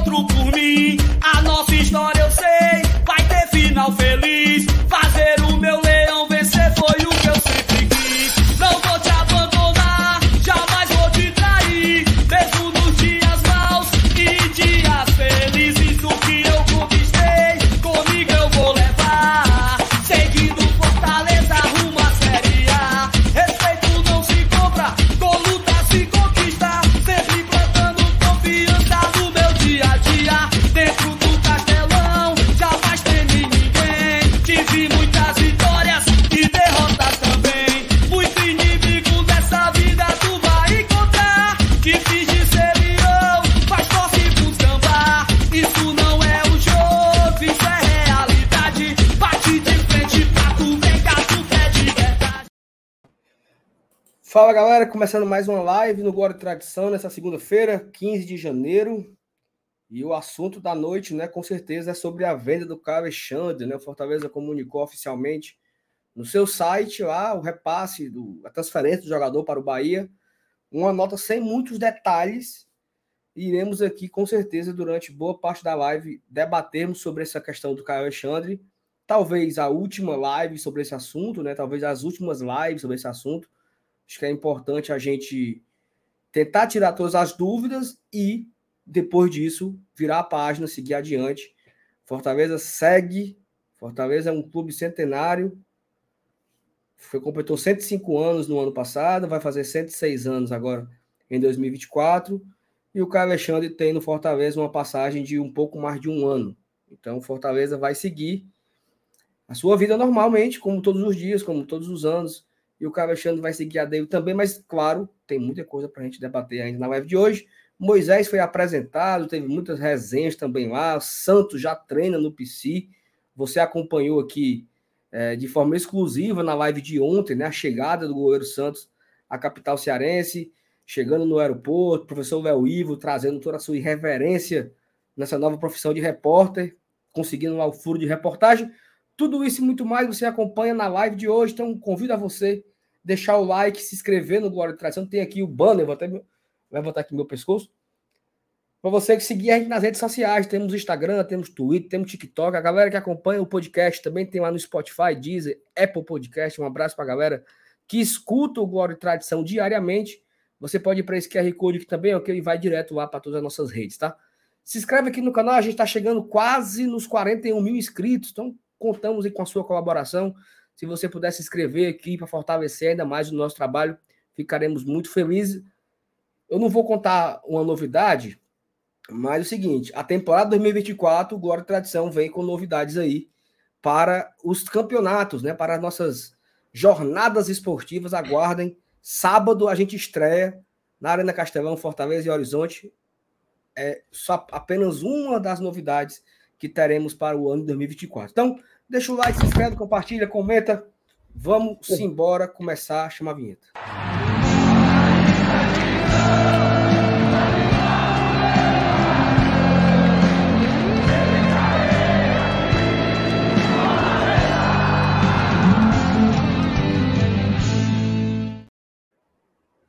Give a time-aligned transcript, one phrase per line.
[0.00, 0.39] outro
[54.90, 59.16] começando mais uma live no e Tradição nessa segunda-feira, 15 de janeiro.
[59.88, 63.66] E o assunto da noite, né, com certeza, é sobre a venda do Caio Alexandre,
[63.66, 63.76] né?
[63.76, 65.56] O Fortaleza comunicou oficialmente
[66.14, 70.10] no seu site lá o repasse, do, a transferência do jogador para o Bahia.
[70.72, 72.66] Uma nota sem muitos detalhes.
[73.36, 77.84] E iremos aqui, com certeza, durante boa parte da live, debatermos sobre essa questão do
[77.84, 78.60] Caio Alexandre.
[79.06, 81.54] Talvez a última live sobre esse assunto, né?
[81.54, 83.48] Talvez as últimas lives sobre esse assunto.
[84.10, 85.62] Acho que é importante a gente
[86.32, 88.48] tentar tirar todas as dúvidas e,
[88.84, 91.54] depois disso, virar a página, seguir adiante.
[92.04, 93.38] Fortaleza segue.
[93.76, 95.56] Fortaleza é um clube centenário.
[96.96, 100.90] Foi, completou 105 anos no ano passado, vai fazer 106 anos agora
[101.30, 102.44] em 2024.
[102.92, 106.26] E o Caio Alexandre tem no Fortaleza uma passagem de um pouco mais de um
[106.26, 106.56] ano.
[106.90, 108.44] Então, Fortaleza vai seguir
[109.46, 112.49] a sua vida normalmente, como todos os dias, como todos os anos
[112.80, 116.04] e o Alexandre vai seguir a dele também, mas claro, tem muita coisa para a
[116.04, 117.46] gente debater ainda na live de hoje.
[117.78, 120.98] Moisés foi apresentado, teve muitas resenhas também lá.
[121.00, 122.88] Santos já treina no PC.
[123.36, 124.66] Você acompanhou aqui
[125.12, 127.46] é, de forma exclusiva na live de ontem, né?
[127.46, 128.90] A chegada do goleiro Santos
[129.28, 130.52] à capital cearense,
[130.84, 134.72] chegando no aeroporto, professor Léo Ivo trazendo toda a sua irreverência
[135.16, 136.76] nessa nova profissão de repórter,
[137.12, 138.70] conseguindo lá o furo de reportagem.
[139.20, 141.52] Tudo isso e muito mais você acompanha na live de hoje.
[141.52, 142.64] Então, convido a você
[143.04, 145.06] deixar o like, se inscrever no Glória de Tradição.
[145.06, 146.08] Tem aqui o banner, vou até
[146.80, 147.70] botar aqui meu pescoço.
[148.80, 152.56] Para você que seguir a gente nas redes sociais, temos Instagram, temos Twitter, temos TikTok.
[152.56, 156.58] A galera que acompanha o podcast também tem lá no Spotify, Deezer, Apple Podcast.
[156.58, 157.44] Um abraço para a galera
[157.86, 160.24] que escuta o Glória de Tradição diariamente.
[160.58, 162.34] Você pode ir para esse QR Code aqui também, ok?
[162.34, 164.16] E vai direto lá para todas as nossas redes, tá?
[164.64, 168.56] Se inscreve aqui no canal, a gente está chegando quase nos 41 mil inscritos, então
[168.80, 170.34] contamos com a sua colaboração.
[170.74, 173.96] Se você puder se inscrever aqui para fortalecer ainda mais o nosso trabalho,
[174.34, 175.62] ficaremos muito felizes.
[176.48, 178.40] Eu não vou contar uma novidade,
[179.08, 183.28] mas é o seguinte: a temporada 2024, Glória e Tradição vem com novidades aí
[183.82, 185.52] para os campeonatos, né?
[185.52, 186.34] Para as nossas
[186.72, 188.14] jornadas esportivas.
[188.14, 188.76] Aguardem.
[189.02, 190.58] Sábado a gente estreia
[190.98, 192.92] na Arena Castelão, Fortaleza e Horizonte.
[193.76, 196.22] É só apenas uma das novidades
[196.60, 198.30] que teremos para o ano de 2024.
[198.30, 200.86] Então, deixa o like, se inscreve, compartilha, comenta.
[201.34, 203.66] Vamos embora começar a chamar a vinheta.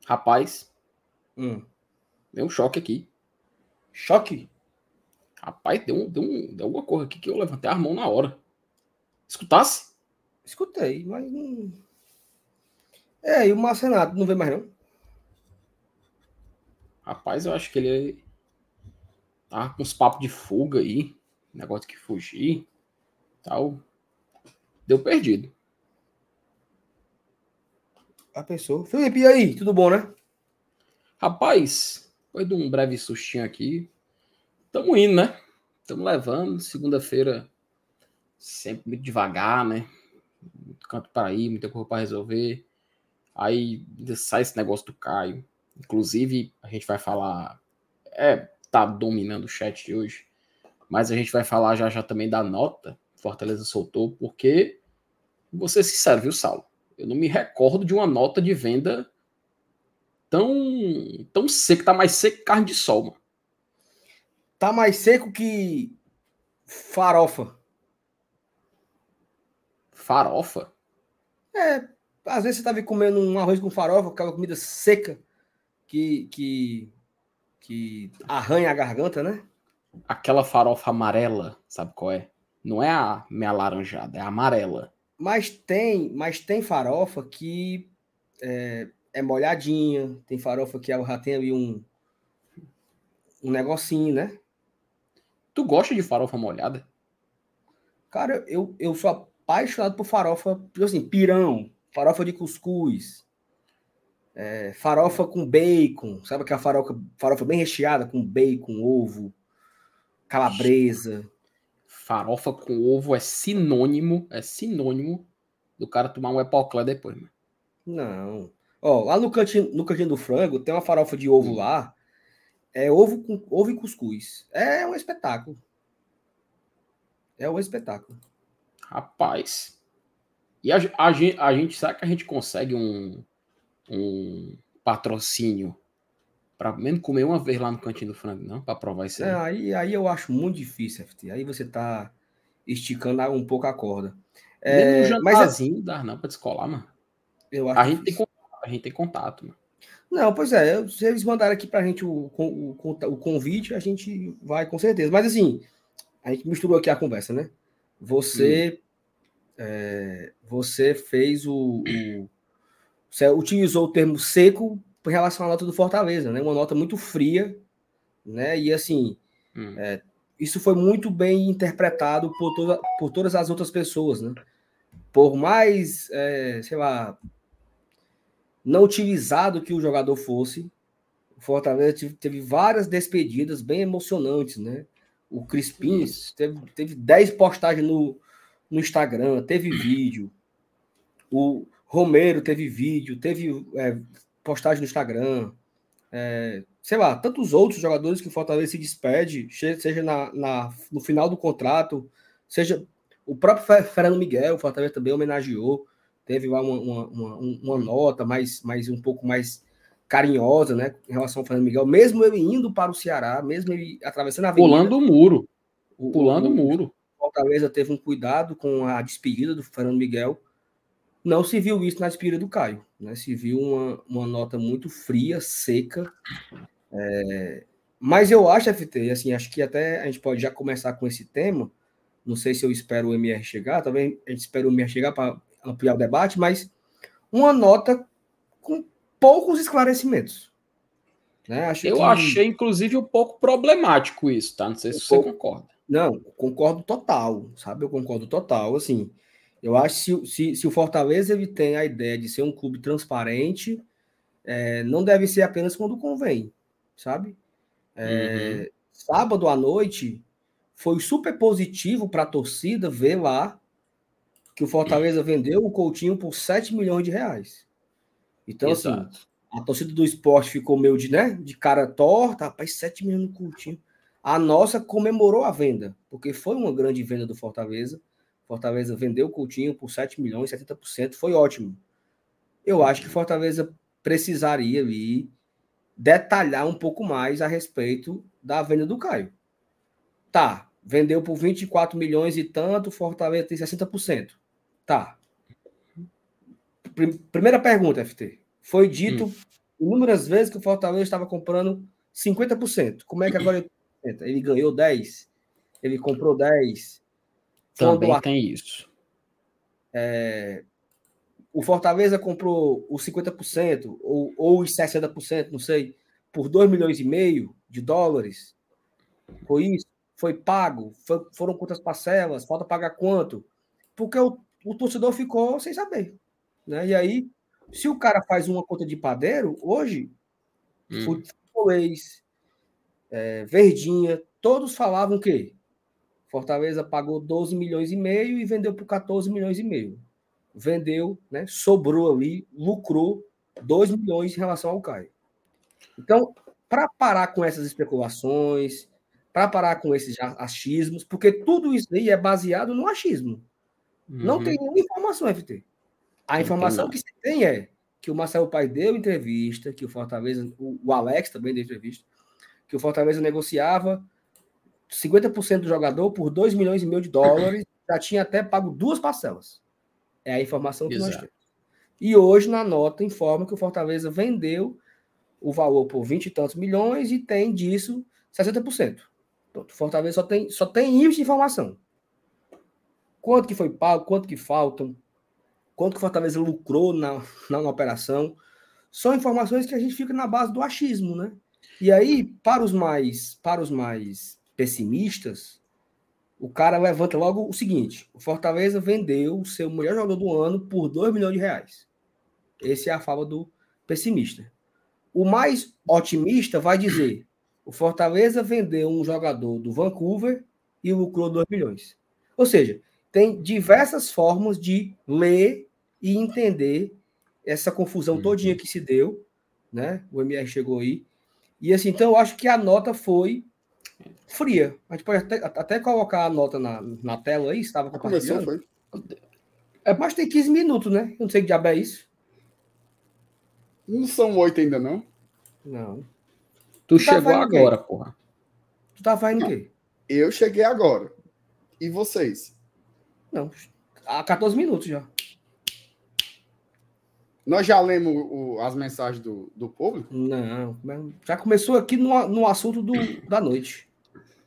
[0.05, 0.69] Rapaz,
[1.37, 1.63] Hum.
[2.33, 3.07] deu um choque aqui.
[3.93, 4.50] Choque?
[5.41, 8.07] Rapaz, deu, um, deu, um, deu alguma coisa aqui que eu levantei a mão na
[8.07, 8.37] hora.
[9.27, 9.95] Escutasse?
[10.45, 11.71] Escutei, mas não.
[13.23, 14.69] É, e o Márcio Renato não vê mais, não?
[17.01, 18.23] Rapaz, eu acho que ele
[19.49, 21.15] tá com uns papos de fuga aí.
[21.53, 22.67] Negócio que fugir.
[23.41, 23.79] Tal.
[24.85, 25.51] Deu perdido.
[28.35, 28.85] A pessoa.
[28.85, 29.55] Felipe, e aí?
[29.55, 30.13] Tudo bom, né?
[31.17, 33.89] Rapaz, depois de um breve sustinho aqui,
[34.71, 35.39] tamo indo, né?
[35.85, 36.59] Tamo levando.
[36.59, 37.49] Segunda-feira,
[38.37, 39.87] sempre muito devagar, né?
[40.65, 42.65] Muito canto para ir, muita coisa para resolver.
[43.35, 43.85] Aí
[44.15, 45.45] sai esse negócio do Caio.
[45.77, 47.59] Inclusive, a gente vai falar.
[48.13, 50.25] É, tá dominando o chat de hoje.
[50.89, 54.79] Mas a gente vai falar já já também da nota Fortaleza soltou, porque,
[55.53, 56.65] vou ser sincero, viu, Saulo?
[56.97, 59.09] Eu não me recordo de uma nota de venda
[60.27, 60.53] tão,
[61.31, 63.20] tão seca, tá mais seco que carne de sol, mano.
[64.61, 65.91] Tá mais seco que
[66.67, 67.57] farofa.
[69.91, 70.71] Farofa?
[71.55, 71.87] É,
[72.23, 75.19] às vezes você tava comendo um arroz com farofa, aquela comida seca
[75.87, 76.93] que, que,
[77.59, 79.43] que arranha a garganta, né?
[80.07, 82.29] aquela farofa amarela, sabe qual é?
[82.63, 84.93] Não é a meia laranjada, é a amarela.
[85.17, 87.89] Mas tem, mas tem farofa que
[88.39, 91.83] é, é molhadinha, tem farofa que já tem ali um,
[93.43, 94.37] um negocinho, né?
[95.53, 96.87] Tu gosta de farofa molhada?
[98.09, 103.25] Cara, eu, eu sou apaixonado por farofa, assim, pirão, farofa de cuscuz,
[104.33, 109.33] é, farofa com bacon, sabe aquela farofa, farofa bem recheada com bacon, ovo,
[110.27, 111.29] calabresa.
[111.85, 115.27] Farofa com ovo é sinônimo, é sinônimo
[115.77, 117.17] do cara tomar um epoclé depois.
[117.85, 118.49] Não.
[118.81, 121.55] Ó, lá no cantinho, no cantinho do frango tem uma farofa de ovo hum.
[121.55, 121.93] lá.
[122.73, 124.47] É ovo com ovo e cuscuz.
[124.51, 125.57] É um espetáculo.
[127.37, 128.17] É um espetáculo.
[128.83, 129.79] Rapaz.
[130.63, 131.07] E a, a,
[131.47, 133.23] a gente sabe que a gente consegue um,
[133.89, 135.75] um patrocínio
[136.57, 138.61] para mesmo comer uma vez lá no cantinho do frango, não?
[138.61, 139.29] Para provar isso aí.
[139.29, 139.73] É, aí.
[139.73, 141.31] Aí eu acho muito difícil, FT.
[141.31, 142.11] Aí você tá
[142.67, 144.15] esticando um pouco a corda.
[144.61, 146.87] É, um mas assim, dá não para descolar, mano.
[147.51, 148.27] Eu acho a, gente tem,
[148.63, 149.57] a gente tem contato, mano.
[150.11, 154.35] Não, pois é, se eles mandarem aqui pra gente o, o, o convite, a gente
[154.43, 155.09] vai com certeza.
[155.09, 155.61] Mas assim,
[156.21, 157.49] a gente misturou aqui a conversa, né?
[157.99, 158.81] Você,
[159.57, 162.29] é, você fez o, o,
[163.09, 164.77] Você utilizou o termo seco
[165.07, 166.41] em relação à nota do Fortaleza, né?
[166.41, 167.57] Uma nota muito fria,
[168.25, 168.59] né?
[168.59, 169.15] E assim,
[169.55, 169.75] hum.
[169.77, 170.01] é,
[170.37, 174.33] isso foi muito bem interpretado por, toda, por todas as outras pessoas, né?
[175.13, 177.17] Por mais, é, sei lá,
[178.63, 180.71] não utilizado que o jogador fosse,
[181.35, 184.85] o Fortaleza teve várias despedidas bem emocionantes, né?
[185.29, 186.05] O Crispim
[186.35, 188.19] teve, teve 10 postagens no,
[188.69, 190.31] no Instagram, teve vídeo.
[191.31, 193.97] O Romero teve vídeo, teve é,
[194.43, 195.51] postagem no Instagram.
[196.11, 200.99] É, sei lá, tantos outros jogadores que o Fortaleza se despede, seja na, na, no
[200.99, 202.09] final do contrato,
[202.47, 202.85] seja
[203.25, 205.87] o próprio Fernando Miguel, o Fortaleza também homenageou,
[206.25, 209.63] teve lá uma, uma, uma, nota mais, mais um pouco mais
[210.07, 213.97] carinhosa, né, em relação ao Fernando Miguel, mesmo ele indo para o Ceará, mesmo ele
[214.03, 214.69] atravessando a avenida.
[214.69, 215.49] Pulando o muro.
[215.97, 216.93] Pulando o, o muro.
[217.17, 220.41] Fortaleza teve um cuidado com a despedida do Fernando Miguel.
[221.23, 223.15] Não se viu isso na despedida do Caio, né?
[223.15, 226.11] Se viu uma, uma nota muito fria, seca.
[226.91, 227.63] É...
[227.99, 231.25] Mas eu acho, FT, assim, acho que até a gente pode já começar com esse
[231.25, 231.71] tema.
[232.25, 235.11] Não sei se eu espero o MR chegar, também a gente espera o MR chegar
[235.11, 236.69] para ampliar o debate, mas
[237.31, 238.05] uma nota
[238.61, 238.83] com
[239.19, 240.51] poucos esclarecimentos.
[241.47, 241.65] Né?
[241.65, 242.01] Acho eu que...
[242.01, 244.69] achei, inclusive, um pouco problemático isso, tá?
[244.69, 245.23] Não sei um se pouco...
[245.23, 245.67] você concorda.
[245.87, 247.83] Não, concordo total, sabe?
[247.83, 248.75] Eu concordo total.
[248.75, 249.09] Assim,
[249.61, 252.51] eu acho que se, se, se o Fortaleza ele tem a ideia de ser um
[252.51, 253.83] clube transparente,
[254.43, 256.51] é, não deve ser apenas quando convém,
[256.95, 257.35] sabe?
[257.95, 258.67] É, uhum.
[258.91, 260.23] Sábado à noite
[260.75, 263.59] foi super positivo para a torcida ver lá
[264.55, 267.65] que o Fortaleza vendeu o Coutinho por 7 milhões de reais.
[268.47, 269.09] Então, assim, Exato.
[269.09, 273.29] assim, a torcida do esporte ficou meio de, né, de cara torta, rapaz, 7 milhões
[273.29, 273.81] no Coutinho.
[274.23, 277.99] A nossa comemorou a venda, porque foi uma grande venda do Fortaleza.
[278.47, 281.75] Fortaleza vendeu o Coutinho por 7 milhões, 70%, foi ótimo.
[282.65, 283.73] Eu acho que Fortaleza
[284.03, 285.29] precisaria ali
[285.95, 289.31] detalhar um pouco mais a respeito da venda do Caio.
[290.31, 294.31] Tá, vendeu por 24 milhões e tanto, Fortaleza tem 60%.
[294.91, 295.17] Tá.
[297.31, 298.41] Primeira pergunta, FT.
[298.59, 299.33] Foi dito hum.
[299.79, 303.03] inúmeras vezes que o Fortaleza estava comprando 50%.
[303.05, 303.65] Como é que agora
[304.03, 305.29] ele ganhou 10?
[305.81, 307.01] Ele comprou 10?
[307.73, 308.19] Também a...
[308.19, 308.91] tem isso.
[309.93, 310.65] É...
[311.53, 315.95] O Fortaleza comprou os 50% ou, ou os 60%, não sei,
[316.33, 318.53] por 2 milhões e meio de dólares.
[319.47, 319.85] Foi isso?
[320.17, 320.91] Foi pago?
[321.05, 322.43] Foi, foram quantas parcelas?
[322.43, 323.45] Falta pagar quanto?
[323.95, 326.15] Porque o, o torcedor ficou sem saber.
[326.65, 326.87] Né?
[326.87, 327.29] E aí,
[327.71, 330.11] se o cara faz uma conta de padeiro, hoje,
[330.91, 331.01] hum.
[331.03, 332.23] futebolês,
[333.09, 335.53] é, Verdinha, todos falavam que
[336.29, 339.99] Fortaleza pagou 12 milhões e meio e vendeu por 14 milhões e meio.
[340.55, 341.45] Vendeu, né?
[341.47, 343.25] Sobrou ali, lucrou
[343.61, 345.11] 2 milhões em relação ao Caio.
[345.99, 346.33] Então,
[346.69, 348.89] para parar com essas especulações,
[349.33, 353.43] para parar com esses achismos, porque tudo isso aí é baseado no achismo.
[354.11, 354.17] Uhum.
[354.17, 355.63] Não tem nenhuma informação, FT.
[356.27, 357.69] A informação que se tem é
[358.01, 362.05] que o Marcelo Pai deu entrevista, que o Fortaleza, o, o Alex também deu entrevista,
[362.67, 364.03] que o Fortaleza negociava
[364.89, 368.99] 50% do jogador por 2 milhões e meio de dólares, já tinha até pago duas
[368.99, 369.61] parcelas.
[370.25, 371.11] É a informação que Exato.
[371.11, 371.41] nós temos.
[371.99, 374.77] E hoje, na nota, informa que o Fortaleza vendeu
[375.39, 378.05] o valor por 20 e tantos milhões e tem disso
[378.37, 378.99] 60%.
[379.53, 381.77] Pronto, Fortaleza só tem, só tem isso de informação.
[383.21, 384.95] Quanto que foi pago, quanto que faltam,
[385.75, 388.35] quanto que Fortaleza lucrou na, na, na operação.
[388.91, 391.31] São informações que a gente fica na base do achismo, né?
[391.79, 395.61] E aí, para os mais, para os mais pessimistas,
[396.39, 400.59] o cara levanta logo o seguinte: o Fortaleza vendeu o seu melhor jogador do ano
[400.61, 401.87] por 2 milhões de reais.
[402.61, 403.49] Essa é a fala do
[403.87, 404.51] pessimista.
[405.13, 407.25] O mais otimista vai dizer:
[407.65, 410.43] o Fortaleza vendeu um jogador do Vancouver
[410.83, 411.97] e lucrou 2 milhões.
[412.35, 415.67] Ou seja, tem diversas formas de ler
[416.01, 416.95] e entender
[417.45, 418.21] essa confusão uhum.
[418.21, 419.25] todinha que se deu,
[419.71, 420.03] né?
[420.11, 421.05] O MR chegou aí.
[421.59, 423.43] E assim, então eu acho que a nota foi
[424.27, 424.75] fria.
[424.89, 428.45] A gente pode até, até colocar a nota na, na tela aí, estava compartilhando.
[428.45, 429.21] Começou, foi?
[429.83, 431.15] É, mas tem 15 minutos, né?
[431.19, 432.07] Eu não sei que diabo é isso.
[433.87, 435.03] Não são oito ainda, não?
[435.65, 436.05] Não.
[436.87, 438.15] Tu, tu tá chegou agora, porra.
[438.95, 439.71] Tu tá fazendo o quê?
[440.07, 441.11] Eu cheguei agora.
[441.79, 442.55] E vocês?
[443.31, 443.49] Não,
[444.05, 445.03] há 14 minutos já.
[447.45, 450.13] Nós já lemos o, as mensagens do, do público?
[450.13, 450.77] Não,
[451.25, 452.93] já começou aqui no, no assunto do,
[453.27, 453.89] da noite.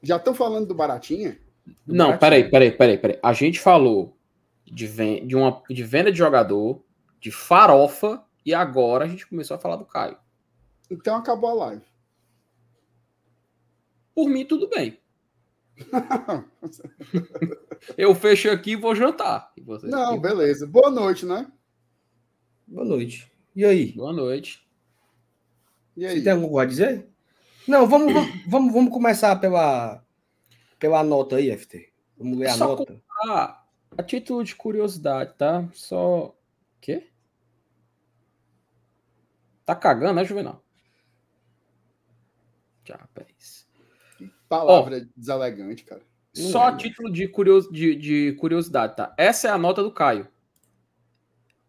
[0.03, 1.39] Já estão falando do Baratinha?
[1.87, 2.19] Do não, Baratinha.
[2.19, 3.19] peraí, peraí, peraí, peraí.
[3.23, 4.17] A gente falou
[4.65, 6.83] de, ven de, uma, de venda de jogador,
[7.21, 10.17] de farofa, e agora a gente começou a falar do Caio.
[10.91, 11.85] Então acabou a live.
[14.15, 14.99] Por mim, tudo bem.
[17.99, 19.53] eu fecho aqui e vou jantar.
[19.57, 20.21] E Não, aqui...
[20.21, 20.67] beleza.
[20.67, 21.51] Boa noite, né?
[22.67, 23.31] Boa noite.
[23.55, 23.93] E aí?
[23.93, 24.67] Boa noite.
[25.97, 26.17] E aí?
[26.17, 27.09] Você tem alguma coisa a dizer?
[27.67, 28.13] Não, vamos,
[28.47, 30.05] vamos, vamos começar pela,
[30.79, 31.93] pela nota aí, FT.
[32.17, 33.03] Vamos ler a Só nota.
[33.27, 33.65] Ah,
[33.97, 35.69] a título de curiosidade, tá?
[35.73, 36.35] Só.
[36.81, 37.09] Quê?
[39.65, 40.63] Tá cagando, né, Juvenal?
[42.85, 43.64] Já, rapaz.
[44.49, 46.03] Palavra oh, deselegante, cara.
[46.35, 49.15] Só a título de, curios, de, de curiosidade, tá?
[49.17, 50.27] Essa é a nota do Caio.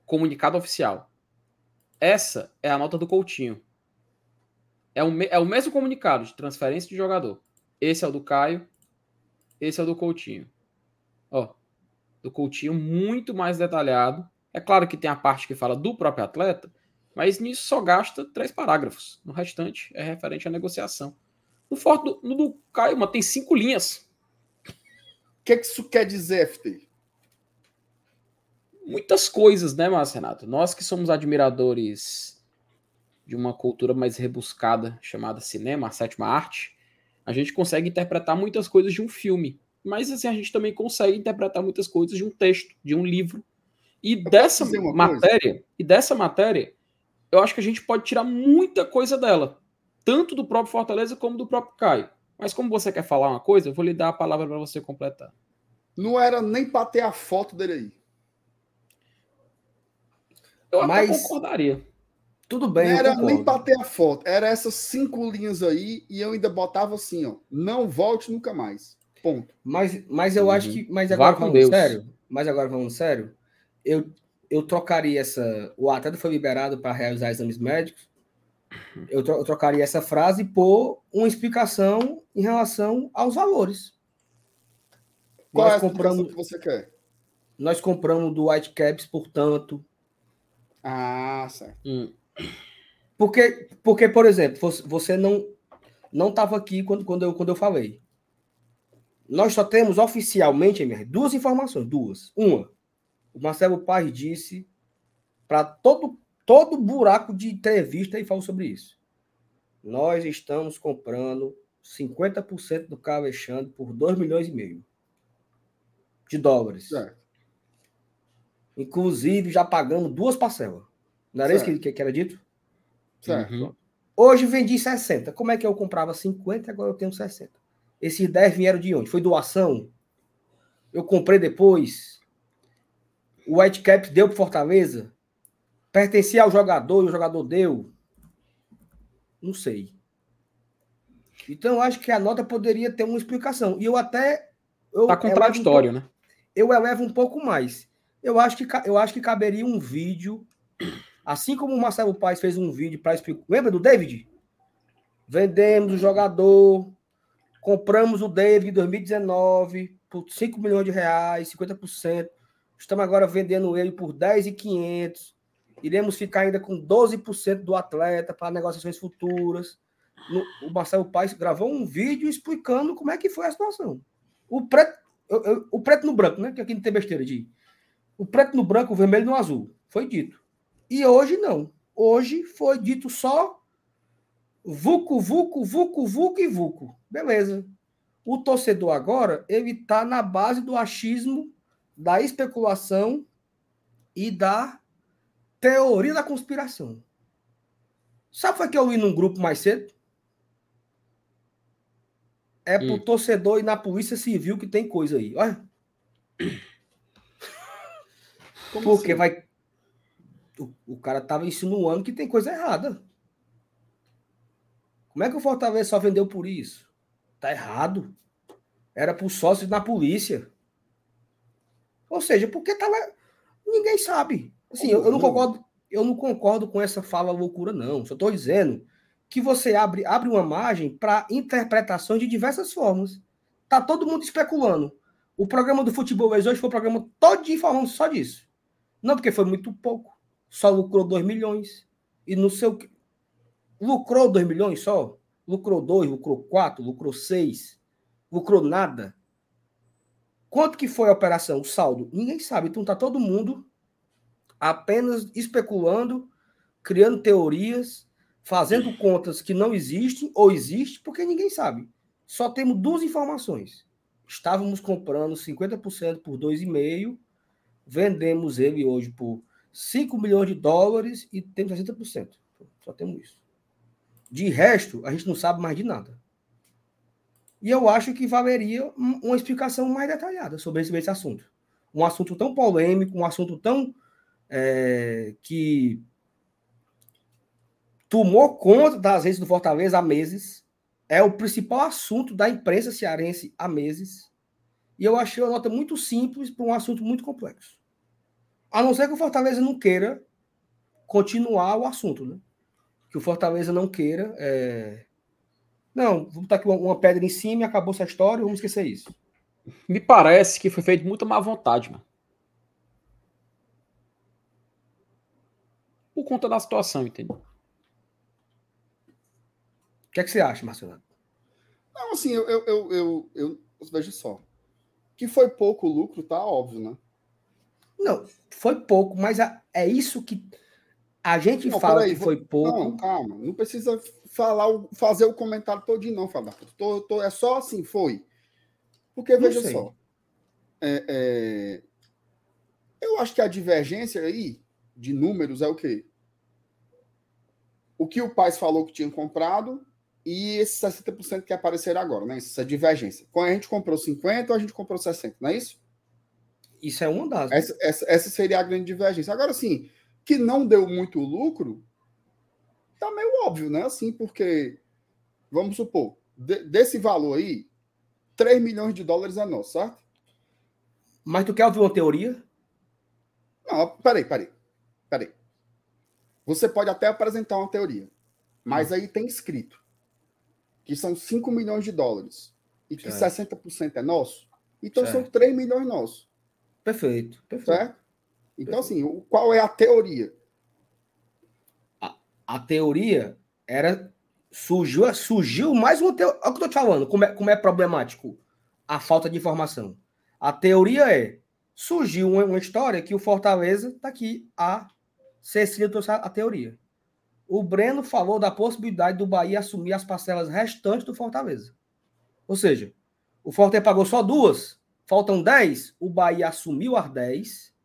[0.06, 1.12] Comunicado oficial.
[2.02, 3.62] Essa é a nota do Coutinho.
[4.94, 7.42] É o, é o mesmo comunicado de transferência de jogador.
[7.80, 8.68] Esse é o do Caio.
[9.62, 10.50] Esse é o do Coutinho.
[11.30, 11.54] Ó,
[12.24, 14.28] do Coutinho muito mais detalhado.
[14.52, 16.72] É claro que tem a parte que fala do próprio atleta,
[17.14, 19.22] mas nisso só gasta três parágrafos.
[19.24, 21.16] No restante é referente à negociação.
[21.70, 24.08] No, do, no do Caio, mano, tem cinco linhas.
[24.68, 24.74] O
[25.46, 26.88] que, que isso quer dizer, FT?
[28.86, 30.48] Muitas coisas, né, Márcio Renato?
[30.48, 32.36] Nós que somos admiradores
[33.26, 36.76] de uma cultura mais rebuscada chamada cinema, a sétima arte,
[37.26, 39.60] a gente consegue interpretar muitas coisas de um filme.
[39.84, 43.44] Mas assim, a gente também consegue interpretar muitas coisas de um texto, de um livro.
[44.02, 45.66] E dessa matéria, coisa?
[45.80, 46.74] e dessa matéria,
[47.32, 49.60] eu acho que a gente pode tirar muita coisa dela,
[50.06, 52.10] tanto do próprio Fortaleza como do próprio Caio.
[52.38, 54.80] Mas como você quer falar uma coisa, eu vou lhe dar a palavra para você
[54.80, 55.34] completar.
[55.98, 57.92] Não era nem para ter a foto dele aí.
[60.72, 61.22] Eu Mas...
[61.22, 61.86] concordaria.
[62.48, 62.90] Tudo bem.
[62.90, 66.48] Não era nem para ter a foto, era essas cinco linhas aí e eu ainda
[66.48, 67.38] botava assim, ó.
[67.50, 68.96] Não volte nunca mais.
[69.24, 69.52] Ponto.
[69.64, 70.52] Mas, mas eu uhum.
[70.52, 70.88] acho que.
[70.92, 71.70] Mas agora vamos Deus.
[71.70, 72.08] sério.
[72.30, 73.34] Mas agora vamos sério.
[73.84, 74.12] Eu
[74.50, 75.74] eu trocaria essa.
[75.78, 78.08] O atleta foi liberado para realizar exames médicos.
[79.10, 83.94] Eu, tro, eu, trocaria essa frase por uma explicação em relação aos valores.
[85.52, 86.92] Qual nós é a compramos, que você quer?
[87.58, 89.84] Nós compramos do Whitecaps, portanto.
[90.84, 91.78] Ah, certo.
[91.86, 92.14] Hum.
[93.18, 95.56] Porque, porque, por exemplo, você não
[96.16, 98.02] não estava aqui quando, quando, eu, quando eu falei.
[99.28, 102.32] Nós só temos oficialmente, MR, duas informações, duas.
[102.38, 102.72] Uma,
[103.34, 104.66] o Marcelo Paz disse
[105.46, 108.98] para todo, todo buraco de entrevista e falou sobre isso.
[109.84, 114.84] Nós estamos comprando 50% do Carlos Alexandre por 2 milhões e meio
[116.30, 116.90] de dólares.
[116.90, 117.18] Certo.
[118.76, 120.84] Inclusive, já pagamos duas parcelas.
[121.34, 121.72] Não era certo.
[121.72, 122.40] isso que, que, era dito?
[123.22, 123.54] Certo.
[123.54, 123.76] Uhum.
[124.18, 125.32] Hoje vendi 60.
[125.34, 127.52] Como é que eu comprava 50 e agora eu tenho 60?
[128.02, 129.10] Esses 10 vieram de onde?
[129.10, 129.90] Foi doação?
[130.92, 132.16] Eu comprei depois?
[133.46, 135.14] o Whitecap deu para Fortaleza?
[135.96, 137.90] Pertencia ao jogador e o jogador deu?
[139.42, 139.94] Não sei.
[141.48, 143.78] Então, eu acho que a nota poderia ter uma explicação.
[143.80, 144.50] E eu até.
[144.92, 146.12] Eu tá contraditório, um pouco, né?
[146.54, 147.90] Eu elevo um pouco mais.
[148.22, 150.46] Eu acho, que, eu acho que caberia um vídeo,
[151.24, 153.46] assim como o Marcelo Paes fez um vídeo para explicar.
[153.48, 154.28] Lembra do David?
[155.26, 156.92] Vendemos o jogador,
[157.62, 162.28] compramos o David em 2019 por 5 milhões de reais, 50%.
[162.78, 165.35] Estamos agora vendendo ele por 10,500.
[165.84, 169.80] Iremos ficar ainda com 12% do atleta para negociações futuras.
[170.30, 174.02] no, o Marcelo Paes gravou um vídeo explicando como é que foi a situação.
[174.50, 174.98] O preto,
[175.30, 176.52] eu, eu, o preto no branco, né?
[176.52, 177.50] Que aqui não tem besteira de.
[178.18, 179.76] O preto no branco, o vermelho no azul.
[179.90, 180.42] Foi dito.
[180.90, 181.72] E hoje não.
[181.96, 183.62] Hoje foi dito só
[184.64, 186.98] Vuco, Vuco, Vuco, Vuco e Vuco.
[187.10, 187.66] Beleza.
[188.24, 191.54] O torcedor agora, ele está na base do achismo,
[191.96, 193.26] da especulação
[194.16, 194.80] e da
[195.66, 197.04] teoria da conspiração.
[198.32, 199.92] Sabe foi que eu li num grupo mais cedo?
[202.64, 203.00] É pro hum.
[203.00, 205.36] torcedor e na polícia civil que tem coisa aí.
[205.36, 205.66] Olha.
[208.72, 209.18] Como Porque assim?
[209.18, 209.44] vai.
[210.60, 213.02] O, o cara tava insinuando que tem coisa errada.
[215.10, 216.88] Como é que o Fortaleza só vendeu por isso?
[217.40, 218.16] Tá errado.
[218.94, 220.48] Era por sócios na polícia.
[222.08, 222.96] Ou seja, porque tava.
[223.66, 224.55] Ninguém sabe.
[224.76, 225.64] Assim, eu, eu não concordo.
[225.90, 228.06] Eu não concordo com essa fala loucura, não.
[228.06, 228.86] Só estou dizendo
[229.30, 233.22] que você abre, abre uma margem para interpretação de diversas formas.
[233.70, 234.94] Tá todo mundo especulando.
[235.38, 238.48] O programa do futebol hoje foi um programa todo falando só disso.
[239.02, 240.18] Não, porque foi muito pouco.
[240.50, 241.88] Só lucrou 2 milhões.
[242.26, 242.90] E não sei o que.
[243.80, 245.18] Lucrou 2 milhões só?
[245.48, 247.80] Lucrou 2, lucrou 4, lucrou 6,
[248.32, 249.16] lucrou nada.
[250.50, 252.10] Quanto que foi a operação, o saldo?
[252.12, 252.70] Ninguém sabe.
[252.70, 253.66] Então tá todo mundo
[254.60, 256.30] apenas especulando,
[256.84, 258.08] criando teorias,
[258.44, 261.90] fazendo contas que não existem ou existem, porque ninguém sabe.
[262.26, 263.86] Só temos duas informações.
[264.28, 267.18] Estávamos comprando 50% por 2,5,
[267.86, 272.30] vendemos ele hoje por 5 milhões de dólares e temos 60%.
[272.84, 273.40] Só temos isso.
[274.32, 276.20] De resto, a gente não sabe mais de nada.
[277.62, 281.52] E eu acho que valeria uma explicação mais detalhada sobre esse, esse assunto.
[281.94, 283.94] Um assunto tão polêmico, um assunto tão
[284.50, 286.04] é, que
[288.10, 290.66] tomou conta das redes do Fortaleza há meses,
[291.08, 294.32] é o principal assunto da imprensa cearense há meses.
[294.98, 297.78] E eu achei a nota muito simples para um assunto muito complexo.
[298.72, 300.24] A não ser que o Fortaleza não queira
[301.06, 302.40] continuar o assunto, né?
[303.16, 304.36] que o Fortaleza não queira.
[304.38, 305.06] É...
[305.94, 308.86] Não, vou botar aqui uma, uma, pedra em cima e acabou essa história, vamos esquecer
[308.86, 309.16] isso.
[309.88, 312.04] Me parece que foi feito muita má vontade, mano.
[316.16, 317.42] Por conta da situação, entendeu?
[320.08, 321.02] O que é que você acha, Marcelo?
[321.94, 323.60] Não, assim, eu, eu, eu, eu, eu
[323.92, 324.42] veja só.
[325.18, 326.98] Que foi pouco lucro, tá óbvio, né?
[328.00, 329.40] Não, foi pouco, mas
[329.74, 330.48] é isso que
[331.24, 332.80] a gente não, fala aí, que foi pouco.
[332.80, 336.54] Não, calma, não precisa falar, fazer o comentário todo não, Fábio.
[336.78, 338.26] Tô, tô, é só assim, foi.
[339.14, 339.94] Porque, veja só.
[340.80, 341.84] É, é,
[343.02, 344.65] eu acho que a divergência aí
[344.96, 346.06] de números é o quê?
[347.98, 349.86] O que o pai falou que tinha comprado
[350.26, 352.38] e esses 60% que apareceram agora, né?
[352.38, 353.28] Essa divergência.
[353.32, 355.80] Quando a gente comprou 50 ou a gente comprou 60, não é isso?
[356.82, 357.52] Isso é uma das.
[357.52, 359.32] Essa, essa, essa seria a grande divergência.
[359.32, 359.90] Agora, sim,
[360.26, 361.84] que não deu muito lucro,
[363.00, 363.84] tá meio óbvio, né?
[363.84, 364.80] Assim, porque,
[365.52, 367.68] vamos supor, de, desse valor aí,
[368.36, 370.04] 3 milhões de dólares é nosso, certo?
[371.24, 372.44] Mas tu quer ouvir uma teoria?
[373.66, 374.55] Não, peraí, peraí.
[375.18, 375.34] Peraí.
[376.46, 378.10] Você pode até apresentar uma teoria,
[378.64, 378.96] mas hum.
[378.96, 379.84] aí tem escrito
[380.84, 382.54] que são 5 milhões de dólares
[382.90, 383.56] e que certo.
[383.56, 384.48] 60% é nosso,
[384.84, 385.24] então certo.
[385.24, 386.30] são 3 milhões nossos.
[386.84, 387.78] Perfeito, perfeito.
[387.78, 388.06] Certo?
[388.58, 390.34] Então, assim, qual é a teoria?
[392.00, 394.14] A, a teoria era.
[394.52, 396.40] Surgiu, surgiu mais uma teoria.
[396.42, 398.40] Olha o que eu tô te falando, como é, como é problemático
[398.88, 399.98] a falta de informação.
[400.40, 401.40] A teoria é:
[401.74, 404.88] surgiu uma, uma história que o Fortaleza está aqui, a
[405.46, 406.76] Cecília trouxe a, a teoria.
[407.48, 411.72] O Breno falou da possibilidade do Bahia assumir as parcelas restantes do Fortaleza.
[412.48, 412.92] Ou seja,
[413.44, 417.76] o Fortaleza pagou só duas, faltam 10, o Bahia assumiu as 10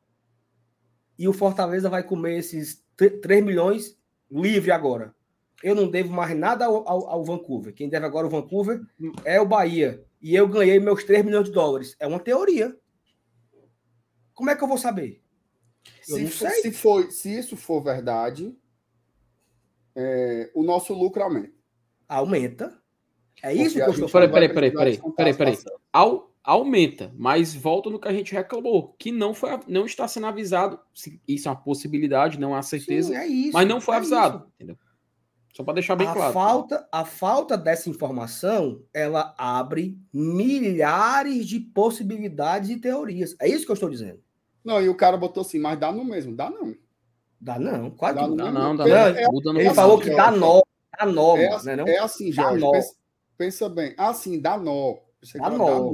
[1.18, 3.94] e o Fortaleza vai comer esses 3 milhões
[4.30, 5.14] livre agora.
[5.62, 7.74] Eu não devo mais nada ao, ao, ao, Vancouver.
[7.74, 8.80] Quem deve agora o Vancouver
[9.22, 10.02] é o Bahia.
[10.22, 11.94] E eu ganhei meus 3 milhões de dólares.
[12.00, 12.74] É uma teoria.
[14.32, 15.22] Como é que eu vou saber?
[16.08, 18.56] Eu se, for, se, for, se isso for verdade,
[19.94, 21.52] é, o nosso lucro aumenta.
[22.08, 22.80] Aumenta.
[23.42, 24.32] É isso que eu estou falando.
[24.32, 25.58] Peraí, peraí, peraí, peraí, peraí.
[25.92, 30.26] Ao, aumenta, mas volta no que a gente reclamou, que não foi não está sendo
[30.26, 30.78] avisado.
[31.26, 34.50] Isso é uma possibilidade, não há certeza, Sim, é isso, mas não foi é avisado,
[34.54, 34.76] entendeu?
[35.54, 36.32] Só para deixar bem a claro.
[36.32, 43.34] Falta, a falta dessa informação, ela abre milhares de possibilidades e teorias.
[43.40, 44.20] É isso que eu estou dizendo.
[44.64, 46.74] Não, e o cara botou assim, mas dá no mesmo, dá não.
[47.40, 48.36] Dá não, quase dá não.
[48.36, 48.96] Dá não, dá não.
[48.96, 49.24] É,
[49.62, 50.62] Ele falou que dá nove,
[50.98, 51.88] Da nó, é, né, não?
[51.88, 52.60] é assim, Jorge.
[52.70, 52.94] Pensa,
[53.38, 53.94] pensa, bem.
[53.96, 54.98] Assim, dá nó.
[55.22, 55.90] Você dá nó.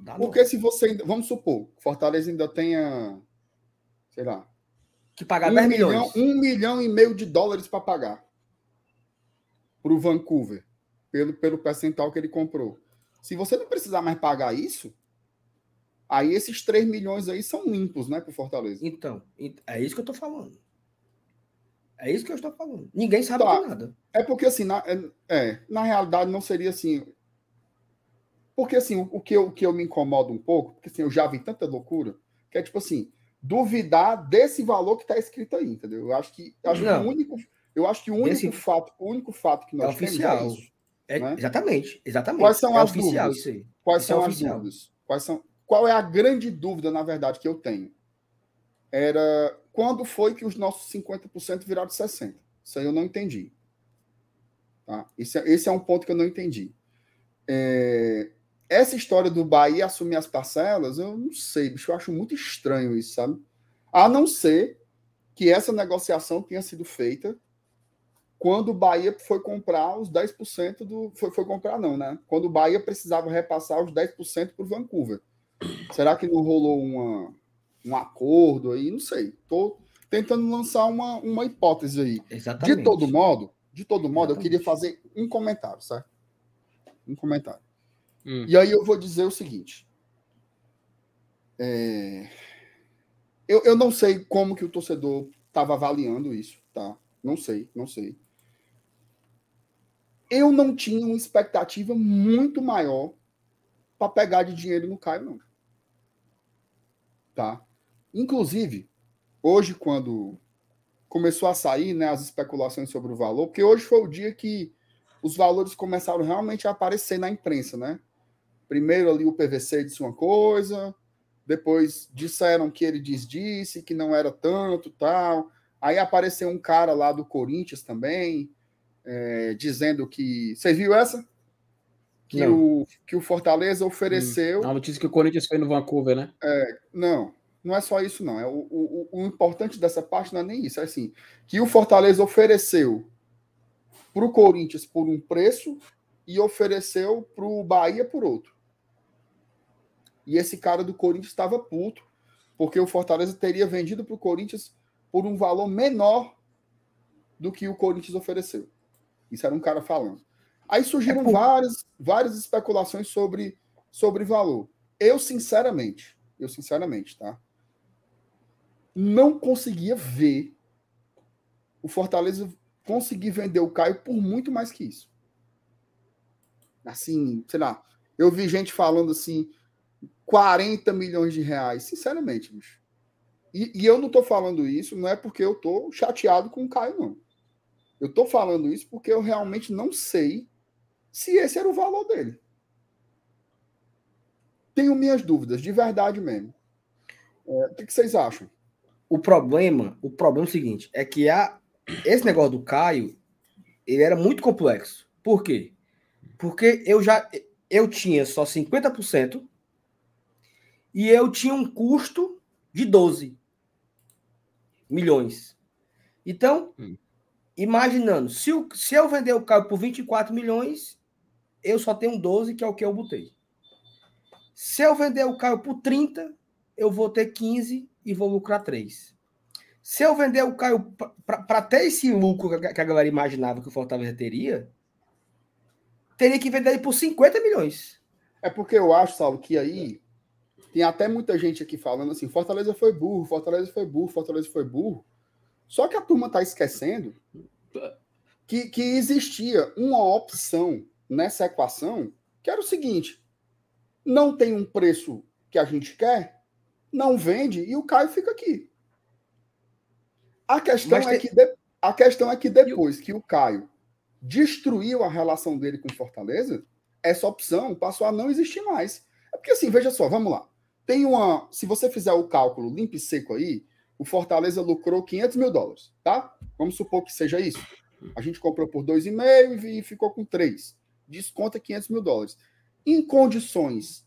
[0.00, 0.94] Dá Porque se você.
[1.04, 3.18] Vamos supor, Fortaleza ainda tenha.
[4.10, 4.46] Sei lá.
[5.14, 6.14] Que pagar um 10 milhões.
[6.14, 8.22] Milhão, um milhão e meio de dólares para pagar.
[9.82, 10.62] Para o Vancouver.
[11.10, 12.78] Pelo, pelo percentual que ele comprou.
[13.22, 14.94] Se você não precisar mais pagar isso,
[16.08, 18.86] aí esses 3 milhões aí são limpos, né, para Fortaleza.
[18.86, 19.22] Então,
[19.66, 20.58] é isso que eu estou falando.
[21.98, 22.90] É isso que eu estou falando.
[22.92, 23.60] Ninguém sabe tá.
[23.60, 23.96] de nada.
[24.12, 24.82] É porque, assim, na,
[25.28, 27.06] é, na realidade não seria assim.
[28.54, 31.02] Porque, assim, o, o, que eu, o que eu me incomodo um pouco, porque assim,
[31.02, 32.16] eu já vi tanta loucura,
[32.50, 33.10] que é tipo assim,
[33.42, 36.00] duvidar desse valor que está escrito aí, entendeu?
[36.00, 37.36] Eu acho que, acho que o único.
[37.74, 38.52] Eu acho que o único Esse...
[38.52, 40.38] fato, o único fato que nós é oficial.
[40.38, 40.72] temos é isso.
[41.08, 41.34] É, né?
[41.38, 42.40] Exatamente, exatamente.
[42.40, 43.36] Quais são é as dúvidas?
[43.84, 44.92] Quais isso são é as dúvidas?
[45.06, 47.92] Quais são, qual é a grande dúvida, na verdade, que eu tenho?
[48.90, 52.34] Era quando foi que os nossos 50% viraram 60%?
[52.64, 53.52] Isso aí eu não entendi.
[54.86, 55.08] Tá?
[55.18, 56.74] Esse, é, esse é um ponto que eu não entendi.
[57.48, 58.30] É,
[58.68, 62.96] essa história do Bahia assumir as parcelas, eu não sei, bicho, eu acho muito estranho
[62.96, 63.40] isso, sabe?
[63.92, 64.80] A não ser
[65.34, 67.36] que essa negociação tenha sido feita
[68.38, 71.12] quando o Bahia foi comprar os 10% do.
[71.14, 72.18] Foi, foi comprar, não, né?
[72.26, 75.20] Quando o Bahia precisava repassar os 10% para o Vancouver.
[75.92, 77.34] Será que não rolou uma,
[77.84, 78.90] um acordo aí?
[78.90, 79.28] Não sei.
[79.28, 82.20] Estou tentando lançar uma, uma hipótese aí.
[82.30, 82.78] Exatamente.
[82.78, 84.36] De todo modo, de todo modo, Exatamente.
[84.36, 86.08] eu queria fazer um comentário, certo?
[87.06, 87.62] Um comentário.
[88.24, 88.44] Hum.
[88.48, 89.88] E aí eu vou dizer o seguinte.
[91.58, 92.28] É...
[93.48, 96.96] Eu, eu não sei como que o torcedor estava avaliando isso, tá?
[97.22, 98.18] Não sei, não sei
[100.30, 103.12] eu não tinha uma expectativa muito maior
[103.98, 105.38] para pegar de dinheiro no Caio, não.
[107.36, 107.62] Tá?
[108.14, 108.88] Inclusive,
[109.42, 110.40] hoje, quando
[111.06, 114.74] começou a sair né, as especulações sobre o valor, porque hoje foi o dia que
[115.22, 118.00] os valores começaram realmente a aparecer na imprensa, né?
[118.66, 120.94] Primeiro ali o PVC disse uma coisa,
[121.46, 125.50] depois disseram que ele diz disse, que não era tanto, tal.
[125.78, 128.50] Aí apareceu um cara lá do Corinthians também,
[129.04, 130.56] é, dizendo que.
[130.56, 131.22] Vocês viram essa?
[132.28, 134.60] Que o, que o Fortaleza ofereceu.
[134.60, 134.70] Hum.
[134.70, 136.32] A notícia que o Corinthians fez no Vancouver, né?
[136.42, 138.40] É, não, não é só isso, não.
[138.40, 140.80] É, o, o, o importante dessa parte não é nem isso.
[140.80, 141.12] É assim:
[141.46, 143.08] que o Fortaleza ofereceu
[144.12, 145.78] para o Corinthians por um preço
[146.26, 148.54] e ofereceu para o Bahia por outro.
[150.26, 152.02] E esse cara do Corinthians estava puto,
[152.58, 154.74] porque o Fortaleza teria vendido para o Corinthians
[155.12, 156.34] por um valor menor
[157.38, 158.68] do que o Corinthians ofereceu.
[159.30, 160.25] Isso era um cara falando.
[160.68, 163.58] Aí surgiram é várias, várias especulações sobre,
[163.90, 164.68] sobre valor.
[164.98, 167.38] Eu, sinceramente, eu, sinceramente, tá?
[168.94, 170.56] Não conseguia ver
[171.82, 172.52] o Fortaleza
[172.84, 175.10] conseguir vender o Caio por muito mais que isso.
[176.84, 177.84] Assim, sei lá,
[178.16, 179.50] eu vi gente falando assim,
[180.24, 181.84] 40 milhões de reais.
[181.84, 182.80] Sinceramente, bicho.
[183.52, 186.68] E, e eu não tô falando isso, não é porque eu tô chateado com o
[186.68, 187.16] Caio, não.
[187.98, 190.46] Eu estou falando isso porque eu realmente não sei
[191.16, 192.38] se esse era o valor dele.
[194.74, 196.54] Tenho minhas dúvidas, de verdade mesmo.
[197.46, 198.50] É, o que, que, vocês acham?
[199.08, 201.58] O problema, o problema é o seguinte, é que a,
[202.04, 203.18] esse negócio do Caio,
[203.86, 205.08] ele era muito complexo.
[205.22, 205.72] Por quê?
[206.36, 207.26] Porque eu já
[207.70, 209.42] eu tinha só 50%
[210.92, 212.42] e eu tinha um custo
[212.74, 213.38] de 12
[214.90, 215.56] milhões.
[216.26, 216.94] Então, hum
[217.56, 220.98] imaginando, se, o, se eu vender o carro por 24 milhões,
[221.66, 223.32] eu só tenho 12, que é o que eu botei.
[224.54, 226.34] Se eu vender o carro por 30,
[226.76, 229.14] eu vou ter 15 e vou lucrar 3.
[229.82, 230.94] Se eu vender o carro
[231.26, 234.70] para ter esse lucro que a galera imaginava que o Fortaleza teria,
[236.16, 238.00] teria que vender ele por 50 milhões.
[238.42, 240.00] É porque eu acho, Saulo, que aí
[240.72, 244.64] tem até muita gente aqui falando assim: Fortaleza foi burro, Fortaleza foi burro, Fortaleza foi
[244.64, 245.04] burro.
[245.68, 247.14] Só que a turma está esquecendo
[248.46, 253.22] que, que existia uma opção nessa equação que era o seguinte:
[254.04, 256.42] não tem um preço que a gente quer,
[256.92, 258.70] não vende e o Caio fica aqui.
[260.46, 263.68] A questão, é, que de, a questão é que depois que o Caio
[264.22, 266.64] destruiu a relação dele com Fortaleza,
[267.02, 269.04] essa opção passou a não existir mais.
[269.34, 270.48] É porque assim, veja só, vamos lá.
[270.86, 271.48] Tem uma.
[271.50, 273.66] Se você fizer o cálculo limpo e seco aí,
[273.98, 276.32] o Fortaleza lucrou 500 mil dólares, tá?
[276.56, 277.58] Vamos supor que seja isso.
[278.14, 280.76] A gente comprou por 2,5 e ficou com 3.
[281.06, 282.36] Desconta 500 mil dólares.
[282.84, 284.06] Em condições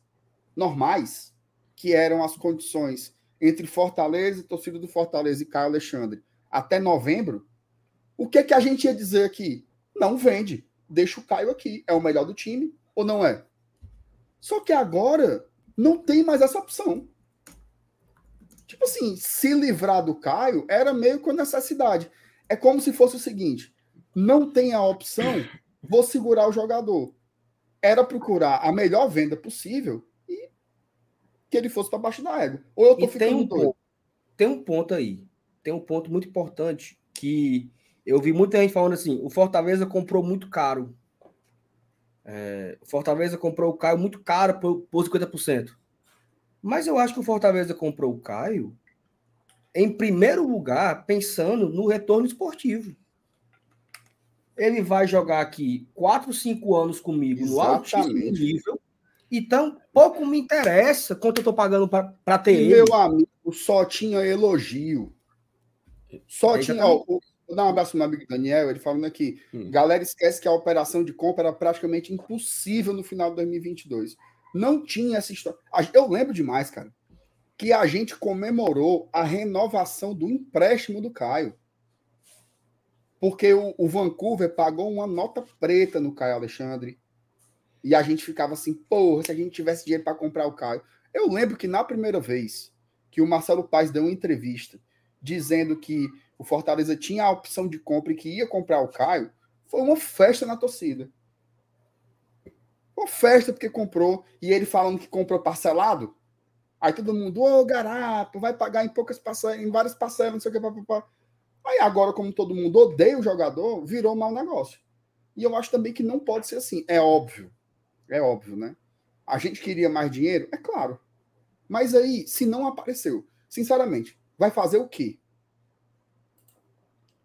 [0.56, 1.34] normais,
[1.76, 7.48] que eram as condições entre Fortaleza, torcida do Fortaleza e Caio Alexandre, até novembro,
[8.18, 9.66] o que, que a gente ia dizer aqui?
[10.00, 10.66] não vende.
[10.90, 11.84] Deixa o Caio aqui.
[11.86, 13.44] É o melhor do time ou não é?
[14.40, 17.08] Só que agora não tem mais essa opção.
[18.66, 22.10] Tipo assim, se livrar do Caio era meio com necessidade.
[22.48, 23.76] É como se fosse o seguinte:
[24.16, 25.46] não tem a opção,
[25.82, 27.14] vou segurar o jogador.
[27.82, 30.50] Era procurar a melhor venda possível e
[31.50, 32.64] que ele fosse para baixo da égua.
[32.76, 33.66] Ou eu tô e ficando tem um doido.
[33.66, 33.78] Ponto,
[34.36, 35.28] tem um ponto aí.
[35.64, 37.72] Tem um ponto muito importante que
[38.06, 40.96] eu vi muita gente falando assim: o Fortaleza comprou muito caro.
[42.26, 45.72] É, o Fortaleza comprou o Caio muito caro por, por 50%.
[46.62, 48.78] Mas eu acho que o Fortaleza comprou o Caio
[49.74, 52.96] em primeiro lugar pensando no retorno esportivo.
[54.60, 57.92] Ele vai jogar aqui 4, 5 anos comigo Exatamente.
[57.94, 58.82] no altíssimo nível.
[59.32, 62.84] Então, pouco me interessa quanto eu estou pagando para ter e ele.
[62.84, 65.14] Meu amigo, só tinha elogio.
[66.28, 66.86] Só é tinha.
[66.86, 67.22] Ó, vou
[67.56, 69.40] dar um abraço pro meu amigo Daniel, ele falando aqui.
[69.54, 69.70] Hum.
[69.70, 74.16] Galera esquece que a operação de compra era praticamente impossível no final de 2022.
[74.54, 75.60] Não tinha essa história.
[75.94, 76.92] Eu lembro demais, cara,
[77.58, 81.54] que a gente comemorou a renovação do empréstimo do Caio.
[83.20, 87.00] Porque o, o Vancouver pagou uma nota preta no Caio Alexandre.
[87.84, 90.82] E a gente ficava assim, porra, se a gente tivesse dinheiro para comprar o Caio.
[91.14, 92.74] Eu lembro que na primeira vez
[93.12, 94.80] que o Marcelo Paz deu uma entrevista
[95.22, 99.32] dizendo que o Fortaleza tinha a opção de compra e que ia comprar o Caio,
[99.66, 101.10] foi uma festa na torcida.
[102.98, 104.26] Uma festa porque comprou.
[104.42, 106.16] E ele falando que comprou parcelado.
[106.80, 110.40] Aí todo mundo, ô oh, garapo, vai pagar em poucas parcelas, em várias parcelas, não
[110.40, 110.60] sei o que.
[110.60, 111.06] Papapá.
[111.70, 114.80] Aí agora, como todo mundo odeia o jogador, virou mau negócio.
[115.38, 116.84] E eu acho também que não pode ser assim.
[116.88, 117.54] É óbvio.
[118.10, 118.76] É óbvio, né?
[119.26, 120.50] A gente queria mais dinheiro?
[120.52, 121.00] É claro.
[121.68, 125.20] Mas aí, se não apareceu, sinceramente, vai fazer o quê?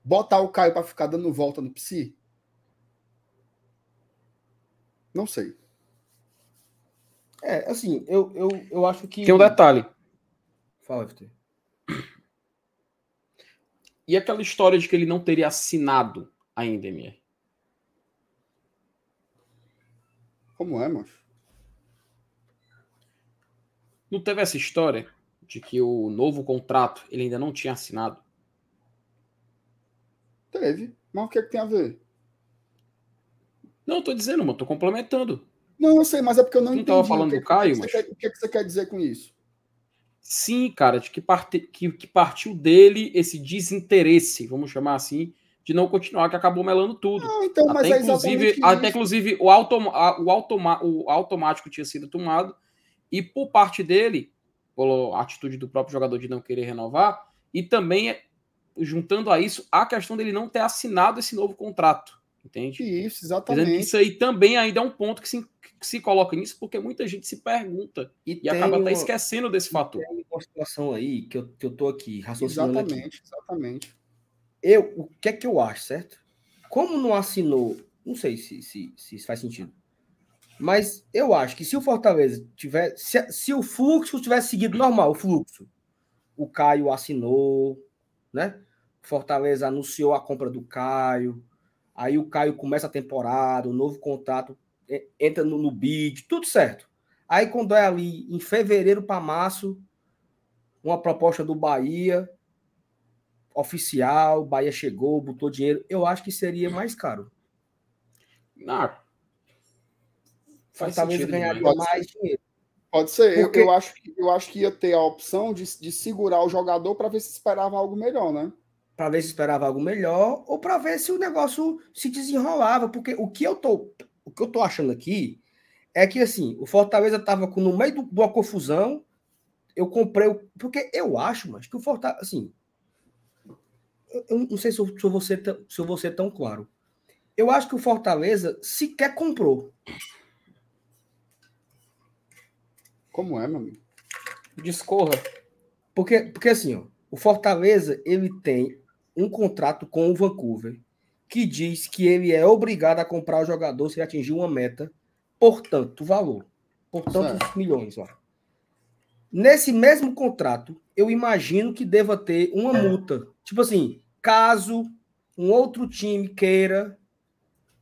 [0.05, 2.15] Botar o Caio para ficar dando volta no psi?
[5.15, 5.57] Não sei.
[7.43, 9.25] É, assim, eu, eu, eu acho que.
[9.25, 9.87] Tem um detalhe.
[10.83, 11.31] Fala, Vitor.
[14.07, 17.23] E aquela história de que ele não teria assinado ainda, MR?
[20.57, 21.25] Como é, macho?
[24.11, 25.09] Não teve essa história
[25.43, 28.23] de que o novo contrato ele ainda não tinha assinado?
[30.51, 30.95] Teve.
[31.13, 32.01] Mas o que, é que tem a ver?
[33.87, 35.47] Não, tô dizendo, mano, tô complementando.
[35.79, 36.87] Não, eu sei, mas é porque eu não, não entendi.
[36.87, 38.07] Tava falando que, do Caio, o que, mas...
[38.07, 39.34] que, que você quer dizer com isso?
[40.27, 45.75] Sim, cara, de que, parte, que, que partiu dele esse desinteresse, vamos chamar assim, de
[45.75, 47.27] não continuar, que acabou melando tudo.
[47.27, 51.85] Não, então, até, mas é inclusive, até inclusive o, automa, o, automa, o automático tinha
[51.85, 52.57] sido tomado,
[53.13, 54.33] e por parte dele,
[54.75, 58.17] pela atitude do próprio jogador de não querer renovar, e também
[58.79, 62.19] juntando a isso a questão dele não ter assinado esse novo contrato.
[62.43, 62.83] Entende?
[62.83, 63.79] Isso, exatamente.
[63.79, 67.07] Isso aí também ainda é um ponto que se, que se coloca nisso, porque muita
[67.07, 70.03] gente se pergunta e, e acaba uma, até esquecendo desse fator.
[70.03, 72.79] Tem uma situação aí que eu, que eu tô aqui raciocinando.
[72.79, 73.27] Exatamente, aqui.
[73.27, 73.97] exatamente.
[74.63, 76.19] Eu, o que é que eu acho, certo?
[76.71, 79.73] Como não assinou, não sei se, se, se isso faz sentido.
[80.59, 82.97] Mas eu acho que se o Fortaleza tiver.
[82.97, 85.69] Se, se o fluxo tivesse seguido normal, o fluxo,
[86.37, 87.79] o Caio assinou,
[88.33, 88.61] né?
[89.03, 91.45] Fortaleza anunciou a compra do Caio
[91.95, 94.59] Aí o Caio começa a temporada, o novo contrato
[95.19, 96.89] entra no, no bid, tudo certo.
[97.29, 99.81] Aí quando é ali em fevereiro para março,
[100.83, 102.29] uma proposta do Bahia
[103.55, 107.31] oficial, Bahia chegou, botou dinheiro, eu acho que seria mais caro.
[108.57, 108.91] Não.
[110.73, 112.41] Faz talvez ganharia mais dinheiro.
[112.91, 113.43] Pode ser.
[113.43, 113.61] Porque...
[113.61, 116.95] Eu, eu, acho, eu acho que ia ter a opção de, de segurar o jogador
[116.95, 118.53] para ver se esperava algo melhor, né?
[118.97, 123.15] para ver se esperava algo melhor ou para ver se o negócio se desenrolava, porque
[123.15, 123.93] o que eu tô,
[124.25, 125.41] o que eu tô achando aqui
[125.95, 129.05] é que assim, o Fortaleza tava com, no meio de uma confusão,
[129.77, 132.53] eu comprei, porque eu acho, mas que o Fortaleza, assim,
[134.29, 136.69] eu não sei se eu, se eu, vou ser, se eu vou ser tão claro.
[137.37, 139.73] Eu acho que o Fortaleza sequer comprou.
[143.13, 143.83] Como é, meu amigo?
[144.63, 145.15] Discorra.
[145.95, 148.81] Porque, porque assim, ó, o Fortaleza ele tem
[149.17, 150.81] um contrato com o Vancouver
[151.35, 154.89] que diz que ele é obrigado a comprar o jogador se ele atingir uma meta
[155.37, 156.47] por tanto valor,
[156.93, 157.59] por tantos certo.
[157.59, 157.99] milhões.
[157.99, 158.07] Ó.
[159.33, 163.27] Nesse mesmo contrato, eu imagino que deva ter uma multa.
[163.43, 164.89] Tipo assim, caso
[165.37, 166.97] um outro time queira,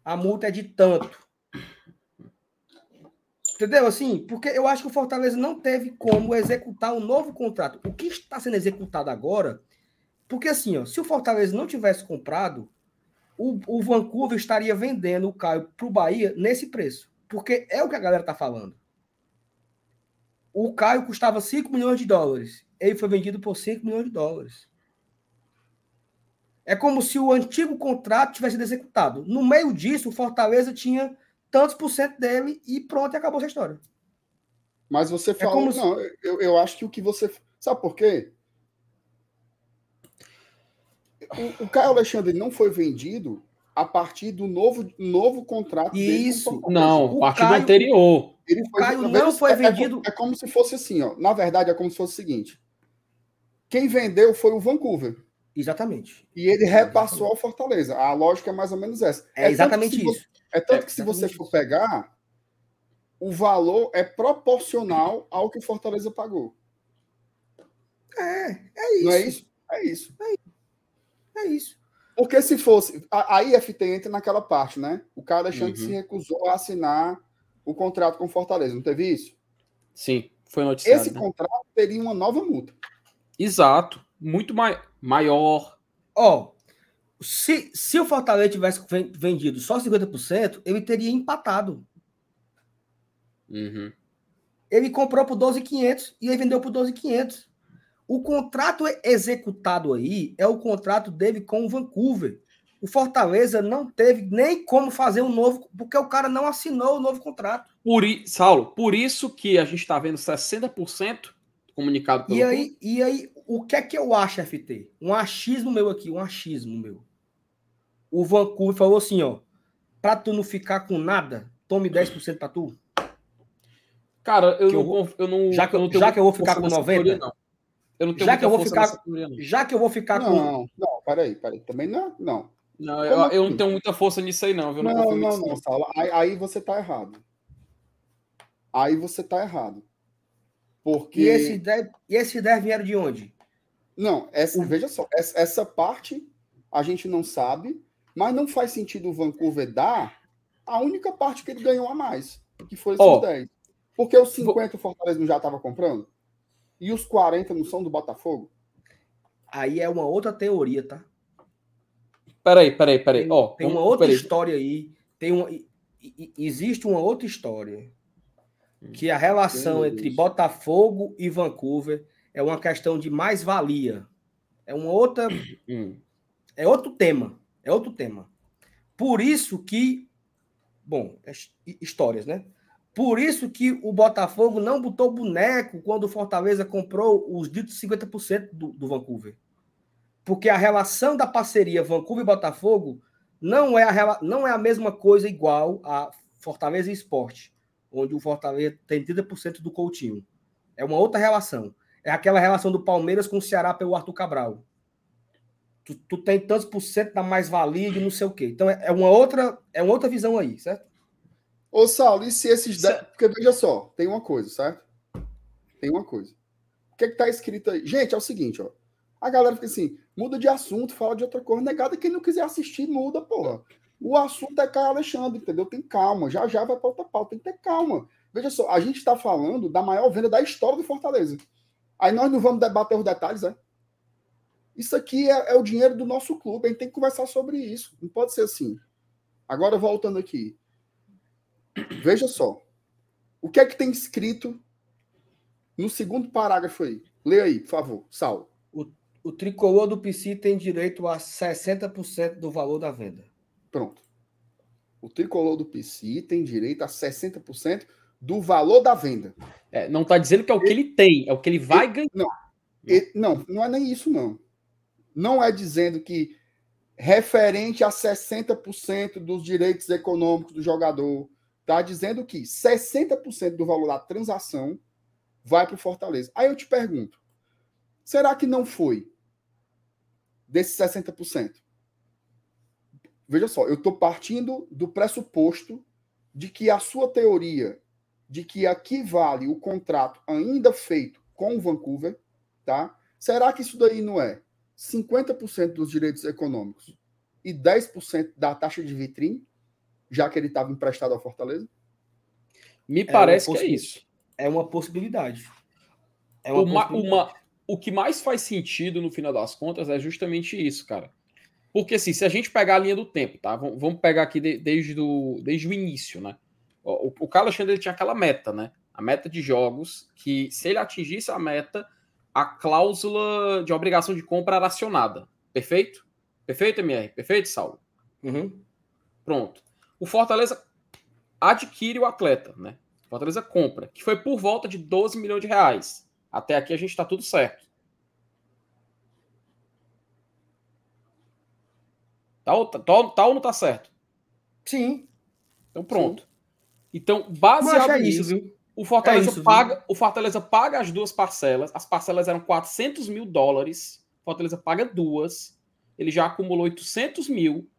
[0.02, 1.20] a multa é de tanto.
[3.54, 3.86] Entendeu?
[3.86, 7.78] Assim, porque eu acho que o Fortaleza não teve como executar um novo contrato.
[7.86, 9.60] O que está sendo executado agora
[10.32, 12.66] porque assim, ó, se o Fortaleza não tivesse comprado,
[13.36, 17.10] o, o Vancouver estaria vendendo o Caio para o Bahia nesse preço.
[17.28, 18.76] Porque é o que a galera está falando.
[20.52, 22.66] O Caio custava 5 milhões de dólares.
[22.78, 24.68] Ele foi vendido por 5 milhões de dólares.
[26.64, 29.24] É como se o antigo contrato tivesse sido executado.
[29.26, 31.16] No meio disso, o Fortaleza tinha
[31.50, 33.80] tantos por cento dele e pronto, e acabou essa história.
[34.88, 35.52] Mas você falou.
[35.52, 36.18] É como não, se...
[36.22, 37.32] eu, eu acho que o que você.
[37.58, 38.32] Sabe por quê?
[41.38, 43.42] O, o Caio Alexandre não foi vendido
[43.74, 46.60] a partir do novo, novo contrato Isso.
[46.68, 48.34] Não, a partir do anterior.
[48.46, 50.02] Ele foi, o Caio não foi é, vendido.
[50.04, 51.16] É, é, como se fosse assim, ó.
[51.16, 52.60] Na verdade, é como se fosse o seguinte:
[53.68, 55.16] quem vendeu foi o Vancouver.
[55.54, 56.26] Exatamente.
[56.34, 57.94] E ele repassou ao Fortaleza.
[57.94, 59.28] A lógica é mais ou menos essa.
[59.36, 60.04] É, é exatamente isso.
[60.04, 62.16] Você, é tanto que se você for pegar,
[63.20, 66.54] o valor é proporcional ao que o Fortaleza pagou.
[68.18, 69.04] É, é isso.
[69.04, 69.46] Não é isso?
[69.70, 70.14] É isso.
[70.20, 70.51] É isso.
[71.36, 71.78] É isso.
[72.16, 73.06] Porque se fosse.
[73.10, 75.02] A, IFT entra naquela parte, né?
[75.14, 75.86] O cara Alexandre uhum.
[75.88, 77.18] se recusou a assinar
[77.64, 79.34] o contrato com Fortaleza, não teve isso?
[79.94, 81.00] Sim, foi noticiado.
[81.00, 81.20] Esse né?
[81.20, 82.74] contrato teria uma nova multa.
[83.38, 84.04] Exato.
[84.20, 85.78] Muito mai maior.
[86.14, 88.84] Ó, oh, se, se o Fortaleza tivesse
[89.16, 91.86] vendido só 50%, ele teria empatado.
[93.48, 93.92] Uhum.
[94.70, 97.50] Ele comprou por 12,500 e ele vendeu por 12,500.
[98.06, 102.40] O contrato executado aí é o contrato dele com o Vancouver.
[102.80, 107.00] O Fortaleza não teve nem como fazer um novo, porque o cara não assinou o
[107.00, 107.72] novo contrato.
[107.84, 111.30] Por, Saulo, por isso que a gente está vendo 60%
[111.76, 112.38] comunicado pelo.
[112.38, 114.90] E aí, e aí, o que é que eu acho, FT?
[115.00, 117.04] Um achismo meu aqui, um achismo meu.
[118.10, 119.38] O Vancouver falou assim, ó,
[120.00, 122.76] para tu não ficar com nada, tome 10% para tu.
[124.22, 126.56] Cara, eu, não, eu, eu, não, já que eu, não já que eu vou ficar
[126.56, 127.32] com 90, não.
[128.02, 129.02] Eu não tenho já que eu vou ficar,
[129.38, 132.50] já que eu vou ficar não, com Não, não, peraí, peraí, também não, não.
[132.76, 134.82] Não, eu, eu, não tenho muita força nisso aí não, viu?
[134.82, 137.16] Não, não, não, não Saulo, aí, aí, você tá errado.
[138.72, 139.84] Aí você tá errado.
[140.82, 143.32] Porque E esse 10, e esse 10 vieram de onde?
[143.96, 144.66] Não, essa, o...
[144.66, 146.28] veja só, essa, essa parte
[146.72, 147.80] a gente não sabe,
[148.16, 150.20] mas não faz sentido o Vancouver dar
[150.66, 153.48] a única parte que ele ganhou a mais, que foi esses oh, 10.
[153.96, 156.08] Porque os 50 o Fortaleza não já estava comprando?
[156.82, 158.50] E os 40 não são do Botafogo?
[159.46, 161.04] Aí é uma outra teoria, tá?
[162.42, 163.22] Peraí, peraí, peraí.
[163.22, 164.16] Tem, oh, tem uma outra peraí.
[164.16, 164.90] história aí.
[165.16, 165.48] Tem uma,
[166.36, 167.88] existe uma outra história
[168.92, 174.04] que a relação entre Botafogo e Vancouver é uma questão de mais-valia.
[174.66, 175.28] É uma outra.
[175.68, 175.96] Hum.
[176.56, 177.38] É outro tema.
[177.62, 178.28] É outro tema.
[178.96, 180.08] Por isso que.
[180.84, 181.30] Bom, é
[181.80, 182.44] histórias, né?
[182.94, 188.50] Por isso que o Botafogo não botou boneco quando o Fortaleza comprou os ditos 50%
[188.52, 189.34] do, do Vancouver.
[190.24, 193.00] Porque a relação da parceria Vancouver e Botafogo
[193.40, 197.52] não é a, não é a mesma coisa igual a Fortaleza e Esporte,
[197.90, 200.24] onde o Fortaleza tem 30% do Coutinho.
[200.76, 201.74] É uma outra relação.
[202.04, 204.64] É aquela relação do Palmeiras com o Ceará pelo Arthur Cabral.
[205.84, 208.46] Tu, tu tem tantos por cento da mais-valia de não sei o quê.
[208.46, 210.91] Então é, é, uma outra, é uma outra visão aí, certo?
[211.72, 212.82] Ô, Saulo, e se esses.
[212.82, 213.08] Certo.
[213.12, 214.84] Porque veja só, tem uma coisa, certo?
[215.80, 216.30] Tem uma coisa.
[216.92, 217.86] O que é que tá escrito aí?
[217.86, 218.70] Gente, é o seguinte, ó.
[219.18, 221.62] A galera fica assim, muda de assunto, fala de outra coisa.
[221.62, 223.62] Negada, quem não quiser assistir, muda, porra.
[223.98, 225.64] O assunto é Caio Alexandre, entendeu?
[225.64, 226.28] Tem calma.
[226.28, 227.30] Já já vai para outra pauta.
[227.30, 228.06] Tem que ter calma.
[228.34, 231.38] Veja só, a gente está falando da maior venda da história do Fortaleza.
[231.98, 233.56] Aí nós não vamos debater os detalhes, né?
[234.76, 236.66] Isso aqui é, é o dinheiro do nosso clube.
[236.66, 237.96] A gente tem que conversar sobre isso.
[238.02, 238.76] Não pode ser assim.
[239.46, 240.58] Agora, voltando aqui.
[242.02, 242.62] Veja só.
[243.40, 244.60] O que é que tem escrito
[245.76, 247.02] no segundo parágrafo aí?
[247.24, 248.50] Leia aí, por favor, Sal.
[248.72, 248.86] O,
[249.22, 253.24] o tricolor do PC tem direito a 60% do valor da venda.
[253.70, 254.02] Pronto.
[255.00, 257.86] O tricolor do PC tem direito a 60%
[258.20, 259.34] do valor da venda.
[259.70, 261.58] É, não está dizendo que é o que ele, ele tem, é o que ele
[261.58, 262.08] vai ele, ganhar.
[262.14, 262.28] Não,
[262.84, 264.38] ele, não, não é nem isso, não.
[265.14, 266.36] Não é dizendo que
[266.96, 271.28] referente a 60% dos direitos econômicos do jogador,
[271.62, 274.78] Está dizendo que 60% do valor da transação
[275.44, 276.30] vai para o Fortaleza.
[276.34, 277.20] Aí eu te pergunto:
[278.04, 279.10] será que não foi
[280.46, 281.62] desses 60%?
[283.28, 285.84] Veja só, eu estou partindo do pressuposto
[286.34, 287.80] de que a sua teoria
[288.28, 292.18] de que aqui vale o contrato ainda feito com o Vancouver,
[292.64, 292.98] tá?
[293.18, 294.42] Será que isso daí não é
[294.76, 296.96] 50% dos direitos econômicos
[297.44, 299.46] e 10% da taxa de vitrine?
[300.12, 301.66] Já que ele estava emprestado ao Fortaleza?
[302.86, 304.06] Me é parece é que é isso.
[304.36, 305.48] É uma possibilidade.
[306.44, 307.14] É uma, uma, possibilidade.
[307.14, 307.34] uma,
[307.66, 311.10] o que mais faz sentido no final das contas é justamente isso, cara.
[311.72, 313.56] Porque assim, se a gente pegar a linha do tempo, tá?
[313.56, 316.36] Vamos pegar aqui desde, do, desde o início, né?
[316.84, 318.72] O, o Carlos Alexandre tinha aquela meta, né?
[318.92, 321.88] A meta de jogos, que se ele atingisse a meta,
[322.34, 325.26] a cláusula de obrigação de compra era acionada.
[325.52, 326.06] Perfeito?
[326.44, 327.08] Perfeito, MR?
[327.08, 327.80] Perfeito, Saulo?
[328.22, 328.60] Uhum.
[329.24, 329.62] Pronto.
[330.02, 330.60] O Fortaleza
[331.40, 332.76] adquire o atleta, né?
[333.06, 336.10] O Fortaleza compra, que foi por volta de 12 milhões de reais.
[336.32, 337.64] Até aqui a gente está tudo certo.
[342.44, 343.92] Tá, tá, tá, ou não tá certo?
[344.64, 345.06] Sim.
[345.70, 346.24] Então pronto.
[346.24, 346.28] Sim.
[346.92, 348.56] Então, baseado é nisso, isso, viu?
[348.74, 349.84] o Fortaleza é isso, paga, viu?
[349.86, 351.70] o Fortaleza paga as duas parcelas.
[351.72, 354.04] As parcelas eram 400 mil dólares.
[354.22, 355.56] O Fortaleza paga duas.
[355.96, 357.70] Ele já acumulou 800 mil.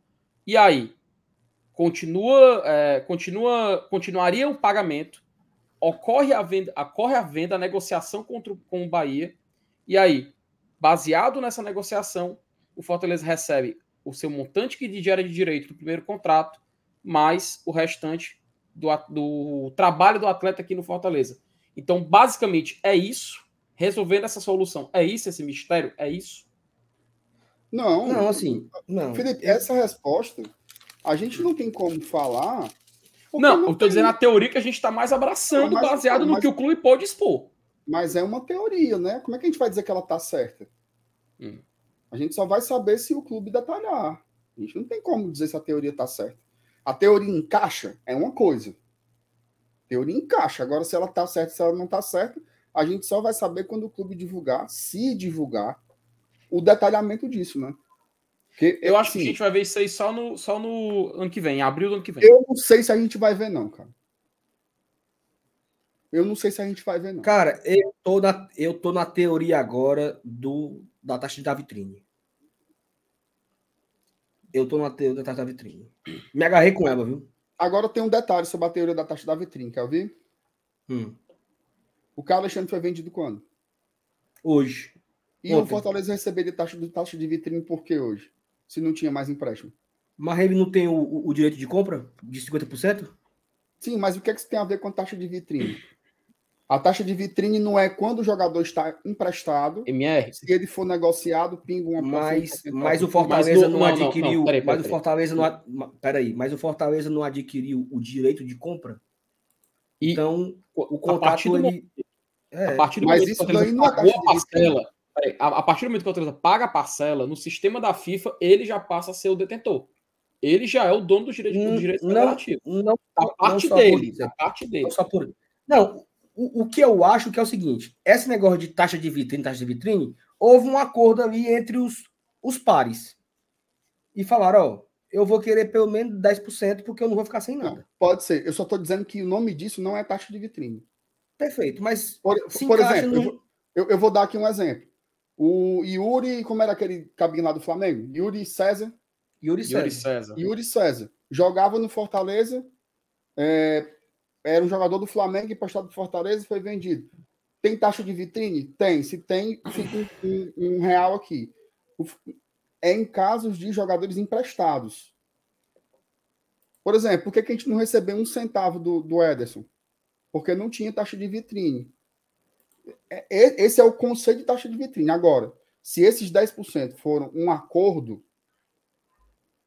[0.47, 0.95] E aí,
[1.73, 5.23] continua, é, continua, continuaria o pagamento.
[5.79, 9.35] Ocorre a venda, ocorre a venda, a negociação contra, com o Bahia.
[9.87, 10.33] E aí,
[10.79, 12.37] baseado nessa negociação,
[12.75, 16.61] o Fortaleza recebe o seu montante que gera de direito do primeiro contrato,
[17.03, 18.41] mais o restante
[18.73, 21.39] do, do trabalho do atleta aqui no Fortaleza.
[21.75, 23.43] Então, basicamente, é isso.
[23.75, 24.89] Resolvendo essa solução.
[24.93, 25.93] É isso esse mistério?
[25.97, 26.45] É isso?
[27.71, 28.07] Não.
[28.07, 28.69] Não, assim.
[28.87, 29.15] Não.
[29.15, 30.43] Felipe, essa resposta,
[31.03, 32.71] a gente não tem como falar.
[33.33, 35.89] Não, não, eu estou dizendo a teoria que a gente está mais abraçando, não, mas,
[35.89, 37.49] baseado mas, no que o clube pode expor.
[37.85, 39.19] Mas é uma teoria, né?
[39.19, 40.67] Como é que a gente vai dizer que ela está certa?
[41.39, 41.59] Hum.
[42.11, 44.23] A gente só vai saber se o clube detalhar.
[44.55, 46.37] A gente não tem como dizer se a teoria está certa.
[46.85, 48.69] A teoria encaixa é uma coisa.
[49.85, 50.61] A teoria encaixa.
[50.63, 52.39] Agora, se ela está certa, se ela não está certa,
[52.73, 55.81] a gente só vai saber quando o clube divulgar, se divulgar,
[56.49, 57.73] o detalhamento disso, né?
[58.53, 61.11] Porque, eu acho assim, que a gente vai ver isso aí só no, só no
[61.15, 62.23] ano que vem, em abril do ano que vem.
[62.23, 63.89] Eu não sei se a gente vai ver, não, cara.
[66.11, 67.23] Eu não sei se a gente vai ver, não.
[67.23, 72.05] Cara, eu tô na, eu tô na teoria agora do, da taxa da vitrine.
[74.53, 75.91] Eu tô na teoria da taxa da vitrine.
[76.31, 77.27] Me agarrei com ela, viu?
[77.57, 80.15] Agora tem um detalhe sobre a teoria da taxa da vitrine, quer ouvir?
[80.87, 81.15] Hum.
[82.15, 83.43] O Carlos Alexandre foi vendido quando?
[84.43, 84.93] Hoje.
[85.43, 85.63] E Ontem.
[85.63, 88.32] o Fortaleza receberia taxa de, taxa de vitrine por que hoje?
[88.73, 89.71] Se não tinha mais empréstimo.
[90.17, 93.07] Mas ele não tem o, o direito de compra de 50%?
[93.79, 95.77] Sim, mas o que, é que isso tem a ver com taxa de vitrine?
[96.67, 99.83] A taxa de vitrine não é quando o jogador está emprestado.
[99.85, 100.33] MR.
[100.33, 104.39] Se ele for negociado, pinga uma Mas, mas o Fortaleza não, não, adquiriu.
[104.39, 105.89] Não, peraí, peraí, mas o Fortaleza não.
[106.01, 108.99] Peraí, mas o Fortaleza não adquiriu o direito de compra.
[110.01, 111.85] E então, o contrato ele.
[112.49, 115.47] É, a partir do mas momento isso que não é pagou a parcela, peraí, a,
[115.47, 118.65] a, partir do momento que o Fortaleza paga a parcela, no sistema da FIFA, ele
[118.65, 119.87] já passa a ser o detentor.
[120.41, 124.13] Ele já é o dono do direito, do direito não, não, a parte dele.
[124.21, 124.83] A parte dele.
[124.83, 125.33] Não, só por...
[125.65, 126.05] não
[126.35, 129.43] o, o que eu acho que é o seguinte: esse negócio de taxa de vitrine,
[129.43, 132.09] taxa de vitrine, houve um acordo ali entre os,
[132.41, 133.15] os pares.
[134.15, 137.57] E falaram, ó, eu vou querer pelo menos 10% porque eu não vou ficar sem
[137.57, 137.77] nada.
[137.77, 138.45] Não, pode ser.
[138.45, 140.85] Eu só estou dizendo que o nome disso não é taxa de vitrine.
[141.37, 142.17] Perfeito, mas.
[142.17, 142.35] Por,
[142.67, 143.15] por exemplo, no...
[143.15, 143.43] eu, vou,
[143.75, 144.87] eu, eu, vou dar aqui um exemplo.
[145.37, 148.15] O Yuri, como era aquele cabinho lá do Flamengo?
[148.15, 148.93] Yuri César.
[149.41, 149.79] Yuri César.
[149.79, 150.35] Yuri César.
[150.37, 151.11] Yuri César.
[151.29, 152.65] Jogava no Fortaleza,
[153.35, 153.91] é,
[154.43, 157.09] era um jogador do Flamengo emprestado do Fortaleza e foi vendido.
[157.61, 158.65] Tem taxa de vitrine?
[158.65, 159.01] Tem.
[159.01, 161.53] Se tem, fica um, um, um real aqui.
[162.81, 165.13] É em casos de jogadores emprestados.
[166.83, 169.63] Por exemplo, por que, que a gente não recebeu um centavo do, do Ederson?
[170.31, 171.89] Porque não tinha taxa de vitrine.
[173.09, 175.09] É, é, esse é o conceito de taxa de vitrine.
[175.09, 178.23] Agora, se esses 10% foram um acordo,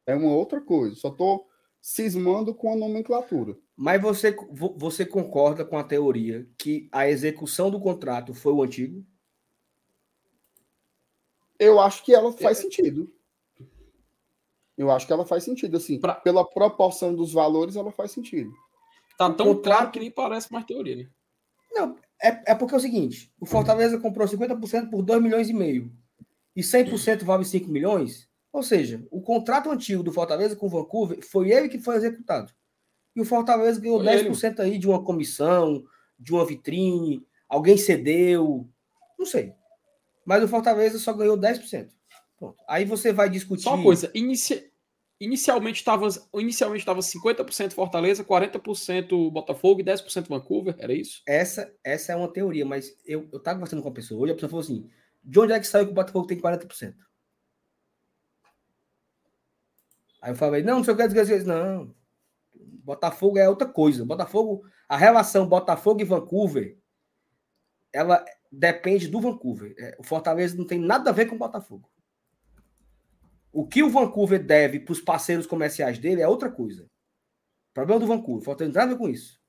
[0.07, 0.95] é uma outra coisa.
[0.97, 1.49] Só estou
[1.81, 3.57] cismando com a nomenclatura.
[3.77, 4.35] Mas você,
[4.77, 9.05] você concorda com a teoria que a execução do contrato foi o antigo?
[11.59, 13.13] Eu acho que ela faz sentido.
[14.77, 15.99] Eu acho que ela faz sentido, assim.
[15.99, 16.15] Pra...
[16.15, 18.53] Pela proporção dos valores, ela faz sentido.
[19.17, 19.63] Tá tão contrato...
[19.63, 21.11] claro que nem parece mais teoria, né?
[21.73, 25.53] Não, é, é porque é o seguinte: o Fortaleza comprou 50% por 2 milhões e
[25.53, 25.93] meio.
[26.55, 28.29] E 100% vale 5 milhões.
[28.53, 32.53] Ou seja, o contrato antigo do Fortaleza com o Vancouver foi ele que foi executado.
[33.15, 34.63] E o Fortaleza ganhou Foi 10% ele.
[34.63, 35.85] aí de uma comissão,
[36.19, 38.67] de uma vitrine, alguém cedeu,
[39.19, 39.53] não sei.
[40.25, 41.89] Mas o Fortaleza só ganhou 10%.
[42.39, 42.57] Pronto.
[42.69, 43.63] Aí você vai discutir.
[43.63, 44.71] Só uma coisa, inici...
[45.21, 51.23] inicialmente estava inicialmente tava 50% Fortaleza, 40% Botafogo e 10% Vancouver, era isso?
[51.27, 54.51] Essa, essa é uma teoria, mas eu, eu conversando com uma pessoa hoje, a pessoa
[54.51, 54.89] falou assim:
[55.25, 56.95] de onde é que saiu que o Botafogo tem 40%?
[60.23, 61.45] Aí eu falei, não, não sei o que dizer.
[61.45, 61.95] Não,
[62.55, 64.05] Botafogo é outra coisa.
[64.05, 66.79] Botafogo, a relação Botafogo e Vancouver,
[67.93, 69.75] ela depende do Vancouver.
[69.79, 71.89] É, o Fortaleza não tem nada a ver com o Botafogo.
[73.57, 76.85] O que o Vancouver deve para os parceiros comerciais dele é outra coisa.
[76.85, 79.41] O problema do Vancouver, Fortaleza não tem nada com isso.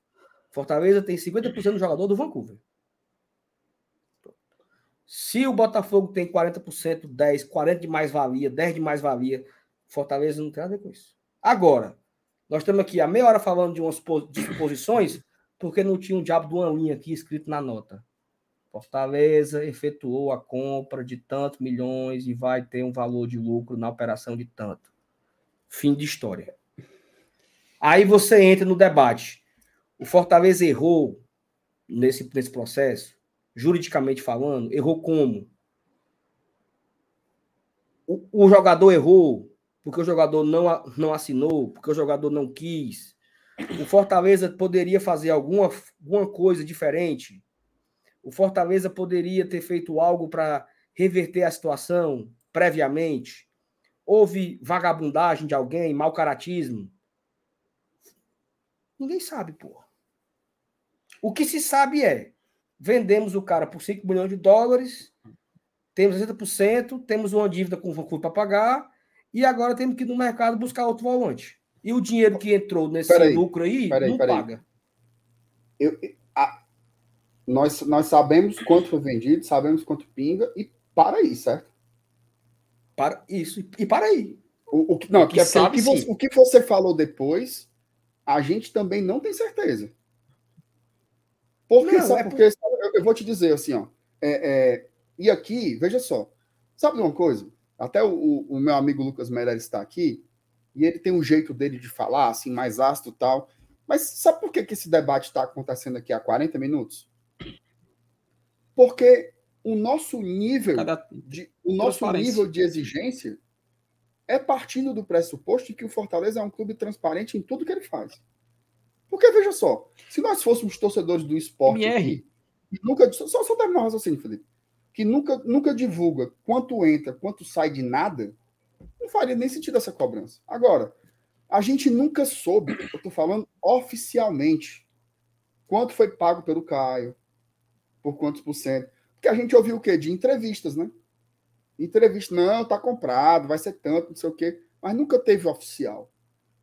[0.50, 2.56] Fortaleza tem 50% do jogador do Vancouver.
[5.04, 9.44] Se o Botafogo tem 40%, 10, 40 de mais-valia, 10 de mais-valia,
[9.86, 11.14] Fortaleza não tem nada a ver com isso.
[11.42, 11.94] Agora,
[12.48, 15.22] nós estamos aqui a meia hora falando de umas disposições,
[15.58, 18.02] porque não tinha um diabo de uma linha aqui escrito na nota.
[18.70, 23.88] Fortaleza efetuou a compra de tantos milhões e vai ter um valor de lucro na
[23.88, 24.92] operação de tanto.
[25.68, 26.54] Fim de história.
[27.80, 29.42] Aí você entra no debate.
[29.98, 31.22] O Fortaleza errou
[31.88, 33.16] nesse, nesse processo,
[33.54, 35.48] juridicamente falando, errou como?
[38.06, 39.50] O, o jogador errou
[39.82, 43.16] porque o jogador não, não assinou, porque o jogador não quis.
[43.80, 47.42] O Fortaleza poderia fazer alguma, alguma coisa diferente.
[48.28, 53.48] O Fortaleza poderia ter feito algo para reverter a situação previamente.
[54.04, 56.92] Houve vagabundagem de alguém, mau caratismo.
[58.98, 59.86] Ninguém sabe, porra.
[61.22, 62.34] O que se sabe é:
[62.78, 65.10] vendemos o cara por 5 milhões de dólares,
[65.94, 68.90] temos 60%, temos uma dívida com o para pagar,
[69.32, 71.58] e agora temos que ir no mercado buscar outro volante.
[71.82, 74.36] E o dinheiro que entrou nesse peraí, lucro aí peraí, não peraí.
[74.36, 74.66] paga.
[75.80, 75.98] Eu,
[77.48, 81.72] nós, nós sabemos quanto foi vendido, sabemos quanto pinga, e para aí, certo?
[82.94, 84.38] Para isso, e para aí.
[84.66, 86.94] O, o que, não, o que, é sabe, o, que você, o que você falou
[86.94, 87.66] depois,
[88.26, 89.90] a gente também não tem certeza.
[91.66, 92.96] Porque, não, sabe, é porque por...
[92.96, 93.86] eu vou te dizer assim, ó.
[94.20, 94.88] É, é,
[95.18, 96.30] e aqui, veja só.
[96.76, 97.48] Sabe uma coisa?
[97.78, 100.22] Até o, o meu amigo Lucas Meirelles está aqui,
[100.74, 103.48] e ele tem um jeito dele de falar, assim, mais ácido e tal.
[103.86, 107.08] Mas sabe por que, que esse debate está acontecendo aqui há 40 minutos?
[108.78, 110.76] Porque o nosso nível
[111.10, 113.36] de, o nosso nível de exigência
[114.28, 117.72] é partindo do pressuposto de que o Fortaleza é um clube transparente em tudo que
[117.72, 118.22] ele faz.
[119.10, 121.84] Porque, veja só, se nós fôssemos torcedores do esporte.
[121.86, 122.24] Aqui,
[122.84, 124.46] nunca, só, só terminar o raciocínio, Felipe.
[124.94, 128.32] Que nunca, nunca divulga quanto entra, quanto sai de nada,
[129.00, 130.40] não faria nem sentido essa cobrança.
[130.46, 130.94] Agora,
[131.48, 134.86] a gente nunca soube, eu estou falando oficialmente,
[135.66, 137.16] quanto foi pago pelo Caio,
[138.02, 138.90] por quantos por cento.
[139.14, 139.96] Porque a gente ouviu o quê?
[139.96, 140.90] De entrevistas, né?
[141.78, 146.12] Entrevista, não, tá comprado, vai ser tanto, não sei o quê, mas nunca teve oficial.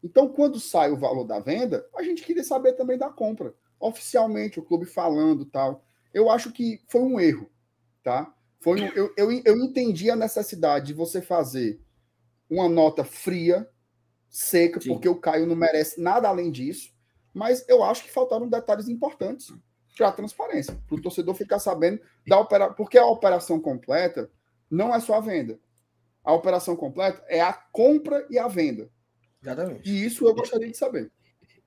[0.04, 3.56] Então, quando sai o valor da venda, a gente queria saber também da compra.
[3.80, 5.84] Oficialmente, o clube falando tal.
[6.14, 7.50] Eu acho que foi um erro,
[8.04, 8.34] tá?
[8.60, 11.82] Foi um, eu, eu, eu entendi a necessidade de você fazer
[12.50, 13.70] uma nota fria,
[14.30, 14.90] seca, Sim.
[14.90, 16.94] porque o Caio não merece nada além disso.
[17.34, 19.52] Mas eu acho que faltaram detalhes importantes
[20.04, 22.76] a transparência, para o torcedor ficar sabendo da operação.
[22.76, 24.30] Porque a operação completa
[24.70, 25.60] não é só a venda.
[26.24, 28.90] A operação completa é a compra e a venda.
[29.42, 29.90] Exatamente.
[29.90, 31.12] E isso eu gostaria de saber.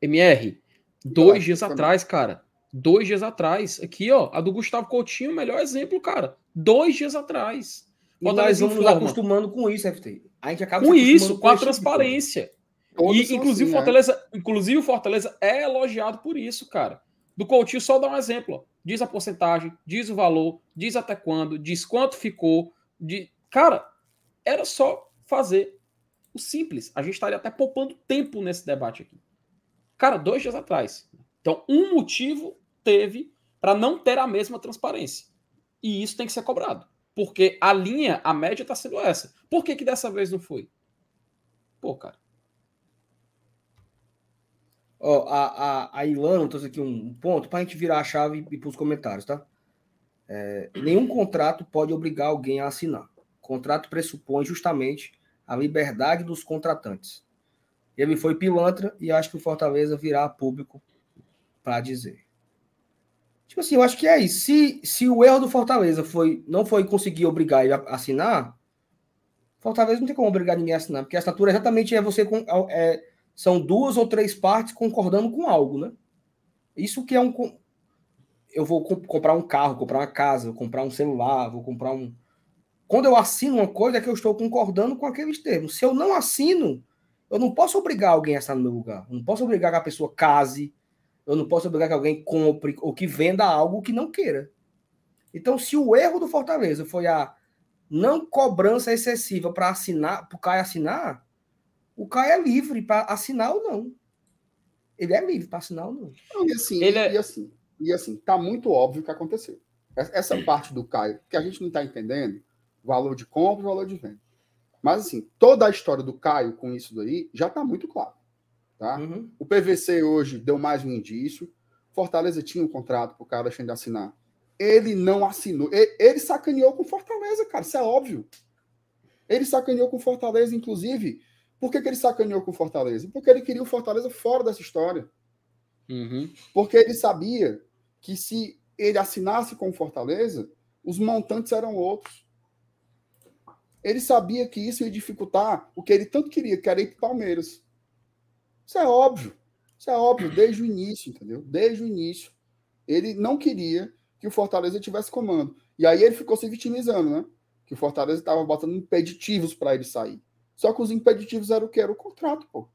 [0.03, 0.61] MR,
[1.05, 2.43] dois dias atrás, cara.
[2.73, 3.81] Dois dias atrás.
[3.83, 6.37] Aqui, ó, a do Gustavo Coutinho, melhor exemplo, cara.
[6.55, 7.87] Dois dias atrás.
[8.21, 10.23] E nós vamos nos acostumando com isso, FT.
[10.43, 12.51] A gente acaba Com isso, com a transparência.
[12.99, 14.39] E, inclusive, assim, Fortaleza, né?
[14.41, 17.01] inclusive, o Fortaleza é elogiado por isso, cara.
[17.39, 18.57] Do Coutinho, só dá um exemplo.
[18.57, 18.65] Ó.
[18.85, 22.75] Diz a porcentagem, diz o valor, diz até quando, diz quanto ficou.
[22.99, 23.31] De...
[23.49, 23.89] Cara,
[24.45, 25.79] era só fazer
[26.35, 26.91] o simples.
[26.97, 29.21] A gente estaria até poupando tempo nesse debate aqui.
[29.97, 31.09] Cara, dois dias atrás.
[31.41, 35.29] Então, um motivo teve para não ter a mesma transparência.
[35.81, 36.89] E isso tem que ser cobrado.
[37.15, 39.33] Porque a linha, a média está sendo essa.
[39.49, 40.69] Por que, que dessa vez não foi?
[41.81, 42.19] Pô, cara.
[45.01, 48.47] Ó, a, a, a Ilana trouxe aqui um ponto para a gente virar a chave
[48.51, 49.45] e ir para os comentários, tá?
[50.29, 53.09] É, nenhum contrato pode obrigar alguém a assinar.
[53.41, 55.13] O contrato pressupõe justamente
[55.47, 57.25] a liberdade dos contratantes.
[57.97, 60.83] Ele foi pilantra e acho que o Fortaleza virá público
[61.63, 62.21] para dizer.
[63.47, 64.41] Tipo assim, eu acho que é isso.
[64.41, 68.57] Se, se o erro do Fortaleza foi não foi conseguir obrigar ele a assinar,
[69.59, 72.45] Fortaleza não tem como obrigar ninguém a assinar, porque a assinatura exatamente é você com,
[72.69, 73.03] é,
[73.39, 75.93] são duas ou três partes concordando com algo, né?
[76.77, 77.33] Isso que é um
[78.53, 82.13] eu vou comp comprar um carro, comprar uma casa, comprar um celular, vou comprar um
[82.89, 85.79] quando eu assino uma coisa é que eu estou concordando com aqueles termos.
[85.79, 86.83] Se eu não assino,
[87.31, 89.07] eu não posso obrigar alguém a estar no meu lugar.
[89.09, 90.75] Eu não posso obrigar que a pessoa case.
[91.25, 94.51] Eu não posso obrigar que alguém compre ou que venda algo que não queira.
[95.33, 97.33] Então, se o erro do Fortaleza foi a
[97.89, 101.25] não cobrança excessiva para assinar, para o Caio assinar,
[101.99, 103.93] o Caio é livre para assinar ou não.
[104.97, 106.13] Ele é livre para assinar ou não.
[106.47, 107.13] E assim, Ele é...
[107.13, 109.61] e assim, e assim, tá muito óbvio o que aconteceu.
[109.97, 112.41] Essa parte do Caio, que a gente não está entendendo,
[112.85, 114.21] valor de compra e valor de venda.
[114.81, 118.15] Mas, assim, toda a história do Caio com isso daí já está muito claro.
[118.79, 118.97] Tá?
[118.97, 119.29] Uhum.
[119.37, 121.53] O PVC hoje deu mais um indício.
[121.91, 124.17] Fortaleza tinha um contrato para o cara deixando de assinar.
[124.57, 125.69] Ele não assinou.
[125.73, 127.65] Ele, ele sacaneou com Fortaleza, cara.
[127.65, 128.25] Isso é óbvio.
[129.29, 131.21] Ele sacaneou com Fortaleza, inclusive.
[131.61, 133.09] Por que, que ele sacaneou com Fortaleza?
[133.13, 135.09] Porque ele queria o Fortaleza fora dessa história.
[135.89, 136.33] Uhum.
[136.55, 137.61] Porque ele sabia
[138.01, 140.49] que se ele assinasse com Fortaleza,
[140.85, 142.27] os montantes eram outros.
[143.83, 147.09] Ele sabia que isso ia dificultar o que ele tanto queria, que era ir para
[147.09, 147.63] Palmeiras.
[148.67, 149.37] Isso é óbvio.
[149.79, 151.43] Isso é óbvio desde o início, entendeu?
[151.43, 152.33] Desde o início.
[152.87, 155.57] Ele não queria que o Fortaleza tivesse comando.
[155.79, 157.25] E aí ele ficou se vitimizando, né?
[157.65, 160.21] Que o Fortaleza estava botando impeditivos para ele sair.
[160.59, 161.81] Só que os impeditivos eram o quê?
[161.81, 162.69] Era o contrato, pô.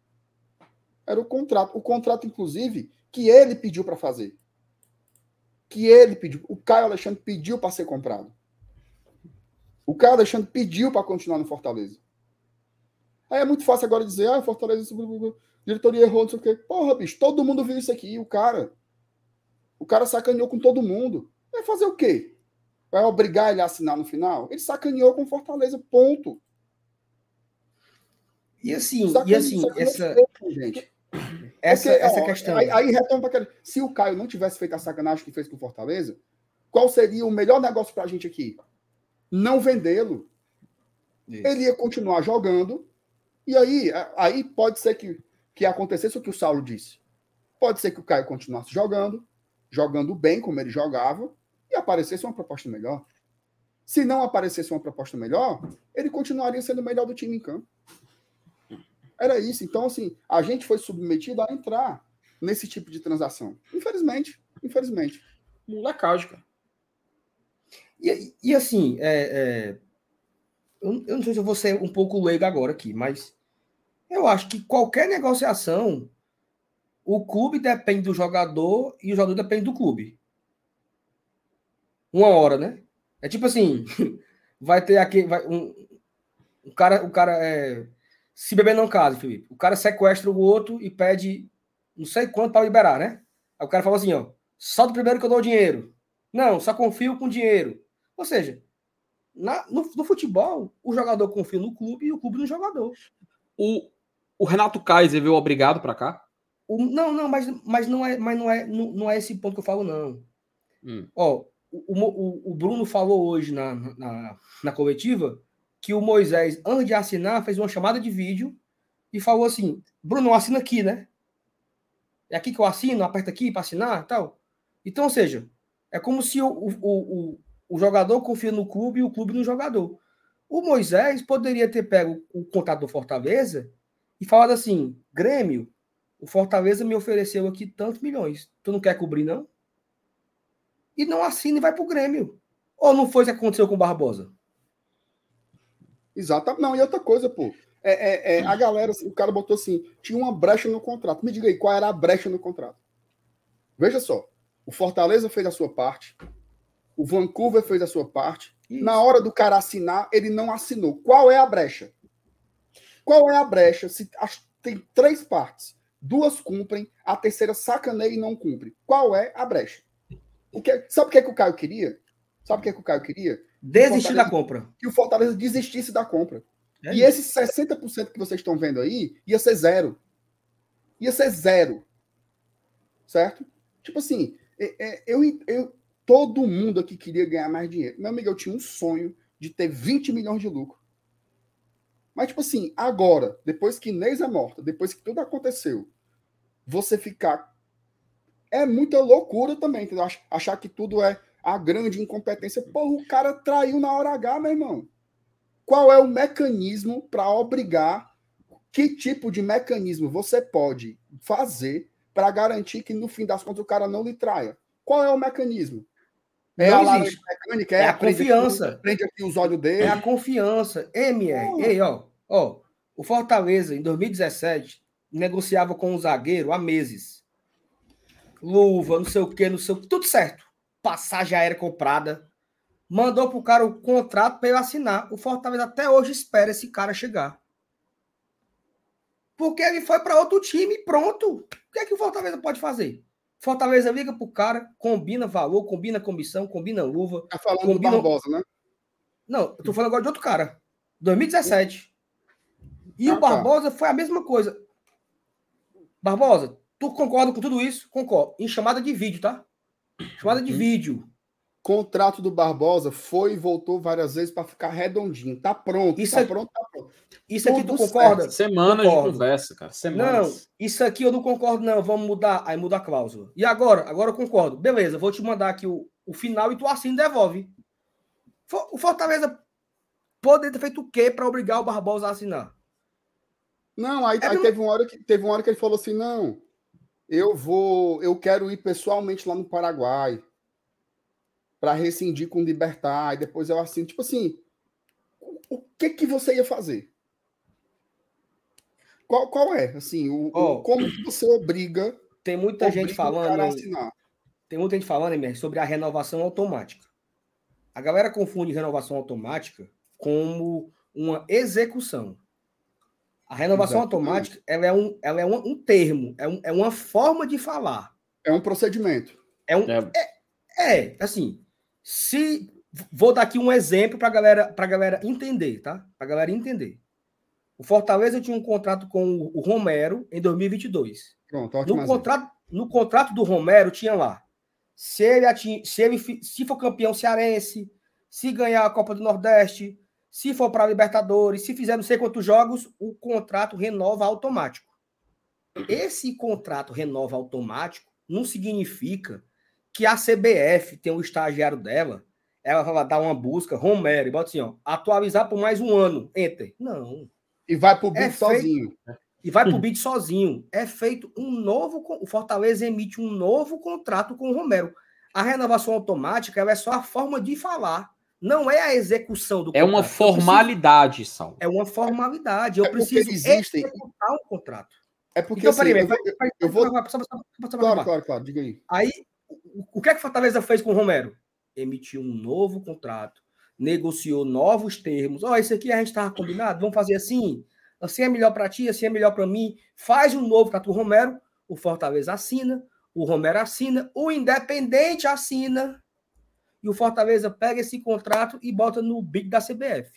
[1.06, 1.78] Era o contrato.
[1.78, 4.38] O contrato, inclusive, que ele pediu para fazer.
[5.68, 6.46] Que ele pediu.
[6.48, 8.34] O Caio Alexandre pediu para ser comprado.
[9.86, 12.00] O Caio Alexandre pediu para continuar no Fortaleza.
[13.30, 14.96] Aí é muito fácil agora dizer, ah, Fortaleza,
[15.66, 16.56] diretoria errou, não sei o quê.
[16.56, 18.18] Porra, bicho, todo mundo viu isso aqui.
[18.18, 18.72] O cara.
[19.78, 21.30] O cara sacaneou com todo mundo.
[21.52, 22.38] Vai fazer o quê?
[22.90, 24.48] Vai obrigar ele a assinar no final?
[24.50, 26.42] Ele sacaneou com Fortaleza, ponto.
[28.64, 30.16] E assim, e assim essa,
[30.50, 30.92] gente.
[31.62, 32.58] essa, Porque, essa ó, questão.
[32.58, 35.58] Aí, aí retorna para Se o Caio não tivesse feito a sacanagem que fez com
[35.58, 36.18] Fortaleza,
[36.72, 38.58] qual seria o melhor negócio para a gente aqui?
[39.30, 40.30] Não vendê-lo.
[41.28, 42.88] Ele ia continuar jogando.
[43.46, 45.22] E aí, aí pode ser que,
[45.54, 47.00] que acontecesse o que o Saulo disse.
[47.60, 49.26] Pode ser que o Caio continuasse jogando,
[49.70, 51.32] jogando bem como ele jogava,
[51.70, 53.06] e aparecesse uma proposta melhor.
[53.86, 55.62] Se não aparecesse uma proposta melhor,
[55.94, 57.68] ele continuaria sendo o melhor do time em campo.
[59.24, 59.64] Era isso.
[59.64, 62.06] Então, assim, a gente foi submetido a entrar
[62.42, 63.58] nesse tipo de transação.
[63.74, 64.40] Infelizmente.
[64.62, 65.22] Infelizmente.
[65.68, 66.44] Molecagem, cara.
[68.00, 69.80] E, e assim, é, é,
[70.82, 73.34] eu, eu não sei se eu vou ser um pouco leigo agora aqui, mas
[74.10, 76.10] eu acho que qualquer negociação,
[77.06, 80.20] o clube depende do jogador e o jogador depende do clube
[82.14, 82.80] uma hora, né?
[83.22, 83.86] É tipo assim,
[84.62, 85.74] vai ter aqui, vai, um,
[86.64, 87.88] o cara, o cara é,
[88.34, 89.48] se beber não casa, Felipe.
[89.50, 91.50] O cara sequestra o outro e pede
[91.96, 93.22] não sei quanto para liberar, né?
[93.60, 95.94] Aí o cara fala assim, ó, só do primeiro que eu dou o dinheiro.
[96.32, 97.80] Não, só confio com dinheiro.
[98.18, 98.62] Ou seja,
[99.36, 102.94] na, no, no, futebol, o jogador confia no clube e o clube no jogador.
[103.58, 103.90] O,
[104.40, 106.26] o Renato Kaiser veio obrigado para cá?
[106.68, 109.54] O, não, não, mas, mas, não é, mas não, é, não, não é esse ponto
[109.54, 110.24] que eu falo, não.
[110.84, 111.08] Hum.
[111.16, 115.40] Ó, o, o, o Bruno falou hoje na, na, na coletiva
[115.84, 118.58] que o Moisés, antes de assinar, fez uma chamada de vídeo
[119.12, 121.08] e falou assim: Bruno, assina aqui, né?
[122.32, 124.42] É aqui que eu assino, aperta aqui para assinar tal.
[124.86, 125.48] Então, ou seja,
[125.92, 129.44] é como se o, o, o, o jogador confia no clube e o clube no
[129.44, 130.00] jogador.
[130.50, 133.72] O Moisés poderia ter pego o contato do Fortaleza
[134.20, 135.72] e falado assim: Grêmio,
[136.18, 138.50] o Fortaleza me ofereceu aqui tantos milhões.
[138.64, 139.48] Tu não quer cobrir, não?
[140.96, 142.40] e não assina e vai para o Grêmio.
[142.78, 144.32] Ou não foi isso que aconteceu com o Barbosa?
[146.16, 146.56] Exato.
[146.60, 147.54] Não, e outra coisa, pô.
[147.84, 151.26] É, é, é, a galera, o cara botou assim: tinha uma brecha no contrato.
[151.26, 152.78] Me diga aí, qual era a brecha no contrato?
[153.78, 154.28] Veja só.
[154.66, 156.16] O Fortaleza fez a sua parte.
[156.96, 158.56] O Vancouver fez a sua parte.
[158.70, 158.84] Isso.
[158.84, 160.98] Na hora do cara assinar, ele não assinou.
[161.02, 161.92] Qual é a brecha?
[163.04, 163.90] Qual é a brecha?
[163.90, 164.10] Se
[164.62, 168.76] tem três partes, duas cumprem, a terceira sacaneia e não cumpre.
[168.86, 169.82] Qual é a brecha?
[170.54, 172.00] O que, sabe o que, é que o Caio queria?
[172.46, 173.42] Sabe o que, é que o Caio queria?
[173.66, 174.68] Desistir da compra.
[174.78, 176.44] Que o Fortaleza desistisse da compra.
[176.86, 179.98] É e esses 60% que vocês estão vendo aí ia ser zero.
[181.00, 181.86] Ia ser zero.
[183.08, 183.46] Certo?
[183.82, 185.74] Tipo assim, é, é, eu, eu,
[186.06, 187.96] todo mundo aqui queria ganhar mais dinheiro.
[187.98, 190.78] Meu amigo, eu tinha um sonho de ter 20 milhões de lucro.
[192.14, 195.90] Mas, tipo assim, agora, depois que Inês é morta, depois que tudo aconteceu,
[196.68, 197.54] você ficar
[198.52, 200.06] é muita loucura também, entendeu?
[200.30, 202.62] Achar que tudo é a grande incompetência.
[202.62, 204.88] Porra, o cara traiu na hora H, meu irmão.
[205.66, 208.14] Qual é o mecanismo para obrigar?
[208.72, 213.66] Que tipo de mecanismo você pode fazer para garantir que no fim das contas o
[213.66, 214.58] cara não lhe traia?
[214.84, 215.86] Qual é o mecanismo?
[216.58, 218.70] É a mecânica, é, é a confiança.
[218.70, 219.84] Aqui, prende aqui os olhos dele.
[219.84, 220.90] É a confiança.
[220.94, 221.62] MR, oh.
[221.62, 222.62] ei, ó, ó,
[222.96, 227.24] o Fortaleza em 2017 negociava com o zagueiro há meses
[228.44, 230.43] luva, não sei o que, não sei o que, tudo certo.
[230.84, 232.30] Passagem aérea comprada.
[232.88, 235.12] Mandou pro cara o contrato para ele assinar.
[235.12, 237.42] O Fortaleza até hoje espera esse cara chegar.
[239.36, 241.38] Porque ele foi para outro time pronto.
[241.38, 243.04] O que é que o Fortaleza pode fazer?
[243.40, 247.28] Fortaleza liga pro cara, combina valor, combina comissão, combina luva.
[247.30, 247.92] Tá falando combina...
[247.92, 248.44] do Barbosa, né?
[249.28, 250.62] Não, eu tô falando agora de outro cara.
[251.02, 251.94] 2017.
[252.98, 253.30] E ah, o tá.
[253.30, 253.78] Barbosa tá.
[253.78, 254.58] foi a mesma coisa.
[256.02, 257.90] Barbosa, tu concorda com tudo isso?
[257.90, 258.36] Concordo.
[258.40, 259.44] Em chamada de vídeo, tá?
[260.20, 260.58] Chamada de uhum.
[260.58, 261.10] vídeo.
[261.62, 265.40] Contrato do Barbosa foi e voltou várias vezes para ficar redondinho.
[265.40, 266.92] Tá pronto, isso tá aqui, pronto, tá pronto.
[267.30, 268.30] Isso aqui tu concorda?
[268.30, 269.72] Semana de conversa, cara.
[269.72, 270.28] Semanas.
[270.28, 271.82] Não, isso aqui eu não concordo, não.
[271.82, 272.44] Vamos mudar.
[272.46, 273.32] Aí muda a cláusula.
[273.34, 273.90] E agora?
[273.90, 274.58] Agora eu concordo.
[274.58, 277.50] Beleza, vou te mandar aqui o, o final e tu assina e devolve.
[278.72, 279.40] O Fortaleza
[280.22, 282.54] poderia ter feito o quê para obrigar o Barbosa a assinar?
[283.76, 285.94] Não, aí, é aí teve, uma hora que, teve uma hora que ele falou assim:
[285.94, 286.42] não,
[287.14, 290.22] eu vou, eu quero ir pessoalmente lá no Paraguai
[291.60, 293.86] para rescindir com Libertar, e depois eu assino.
[293.86, 294.40] Tipo assim,
[295.48, 296.92] o, que que você ia fazer?
[299.08, 299.66] Qual, qual é?
[299.78, 301.96] Assim, o, oh, o como você obriga.
[302.24, 303.56] Tem muita obriga gente falando.
[304.50, 306.88] Tem muita gente falando, Emer, sobre a renovação automática.
[307.76, 312.18] A galera confunde renovação automática como uma execução.
[313.34, 314.08] A renovação Exatamente.
[314.08, 317.40] automática ela é, um, ela é um, um termo, é, um, é uma forma de
[317.40, 317.92] falar.
[318.24, 319.18] É um procedimento.
[319.48, 319.70] É um.
[319.70, 319.90] É,
[320.60, 321.44] é, é assim,
[321.82, 322.48] se
[322.92, 325.84] vou dar aqui um exemplo para galera para galera entender, tá?
[325.98, 326.80] Para galera entender.
[327.58, 331.16] O Fortaleza tinha um contrato com o Romero em 2022.
[331.28, 334.24] Pronto, ótimo no contrato no contrato do Romero tinha lá
[334.76, 337.72] se ele ating, se ele se for campeão cearense,
[338.10, 339.80] se ganhar a Copa do Nordeste,
[340.14, 344.72] se for para a Libertadores, se fizer não sei quantos jogos, o contrato renova automático.
[345.68, 349.24] Esse contrato renova automático não significa
[349.74, 352.06] que a CBF tem um estagiário dela,
[352.44, 356.12] ela vai dar uma busca, Romero, e bota assim, ó, atualizar por mais um ano,
[356.16, 356.54] enter.
[356.60, 357.10] Não.
[357.48, 358.70] E vai pro bid é sozinho.
[358.86, 360.48] Feito, e vai pro bid sozinho.
[360.52, 364.72] É feito um novo, o Fortaleza emite um novo contrato com o Romero.
[365.12, 367.93] A renovação automática é só a forma de falar.
[368.24, 371.38] Não é a execução do É uma formalidade, preciso, Sal.
[371.42, 372.62] É uma formalidade.
[372.62, 373.66] Eu é preciso existem...
[373.66, 374.74] executar um contrato.
[375.14, 376.72] É porque então, assim, peraí, eu, eu, eu vou...
[376.72, 378.62] Claro, claro, claro, diga aí.
[378.70, 378.90] Aí
[379.74, 381.14] o que é que Fortaleza fez com o Romero?
[381.54, 383.22] Emitiu um novo contrato,
[383.60, 385.22] negociou novos termos.
[385.22, 387.46] Ó, oh, esse aqui a gente estava combinado, vamos fazer assim.
[387.82, 389.58] Assim é melhor para ti, assim é melhor para mim.
[389.76, 392.66] Faz um novo contrato com o Romero, o Fortaleza assina,
[392.96, 395.83] o Romero assina, o Independente assina,
[396.64, 399.92] e o Fortaleza pega esse contrato e bota no big da CBF.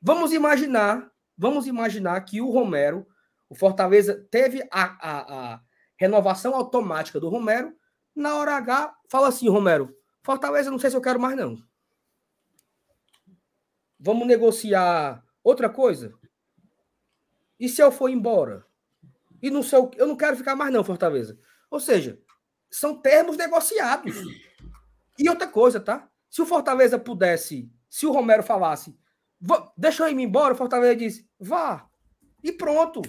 [0.00, 3.06] Vamos imaginar, vamos imaginar que o Romero,
[3.48, 5.60] o Fortaleza teve a, a, a
[5.98, 7.74] renovação automática do Romero,
[8.14, 11.56] na hora H, fala assim, Romero, Fortaleza, não sei se eu quero mais, não.
[13.98, 16.12] Vamos negociar outra coisa?
[17.58, 18.66] E se eu for embora?
[19.40, 21.38] E não sei, eu não quero ficar mais, não, Fortaleza.
[21.70, 22.20] Ou seja,
[22.70, 24.16] são termos negociados.
[25.18, 26.08] E outra coisa, tá?
[26.28, 28.98] Se o Fortaleza pudesse, se o Romero falasse,
[29.76, 31.88] deixa eu ir embora, o Fortaleza disse, vá.
[32.42, 33.02] E pronto.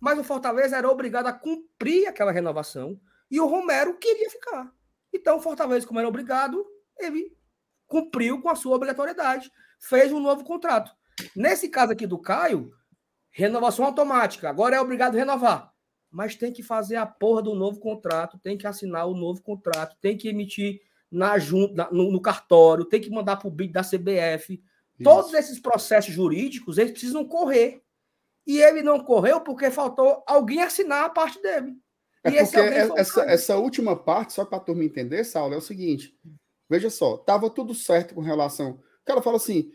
[0.00, 2.98] Mas o Fortaleza era obrigado a cumprir aquela renovação
[3.30, 4.72] e o Romero queria ficar.
[5.12, 6.64] Então, o Fortaleza, como era obrigado,
[6.98, 7.36] ele
[7.86, 9.50] cumpriu com a sua obrigatoriedade,
[9.80, 10.92] fez um novo contrato.
[11.36, 12.70] Nesse caso aqui do Caio,
[13.30, 15.72] renovação automática, agora é obrigado a renovar.
[16.10, 19.96] Mas tem que fazer a porra do novo contrato, tem que assinar o novo contrato,
[20.00, 20.80] tem que emitir
[21.10, 24.54] na, junta, no, no cartório, tem que mandar para o BID da CBF.
[24.54, 24.62] Isso.
[25.02, 27.82] Todos esses processos jurídicos, eles precisam correr.
[28.46, 31.76] E ele não correu porque faltou alguém assinar a parte dele.
[32.22, 36.14] É porque essa, essa última parte, só para a turma entender, Saulo, é o seguinte:
[36.68, 38.72] veja só, estava tudo certo com relação.
[38.72, 39.72] O cara fala assim,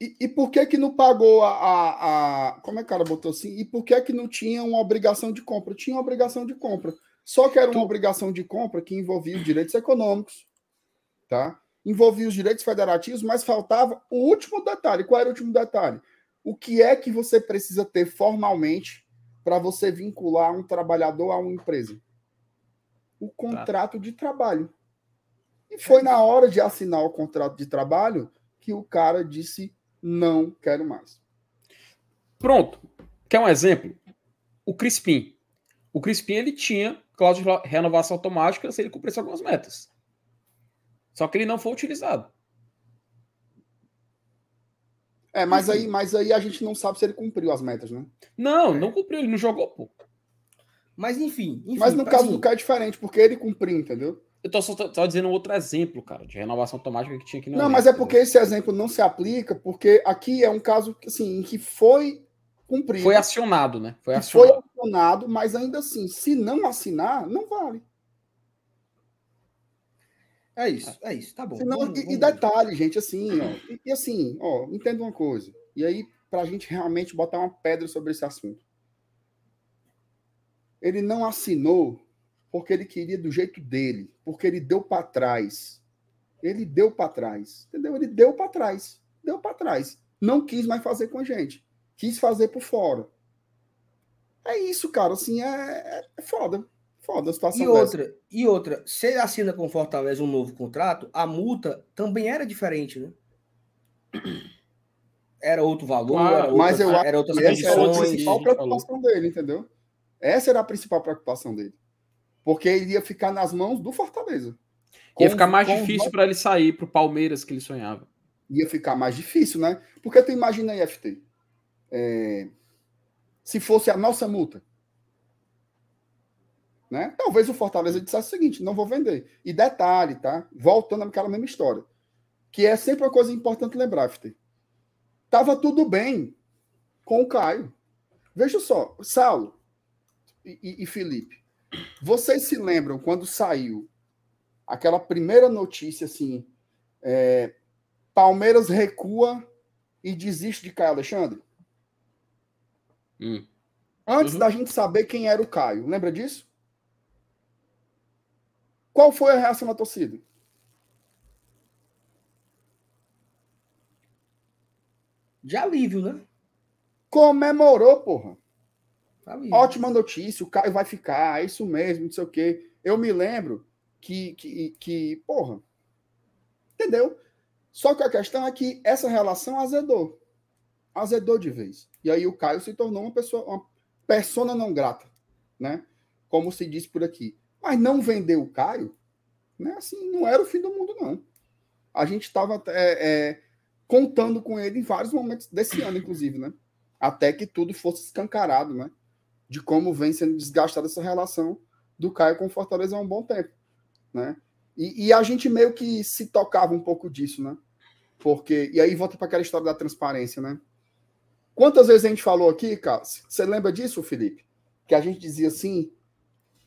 [0.00, 3.04] e, e, por que que não pagou a, a, a, Como é que o cara
[3.04, 3.56] botou assim?
[3.58, 5.74] E por que que não tinha uma obrigação de compra?
[5.74, 6.94] Tinha uma obrigação de compra.
[7.24, 10.46] Só que era uma obrigação de compra que envolvia os direitos econômicos,
[11.28, 11.60] tá?
[11.84, 15.04] Envolvia os direitos federativos, mas faltava o último detalhe.
[15.04, 16.00] Qual era o último detalhe?
[16.42, 19.06] O que é que você precisa ter formalmente
[19.44, 22.00] para você vincular um trabalhador a uma empresa?
[23.18, 23.98] O contrato tá.
[23.98, 24.72] de trabalho.
[25.70, 30.50] E foi na hora de assinar o contrato de trabalho que o cara disse: não
[30.50, 31.20] quero mais.
[32.38, 32.80] Pronto.
[33.28, 33.96] Quer um exemplo?
[34.64, 35.36] O Crispim.
[35.92, 39.88] O Crispim ele tinha cláusula de renovação automática se ele cumprisse algumas metas.
[41.16, 42.30] Só que ele não foi utilizado.
[45.32, 48.04] É, mas aí, mas aí a gente não sabe se ele cumpriu as metas, né?
[48.36, 48.78] Não, é.
[48.78, 49.90] não cumpriu, ele não jogou, pô.
[50.94, 51.62] Mas enfim.
[51.66, 54.22] enfim mas no caso assim, do Caio é diferente, porque ele cumpriu, entendeu?
[54.42, 57.50] Eu tô só tô dizendo um outro exemplo, cara, de renovação automática que tinha aqui
[57.50, 57.56] no.
[57.56, 60.96] Não, evento, mas é porque esse exemplo não se aplica, porque aqui é um caso
[61.06, 62.24] assim, em que foi
[62.66, 63.02] cumprido.
[63.02, 63.96] Foi acionado, né?
[64.02, 64.52] Foi acionado.
[64.52, 67.82] Foi acionado, mas ainda assim, se não assinar, não vale.
[70.56, 71.56] É isso, é isso, tá bom.
[71.56, 72.14] Senão, vamos, e, vamos.
[72.14, 75.54] e, detalhe, gente, assim, ó, e, e, assim, ó, entenda uma coisa.
[75.74, 78.64] E aí, para a gente realmente botar uma pedra sobre esse assunto.
[80.80, 82.00] Ele não assinou
[82.50, 85.82] porque ele queria do jeito dele, porque ele deu para trás.
[86.42, 87.94] Ele deu para trás, entendeu?
[87.96, 89.98] Ele deu para trás, deu para trás.
[90.20, 93.06] Não quis mais fazer com a gente, quis fazer por fora.
[94.46, 95.12] É isso, cara.
[95.12, 96.66] Assim, é, é foda.
[97.06, 97.64] Foda a situação.
[97.64, 98.16] E outra, dessa.
[98.32, 102.98] e outra, se ele assina com Fortaleza um novo contrato, a multa também era diferente,
[102.98, 103.12] né?
[105.38, 107.36] Era outro valor, claro, era outra, mas eu era outras.
[107.36, 109.68] Essa era a principal preocupação dele, entendeu?
[110.18, 111.74] Essa era a principal preocupação dele.
[112.42, 114.58] Porque ele ia ficar nas mãos do Fortaleza.
[115.14, 118.08] Com, ia ficar mais difícil para ele sair para o Palmeiras que ele sonhava.
[118.50, 119.80] Ia ficar mais difícil, né?
[120.02, 121.22] Porque tu imagina aí, FT.
[121.92, 122.48] É...
[123.44, 124.64] Se fosse a nossa multa,
[126.90, 127.14] né?
[127.18, 129.38] Talvez o Fortaleza dissesse o seguinte: não vou vender.
[129.44, 130.48] E detalhe, tá?
[130.52, 131.84] Voltando àquela mesma história.
[132.50, 134.36] Que é sempre uma coisa importante lembrar, FT.
[135.28, 136.34] Tava tudo bem
[137.04, 137.72] com o Caio.
[138.34, 139.58] Veja só, Saulo
[140.44, 141.44] e, e Felipe.
[142.00, 143.88] Vocês se lembram quando saiu
[144.66, 146.46] aquela primeira notícia assim:
[147.02, 147.54] é,
[148.14, 149.46] Palmeiras recua
[150.02, 151.42] e desiste de Caio Alexandre?
[153.20, 153.46] Hum.
[154.06, 154.38] Antes uhum.
[154.38, 156.45] da gente saber quem era o Caio, lembra disso?
[158.96, 160.18] Qual foi a reação da torcida?
[165.44, 166.26] De alívio, né?
[167.10, 168.38] Comemorou, porra.
[169.26, 169.52] Alívio.
[169.52, 172.72] Ótima notícia, o Caio vai ficar, é isso mesmo, não sei o quê.
[172.82, 173.66] Eu me lembro
[174.00, 175.60] que, que, que, porra,
[176.72, 177.20] entendeu?
[177.70, 180.18] Só que a questão é que essa relação azedou.
[180.94, 181.86] Azedou de vez.
[182.02, 183.66] E aí o Caio se tornou uma pessoa, uma
[184.06, 185.06] persona não grata,
[185.60, 185.84] né?
[186.30, 187.38] Como se diz por aqui.
[187.62, 188.94] Mas não vender o Caio,
[189.58, 189.74] né?
[189.76, 191.22] Assim, não era o fim do mundo, não.
[191.92, 193.42] A gente estava é, é,
[193.86, 196.52] contando com ele em vários momentos desse ano, inclusive, né?
[197.00, 198.90] Até que tudo fosse escancarado, né?
[199.48, 201.60] De como vem sendo desgastada essa relação
[201.98, 203.50] do Caio com o Fortaleza há um bom tempo,
[204.12, 204.36] né?
[204.76, 207.56] E, e, a gente meio que se tocava um pouco disso, né?
[208.18, 210.60] Porque, e aí volta para aquela história da transparência, né?
[211.54, 213.02] Quantas vezes a gente falou aqui, cara?
[213.02, 214.44] Você lembra disso, Felipe?
[214.86, 215.90] Que a gente dizia assim,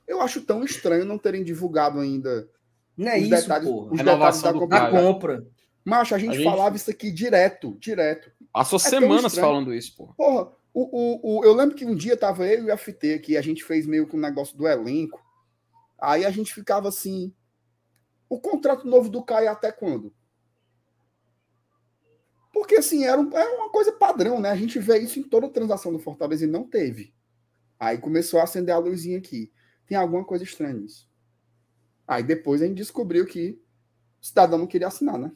[0.10, 2.50] eu acho tão estranho não terem divulgado ainda
[2.98, 3.94] não é os isso, detalhes, porra.
[3.94, 5.48] os detalhes da, da compra.
[5.86, 8.30] Macho, a gente, a gente falava isso aqui direto, direto.
[8.52, 10.14] Passou é semanas falando isso, porra.
[10.16, 13.38] Porra, o, o, o, eu lembro que um dia tava eu e o FT aqui,
[13.38, 15.24] a gente fez meio que um negócio do elenco.
[16.02, 17.34] Aí a gente ficava assim.
[18.28, 20.14] O contrato novo do Caio até quando?
[22.52, 24.50] Porque assim, era, um, era uma coisa padrão, né?
[24.50, 27.14] A gente vê isso em toda transação do Fortaleza e não teve.
[27.80, 29.52] Aí começou a acender a luzinha aqui
[29.90, 31.10] tem alguma coisa estranha nisso.
[32.08, 33.60] Aí depois a gente descobriu que
[34.22, 35.32] o cidadão não queria assinar, né?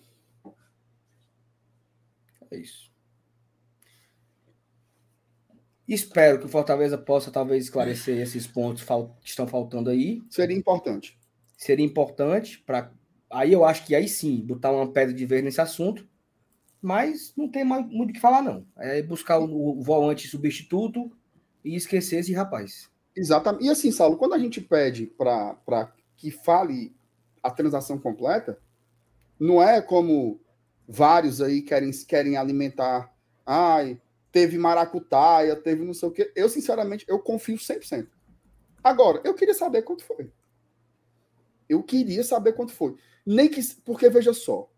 [2.51, 2.93] É isso.
[5.87, 8.83] Espero que o Fortaleza possa talvez esclarecer esses pontos
[9.21, 10.21] que estão faltando aí.
[10.29, 11.19] Seria importante.
[11.57, 12.91] Seria importante para
[13.29, 16.07] aí eu acho que aí sim botar uma pedra de vez nesse assunto,
[16.79, 18.67] mas não tem mais muito o que falar não.
[18.77, 21.11] É buscar o, o volante substituto
[21.65, 22.92] e esquecer esse rapaz.
[23.15, 23.65] Exatamente.
[23.65, 26.95] E assim, Saulo, quando a gente pede para que fale
[27.41, 28.59] a transação completa,
[29.39, 30.39] não é como
[30.87, 33.13] vários aí querem, querem alimentar.
[33.45, 33.99] Ai,
[34.31, 36.31] teve maracutaia, teve não sei o quê.
[36.35, 38.07] Eu, sinceramente, eu confio 100%.
[38.83, 40.31] Agora, eu queria saber quanto foi.
[41.69, 42.95] Eu queria saber quanto foi.
[43.25, 43.61] Nem que.
[43.85, 44.69] Porque, veja só.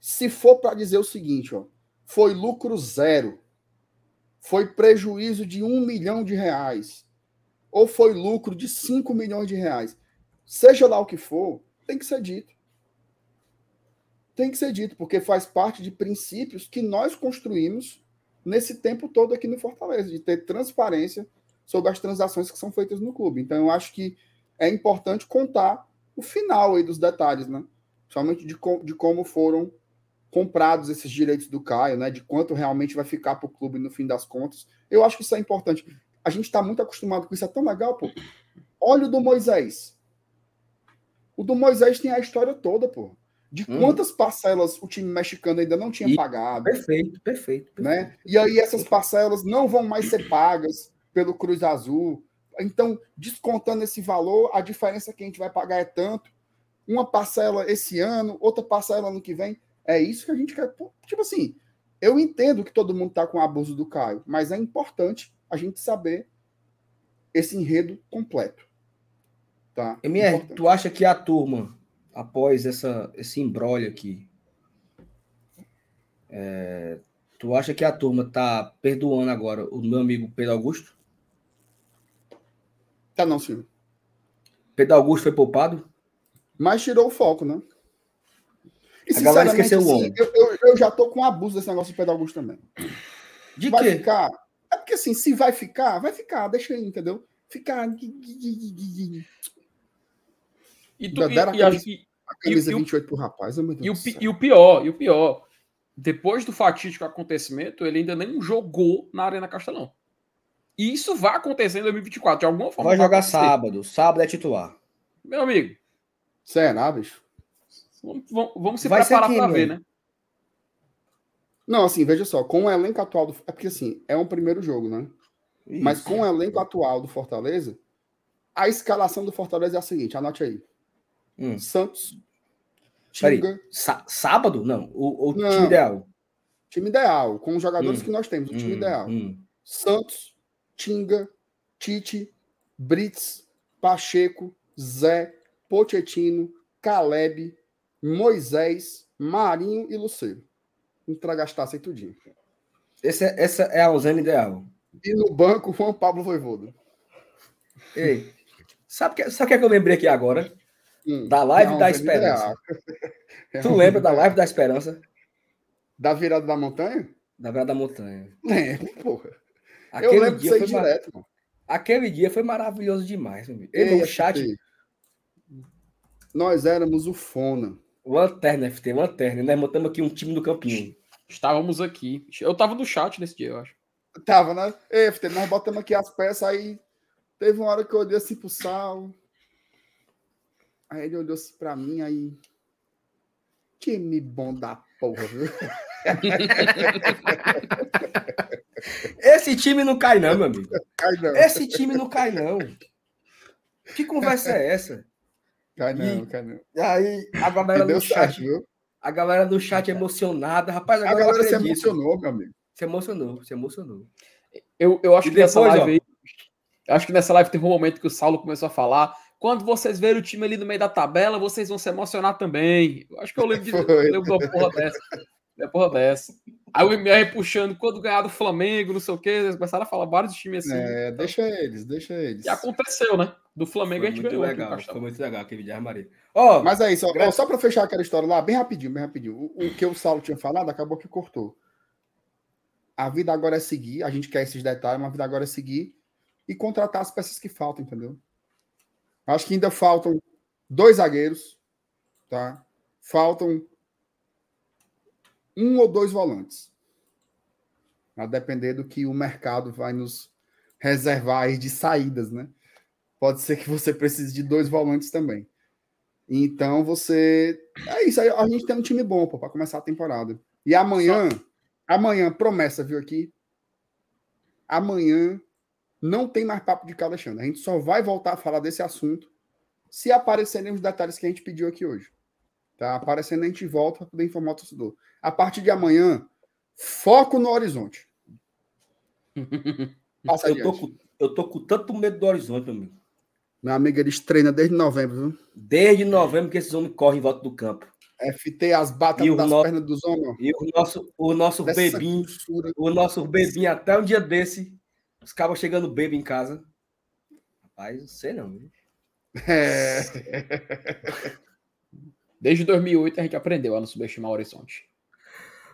[0.00, 1.64] Se for para dizer o seguinte, ó,
[2.06, 3.40] foi lucro zero,
[4.40, 7.04] foi prejuízo de um milhão de reais,
[7.70, 9.96] ou foi lucro de 5 milhões de reais.
[10.46, 12.52] Seja lá o que for, tem que ser dito.
[14.34, 18.02] Tem que ser dito, porque faz parte de princípios que nós construímos
[18.44, 21.26] nesse tempo todo aqui no Fortaleza, de ter transparência
[21.66, 23.42] sobre as transações que são feitas no clube.
[23.42, 24.16] Então, eu acho que
[24.58, 27.62] é importante contar o final aí dos detalhes, né?
[28.08, 29.70] Somente de, de como foram
[30.30, 32.10] comprados esses direitos do Caio, né?
[32.10, 34.66] De quanto realmente vai ficar para o clube no fim das contas.
[34.90, 35.84] Eu acho que isso é importante.
[36.28, 38.10] A gente está muito acostumado com isso, é tão legal, pô.
[38.78, 39.96] Olha o do Moisés.
[41.34, 43.16] O do Moisés tem a história toda, pô.
[43.50, 43.80] De uhum.
[43.80, 46.64] quantas parcelas o time mexicano ainda não tinha e, pagado.
[46.64, 47.82] Perfeito, perfeito, perfeito.
[47.82, 48.14] Né?
[48.26, 52.22] E aí essas parcelas não vão mais ser pagas pelo Cruz Azul.
[52.60, 56.30] Então, descontando esse valor, a diferença que a gente vai pagar é tanto.
[56.86, 59.58] Uma parcela esse ano, outra parcela ano que vem.
[59.86, 60.74] É isso que a gente quer.
[61.06, 61.56] Tipo assim,
[62.02, 65.80] eu entendo que todo mundo está com abuso do Caio, mas é importante a gente
[65.80, 66.26] saber
[67.32, 68.66] esse enredo completo.
[69.74, 69.98] Tá?
[70.02, 71.76] MR, tu acha que a turma,
[72.12, 74.26] após essa, esse embrólio aqui,
[76.28, 76.98] é,
[77.38, 80.96] Tu acha que a turma tá perdoando agora o meu amigo Pedro Augusto?
[83.14, 83.64] Tá não, senhor.
[84.74, 85.88] Pedro Augusto foi poupado?
[86.58, 87.62] Mas tirou o foco, né?
[89.08, 90.14] E, a galera esqueceu assim, o homem.
[90.16, 92.58] Eu, eu, eu, já tô com abuso desse negócio de Pedro Augusto também.
[93.56, 93.96] De vai quê?
[93.96, 94.28] ficar.
[94.88, 97.22] Porque assim, se vai ficar, vai ficar, deixa aí, entendeu?
[97.46, 97.86] Ficar.
[100.98, 104.38] E, tu, e, e, e, a camisa e, 28 pro rapaz, e, o, e o
[104.38, 105.44] pior, e o pior,
[105.94, 109.92] depois do fatídico acontecimento, ele ainda nem jogou na Arena Castelão.
[110.76, 112.92] E isso vai acontecer em 2024, de alguma forma.
[112.92, 113.84] Vai jogar sábado.
[113.84, 114.74] Sábado é titular.
[115.22, 115.76] Meu amigo.
[116.42, 117.22] Será, bicho?
[118.02, 118.24] Vamos,
[118.56, 119.80] vamos se vai preparar para ver, né?
[121.68, 123.36] Não, assim, veja só, com o elenco atual do.
[123.46, 125.06] É porque assim, é um primeiro jogo, né?
[125.66, 125.84] Isso.
[125.84, 127.78] Mas com o elenco atual do Fortaleza,
[128.54, 130.62] a escalação do Fortaleza é a seguinte: anote aí.
[131.38, 131.58] Hum.
[131.58, 132.18] Santos.
[133.12, 133.60] Tinga.
[134.06, 134.64] sábado?
[134.64, 134.90] Não.
[134.94, 135.50] O, o Não.
[135.50, 136.08] time ideal.
[136.70, 138.04] Time ideal, com os jogadores hum.
[138.04, 138.76] que nós temos, o time hum.
[138.76, 139.08] ideal.
[139.62, 140.34] Santos,
[140.74, 141.28] Tinga,
[141.78, 142.32] Tite,
[142.78, 143.46] Brits,
[143.80, 145.34] Pacheco, Zé,
[145.68, 146.50] Pochettino,
[146.80, 147.54] Caleb,
[148.02, 149.96] Moisés, Marinho e
[151.08, 151.16] Luceiro.
[151.16, 152.14] Entregastasse tudinho.
[153.02, 154.64] Esse é, essa é a usina ideal.
[155.04, 156.74] E no banco, Juan Pablo Voivoda.
[157.94, 158.32] Ei,
[158.86, 160.52] sabe que, sabe o que, é que eu lembrei aqui agora?
[161.06, 162.54] Hum, da live não, da esperança.
[163.50, 165.00] É tu lembra da live da esperança?
[165.98, 167.08] Da virada da montanha?
[167.38, 168.30] Da virada da montanha.
[168.46, 169.30] É, porra.
[169.90, 171.26] Aquele eu lembro disso aí direto, mano.
[171.66, 174.42] Aquele dia foi maravilhoso demais, meu Ele, o chat.
[176.34, 177.78] Nós éramos o Fona.
[178.04, 179.42] Lanterna, FT, lanterna.
[179.42, 180.94] Nós montamos aqui um time do Campinho.
[181.28, 182.26] Estávamos aqui.
[182.40, 183.74] Eu tava no chat nesse dia, eu acho.
[184.24, 184.72] Tava, né?
[184.90, 186.80] Ei, FT, nós botamos aqui as peças, aí
[187.38, 189.14] teve uma hora que eu olhei assim pro Sal.
[190.88, 192.32] Aí ele olhou assim pra mim, aí.
[193.78, 195.48] Time bom da porra, viu?
[199.20, 200.68] Esse time não cai, não, meu amigo.
[200.96, 201.36] Cai não.
[201.36, 202.58] Esse time não cai, não.
[203.94, 205.04] Que conversa é essa?
[205.76, 206.60] Cai não, e, cai não.
[206.76, 208.66] Aí a galera do chat, viu?
[209.08, 210.70] A galera do chat emocionada.
[210.70, 212.52] Rapaz, a galera se emocionou, meu amigo.
[212.74, 214.06] Se emocionou, se emocionou.
[214.78, 216.00] Eu, eu acho e que depois, nessa live aí,
[216.90, 219.14] acho que nessa live teve um momento que o Saulo começou a falar.
[219.38, 223.06] Quando vocês verem o time ali no meio da tabela, vocês vão se emocionar também.
[223.10, 224.98] Eu acho que eu lembro de, eu lembro porra dessa.
[225.56, 226.34] Uma porra dessa.
[226.74, 229.88] Aí o MR puxando quando ganhar do Flamengo, não sei o quê, eles começaram a
[229.88, 230.76] falar vários times assim.
[230.78, 232.44] É, deixa eles, deixa eles.
[232.44, 233.32] E aconteceu, né?
[233.58, 234.42] Do Flamengo foi a gente ganhou.
[234.42, 236.08] Legal, foi muito legal aquele vídeo Maria.
[236.32, 239.34] Oh, Mas é isso, ó, só para fechar aquela história lá, bem rapidinho, bem rapidinho.
[239.34, 241.58] O, o, que o Saulo tinha falado acabou que cortou.
[242.96, 245.46] A vida agora é seguir, a gente quer esses detalhes, mas a vida agora é
[245.46, 245.92] seguir
[246.46, 248.16] e contratar as peças que faltam, entendeu?
[249.26, 250.22] Acho que ainda faltam
[250.70, 251.58] dois zagueiros,
[252.28, 252.64] tá?
[253.00, 253.60] Faltam
[255.56, 256.72] um ou dois volantes.
[258.16, 260.32] A depender do que o mercado vai nos
[260.78, 262.48] reservar aí de saídas, né?
[263.20, 265.48] Pode ser que você precise de dois volantes também.
[266.28, 267.58] Então você.
[267.86, 268.28] É isso aí.
[268.28, 270.38] A gente tem um time bom para começar a temporada.
[270.64, 271.38] E amanhã, Só...
[271.86, 273.32] amanhã, promessa, viu aqui?
[274.68, 275.40] Amanhã
[276.00, 277.42] não tem mais papo de Alexandre.
[277.42, 279.30] A gente só vai voltar a falar desse assunto
[279.90, 282.12] se aparecerem os detalhes que a gente pediu aqui hoje.
[282.76, 282.94] Tá?
[282.94, 284.94] Aparecendo, a gente volta para poder informar o torcedor.
[285.20, 286.24] A partir de amanhã,
[286.76, 288.08] foco no horizonte.
[290.24, 292.97] Passa eu, tô com, eu tô com tanto medo do horizonte, meu amigo.
[293.62, 295.38] Meu amigo, eles treinam desde novembro, viu?
[295.54, 297.86] Desde novembro que esses homens correm em volta do campo.
[298.20, 300.36] FT as batatas das nosso, pernas dos homens.
[300.40, 302.24] E o nosso, o nosso bebinho,
[302.76, 304.76] o nosso bebinho, até um dia desse,
[305.22, 306.62] os cabos chegando bebê em casa.
[307.62, 308.50] Rapaz, não sei não.
[308.50, 308.70] Viu?
[309.46, 310.00] É.
[312.40, 314.88] Desde 2008 a gente aprendeu a não subestimar o horizonte.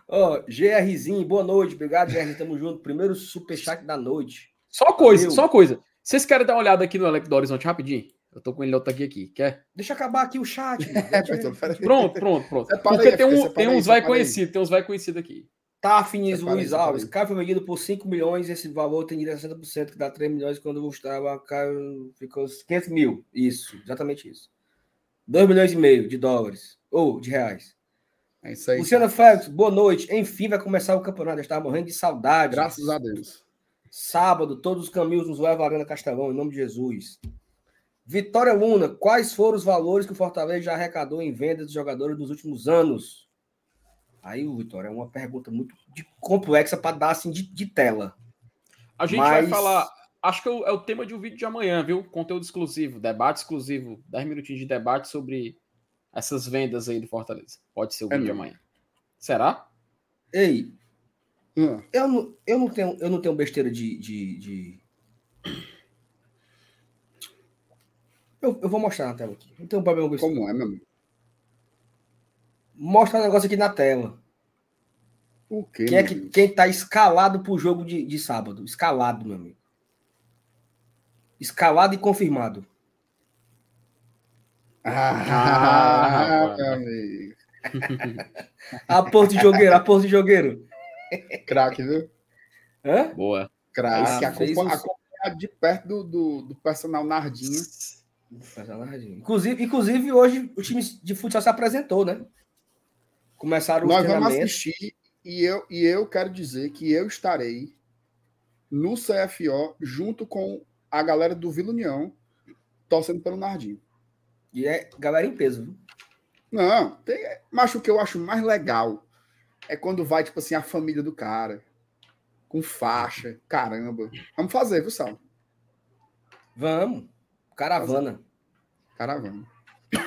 [0.07, 1.73] Ó, oh, GRzinho, boa noite.
[1.73, 2.37] Obrigado, GR.
[2.37, 2.79] Tamo junto.
[2.79, 4.53] Primeiro superchat da noite.
[4.69, 5.35] Só coisa, Valeu.
[5.35, 5.79] só coisa.
[6.05, 8.05] Vocês querem dar uma olhada aqui no elenco do Horizonte rapidinho?
[8.31, 9.27] Eu tô com ele outro aqui, aqui.
[9.29, 9.65] Quer?
[9.75, 10.85] Deixa acabar aqui o chat.
[11.81, 12.79] pronto, pronto, pronto.
[12.83, 15.49] Porque aí, tem, um, tem uns vai conhecido, tem uns vai conhecido aqui.
[15.81, 17.05] Tá, Finis Luiz Alves.
[17.05, 18.51] Caio foi vendido por 5 milhões.
[18.51, 20.59] Esse valor tem a 60%, que dá 3 milhões.
[20.59, 23.25] Quando o Gustavo Caio ficou 500 mil.
[23.33, 24.51] Isso, exatamente isso.
[25.27, 26.77] 2 milhões e meio de dólares.
[26.91, 27.75] Ou de reais.
[28.43, 28.77] É isso aí.
[28.77, 30.07] Luciana Félix, boa noite.
[30.13, 31.39] Enfim, vai começar o campeonato.
[31.39, 32.53] Eu estava morrendo de saudade.
[32.53, 33.44] Graças a Deus.
[33.97, 37.17] Sábado, todos os caminhos nos levam à Arena Castelão, em nome de Jesus.
[38.05, 42.19] Vitória Luna, quais foram os valores que o Fortaleza já arrecadou em vendas de jogadores
[42.19, 43.29] nos últimos anos?
[44.21, 45.73] Aí, Vitória, é uma pergunta muito
[46.19, 48.13] complexa para dar assim de, de, tela.
[48.99, 49.29] A gente Mas...
[49.29, 49.89] vai falar.
[50.21, 52.03] Acho que é o, é o, tema de um vídeo de amanhã, viu?
[52.03, 55.57] Conteúdo exclusivo, debate exclusivo, 10 minutinhos de debate sobre
[56.13, 57.59] essas vendas aí do Fortaleza.
[57.73, 58.59] Pode ser o é vídeo de amanhã.
[59.17, 59.69] Será?
[60.33, 60.73] Ei,
[61.57, 61.81] Hum.
[61.93, 63.97] Eu, não, eu, não tenho, eu não tenho besteira de.
[63.97, 64.79] de, de...
[68.41, 69.53] Eu, eu vou mostrar na tela aqui.
[69.57, 70.25] Não tem um problema com isso.
[70.27, 70.85] Como é, meu amigo?
[72.75, 74.19] Mostra um negócio aqui na tela.
[75.49, 75.85] O quê?
[75.85, 78.65] Quem é que, quem tá escalado pro jogo de, de sábado?
[78.65, 79.57] Escalado, meu amigo.
[81.39, 82.65] Escalado e confirmado.
[84.83, 87.35] Ah, ah meu amigo.
[88.87, 90.67] a de jogueiro, a porra de jogueiro.
[91.45, 92.09] Craque, viu?
[92.83, 93.13] Hã?
[93.13, 93.51] Boa.
[93.73, 94.25] Craque.
[94.25, 97.61] Acompanha, acompanha de perto do, do, do personal Nardinho.
[99.17, 102.25] Inclusive, inclusive, hoje o time de futsal se apresentou, né?
[103.37, 107.75] Começaram os Nós vamos assistir e eu, e eu quero dizer que eu estarei
[108.69, 112.13] no CFO junto com a galera do Vila União
[112.87, 113.81] torcendo pelo Nardinho.
[114.53, 115.77] E é galera em peso, viu?
[116.51, 117.17] Não, tem,
[117.51, 119.04] mas o que eu acho mais legal
[119.67, 121.61] é quando vai, tipo assim, a família do cara.
[122.47, 124.09] Com faixa, caramba.
[124.37, 125.19] Vamos fazer, viu, Sal?
[126.55, 127.05] Vamos.
[127.55, 128.21] Caravana.
[128.97, 129.45] Caravana.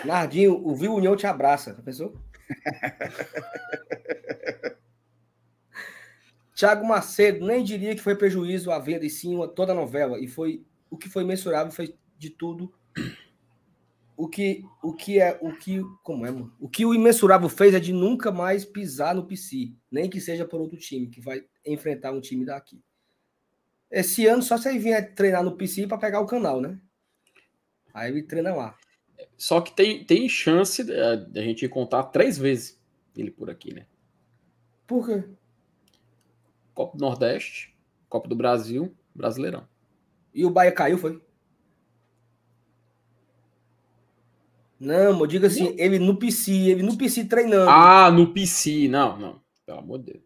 [0.05, 1.75] Nardinho, o Viu União te abraça.
[1.85, 2.15] Pensou?
[6.55, 10.19] Tiago Macedo, nem diria que foi prejuízo a venda, e sim toda a novela.
[10.19, 12.73] E foi o que foi mensurável, foi de tudo
[14.19, 16.53] o que o que é o que como é mano?
[16.59, 20.45] o que o imensurável fez é de nunca mais pisar no PC nem que seja
[20.45, 22.83] por outro time que vai enfrentar um time daqui.
[23.89, 26.81] Esse ano só se ele vier treinar no PC para pegar o canal né?
[27.95, 28.77] Aí ele treina lá.
[29.37, 32.77] Só que tem, tem chance da gente contar três vezes
[33.17, 33.87] ele por aqui né?
[34.85, 35.25] Por quê?
[36.75, 37.77] Copa do Nordeste
[38.09, 39.69] Copa do Brasil Brasileirão.
[40.35, 41.23] E o Bahia caiu foi
[44.79, 47.69] Não, eu digo assim, ele no PC, ele no PC treinando.
[47.69, 49.41] Ah, no PC, não, não.
[49.67, 50.25] Pelo amor de Deus.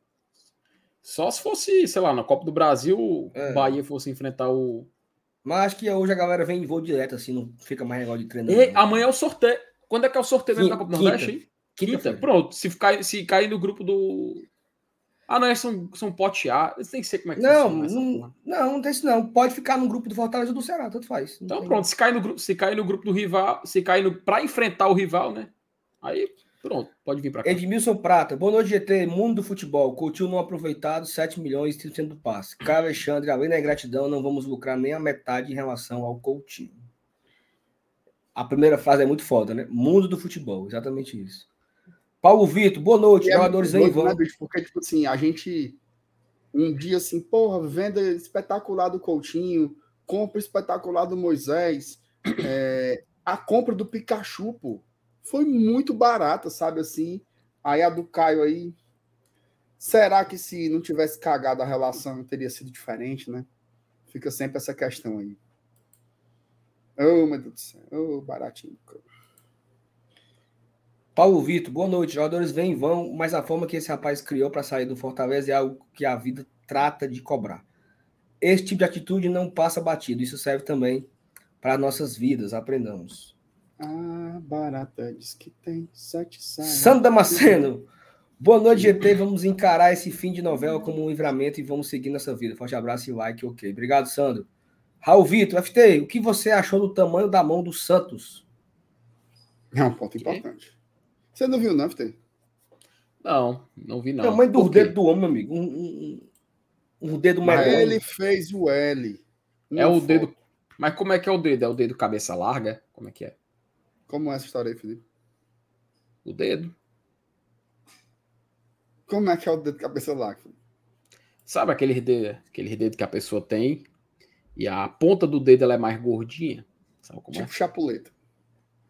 [1.02, 3.52] Só se fosse, sei lá, na Copa do Brasil, é.
[3.52, 4.86] Bahia fosse enfrentar o.
[5.42, 8.22] Mas acho que hoje a galera vem em voo direto, assim, não fica mais negócio
[8.22, 8.54] de treinar.
[8.54, 9.58] E, amanhã é o sorteio.
[9.88, 11.50] Quando é que é o sorteio mesmo da Copa do Nordeste?
[11.74, 11.98] Quinta.
[11.98, 12.14] Quinta.
[12.14, 14.42] Pronto, se, ficar, se cair no grupo do,
[15.32, 16.74] ah, não, eles são, são pote A.
[16.76, 19.26] Eles têm que ser como é que não, não, não, não tem isso não.
[19.26, 21.38] Pode ficar no grupo do Fortaleza ou do Ceará, tanto faz.
[21.40, 21.68] Então tem...
[21.68, 24.44] pronto, se cai, no grupo, se cai no grupo do rival, se cai no para
[24.44, 25.48] enfrentar o rival, né?
[26.02, 26.28] Aí
[26.62, 27.50] pronto, pode vir para cá.
[27.50, 29.96] Edmilson Prata, boa noite, GT, mundo do futebol.
[29.96, 32.54] Coutinho não aproveitado, 7 milhões e 30 do passe.
[32.58, 36.76] Caio Alexandre, além da ingratidão, não vamos lucrar nem a metade em relação ao Coutinho.
[38.34, 39.66] A primeira frase é muito foda, né?
[39.70, 41.50] Mundo do futebol, exatamente isso.
[42.22, 44.04] Paulo Vitor, boa noite, é jogadores em vão.
[44.04, 45.76] Né, Porque, tipo assim, a gente.
[46.54, 52.00] Um dia assim, porra, venda espetacular do Coutinho, compra espetacular do Moisés,
[52.44, 54.80] é, a compra do Pikachu, pô,
[55.22, 57.20] foi muito barata, sabe assim?
[57.64, 58.72] Aí a do Caio aí.
[59.78, 63.44] Será que se não tivesse cagado a relação teria sido diferente, né?
[64.06, 65.36] Fica sempre essa questão aí.
[67.00, 67.80] Ô, oh, meu Deus do céu.
[67.90, 68.78] Ô, oh, baratinho.
[71.14, 72.14] Paulo Vitor, boa noite.
[72.14, 75.52] Jogadores vêm e vão, mas a forma que esse rapaz criou para sair do Fortaleza
[75.52, 77.64] é algo que a vida trata de cobrar.
[78.40, 80.22] Esse tipo de atitude não passa batido.
[80.22, 81.06] Isso serve também
[81.60, 82.54] para nossas vidas.
[82.54, 83.36] Aprendamos.
[83.78, 86.70] Ah, barata diz que tem sete saias.
[86.70, 87.86] Sandra Damasceno.
[88.40, 89.14] Boa noite, GT.
[89.14, 92.56] Vamos encarar esse fim de novela como um livramento e vamos seguir nossa vida.
[92.56, 93.70] Forte abraço e like, ok.
[93.70, 94.46] Obrigado, Sandro.
[94.98, 98.46] Raul Vitor, FT, o que você achou do tamanho da mão do Santos?
[99.74, 100.81] É um ponto importante.
[101.32, 102.14] Você não viu, não, FT?
[103.24, 104.24] Não, não vi, não.
[104.24, 105.54] Tamanho do dedo do homem, amigo.
[105.54, 106.20] Um, um,
[107.00, 109.24] um dedo mais Ele fez o L.
[109.70, 110.06] É o foto.
[110.06, 110.36] dedo.
[110.78, 111.64] Mas como é que é o dedo?
[111.64, 112.82] É o dedo cabeça larga?
[112.92, 113.36] Como é que é?
[114.06, 115.04] Como é essa história aí, Felipe?
[116.24, 116.74] O dedo.
[119.06, 120.40] Como é que é o dedo cabeça larga?
[121.44, 123.84] Sabe aquele dedo, aquele dedo que a pessoa tem
[124.56, 126.66] e a ponta do dedo ela é mais gordinha?
[127.00, 127.52] Sabe como tipo é?
[127.52, 128.10] chapuleta.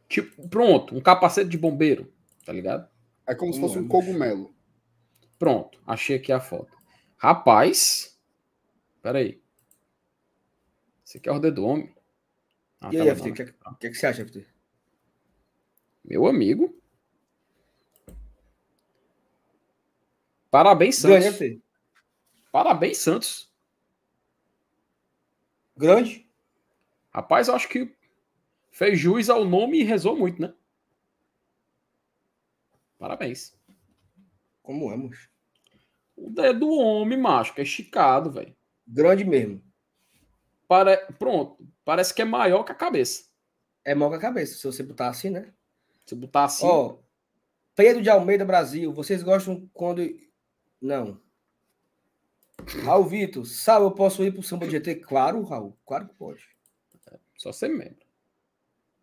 [0.08, 2.12] Tipo, pronto, um capacete de bombeiro
[2.44, 2.88] tá ligado?
[3.26, 4.54] É como se fosse um cogumelo.
[5.38, 6.76] Pronto, achei aqui a foto.
[7.16, 8.18] Rapaz,
[9.00, 9.42] peraí.
[11.04, 11.94] Esse aqui é o dedo do homem.
[12.80, 14.46] Ah, e aí, FT, o que, que, que, você acha, FT?
[16.04, 16.76] Meu amigo.
[20.50, 21.38] Parabéns, Santos.
[21.38, 21.62] Grande,
[22.50, 23.50] Parabéns, Santos.
[25.76, 26.28] Grande.
[27.10, 27.94] Rapaz, eu acho que
[28.70, 30.52] fez jus ao nome e rezou muito, né?
[33.02, 33.52] Parabéns.
[34.62, 35.28] Como é, moço?
[36.16, 38.54] O dedo do homem, macho, que é esticado, velho.
[38.86, 39.60] Grande mesmo.
[40.68, 40.98] Para...
[41.18, 41.68] Pronto.
[41.84, 43.24] Parece que é maior que a cabeça.
[43.84, 45.52] É maior que a cabeça, se você botar assim, né?
[46.06, 46.64] Se botar assim.
[46.64, 46.98] Ó,
[47.74, 48.92] Pedro de Almeida, Brasil.
[48.92, 50.00] Vocês gostam quando.
[50.80, 51.20] Não.
[52.84, 54.94] Raul Vitor, sabe, eu posso ir pro samba de GT?
[55.00, 56.48] Claro, Raul, claro que pode.
[57.36, 58.06] Só ser membro.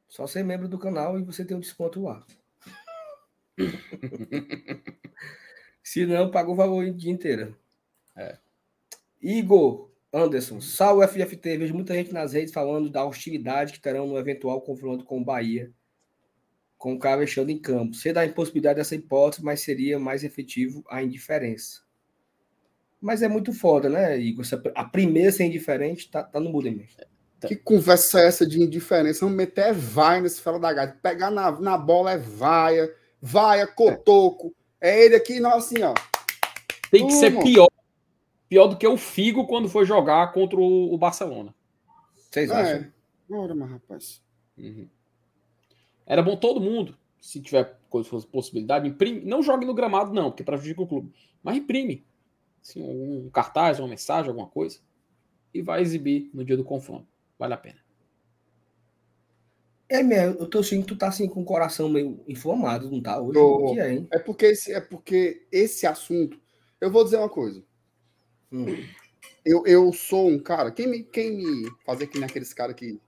[0.07, 2.25] Só ser membro do canal e você tem um desconto lá.
[5.83, 7.55] Se não, paga o valor o dia inteiro.
[8.15, 8.37] É.
[9.21, 11.57] Igor Anderson, salve FFT.
[11.57, 15.25] Vejo muita gente nas redes falando da hostilidade que terão no eventual confronto com o
[15.25, 15.71] Bahia,
[16.77, 17.95] com o cara fechando em campo.
[17.95, 21.81] Sei da impossibilidade dessa hipótese, mas seria mais efetivo a indiferença.
[23.01, 24.45] Mas é muito foda, né, Igor?
[24.75, 26.87] A primeira ser indiferente tá, tá no mudo mesmo.
[27.47, 29.21] Que conversa é essa de indiferença?
[29.21, 30.99] Vamos meter é vai nesse fela da gata.
[31.01, 34.53] Pegar na, na bola é vaia, vaia, cotoco.
[34.81, 35.93] É ele aqui, não, assim, ó.
[36.89, 37.69] Tem que ser pior,
[38.47, 41.53] pior do que o Figo quando foi jogar contra o, Barcelona.
[42.15, 42.81] Vocês acham?
[42.81, 42.91] É.
[43.31, 44.21] Ora, mas rapaz.
[44.57, 44.87] Uhum.
[46.05, 47.77] Era bom todo mundo, se tiver
[48.31, 49.21] possibilidade, imprime.
[49.21, 51.13] Não jogue no gramado, não, porque prejudica o clube.
[51.43, 52.05] Mas imprime.
[52.61, 54.79] Assim, um cartaz, uma mensagem, alguma coisa.
[55.53, 57.07] E vai exibir no dia do confronto.
[57.37, 57.79] Vale a pena.
[59.89, 63.01] É mesmo, eu tô sentindo que tu tá assim com o coração meio inflamado, não
[63.01, 63.19] tá?
[63.19, 63.73] Hoje tô...
[63.73, 64.07] que é, hein?
[64.11, 66.39] É porque, esse, é porque esse assunto.
[66.79, 67.63] Eu vou dizer uma coisa.
[68.51, 68.65] Hum.
[69.43, 70.71] Eu, eu sou um cara.
[70.71, 73.01] Quem me, quem me fazer que nem aqueles caras que,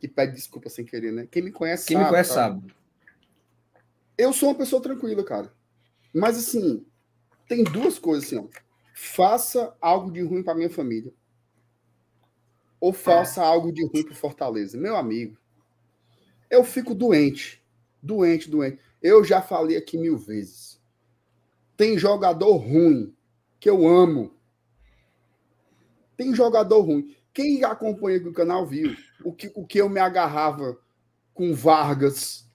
[0.00, 1.28] que pede desculpa sem querer, né?
[1.30, 2.04] Quem me conhece quem sabe.
[2.04, 2.52] Quem me conhece cara.
[2.52, 2.74] sabe.
[4.16, 5.52] Eu sou uma pessoa tranquila, cara.
[6.14, 6.86] Mas assim,
[7.46, 8.46] tem duas coisas assim, ó.
[8.94, 11.12] Faça algo de ruim para minha família
[12.82, 14.76] ou faça algo de ruim para Fortaleza.
[14.76, 15.38] Meu amigo,
[16.52, 17.64] eu fico doente.
[18.02, 18.78] Doente, doente.
[19.00, 20.78] Eu já falei aqui mil vezes.
[21.78, 23.16] Tem jogador ruim
[23.58, 24.34] que eu amo.
[26.14, 27.16] Tem jogador ruim.
[27.32, 30.78] Quem acompanha aqui o canal viu o que, o que eu me agarrava
[31.32, 32.46] com Vargas,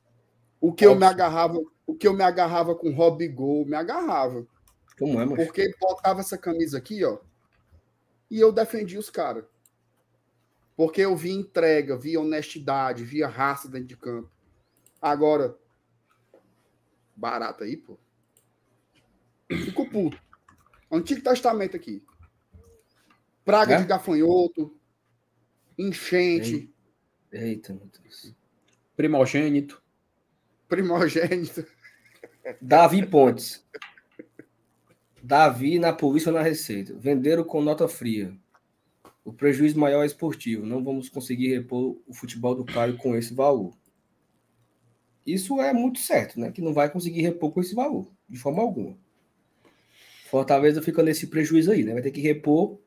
[0.61, 4.45] o que eu me agarrava, o que eu me agarrava com Rob Gol, me agarrava.
[4.99, 5.43] Como é, mas...
[5.43, 7.17] Porque ele botava essa camisa aqui, ó,
[8.29, 9.43] e eu defendia os caras.
[10.77, 14.29] Porque eu vi entrega, vi honestidade, via raça dentro de campo.
[15.01, 15.57] Agora,
[17.15, 17.97] barato aí, pô.
[19.49, 20.21] Fico puto.
[20.91, 22.05] Antigo Testamento aqui.
[23.43, 23.81] Praga é?
[23.81, 24.77] de gafanhoto,
[25.75, 26.71] enchente.
[27.31, 28.35] Eita, meu Deus.
[28.95, 29.81] Primogênito.
[30.67, 31.65] Primogênito.
[32.61, 33.65] Davi Pontes.
[35.23, 36.93] Davi na polícia ou na receita.
[36.97, 38.37] Venderam com nota fria.
[39.27, 40.65] O prejuízo maior é esportivo.
[40.65, 43.75] Não vamos conseguir repor o futebol do Caio com esse valor.
[45.25, 46.49] Isso é muito certo, né?
[46.49, 48.97] Que não vai conseguir repor com esse valor, de forma alguma.
[50.29, 51.91] Fortaleza fica nesse prejuízo aí, né?
[51.91, 52.79] Vai ter que repor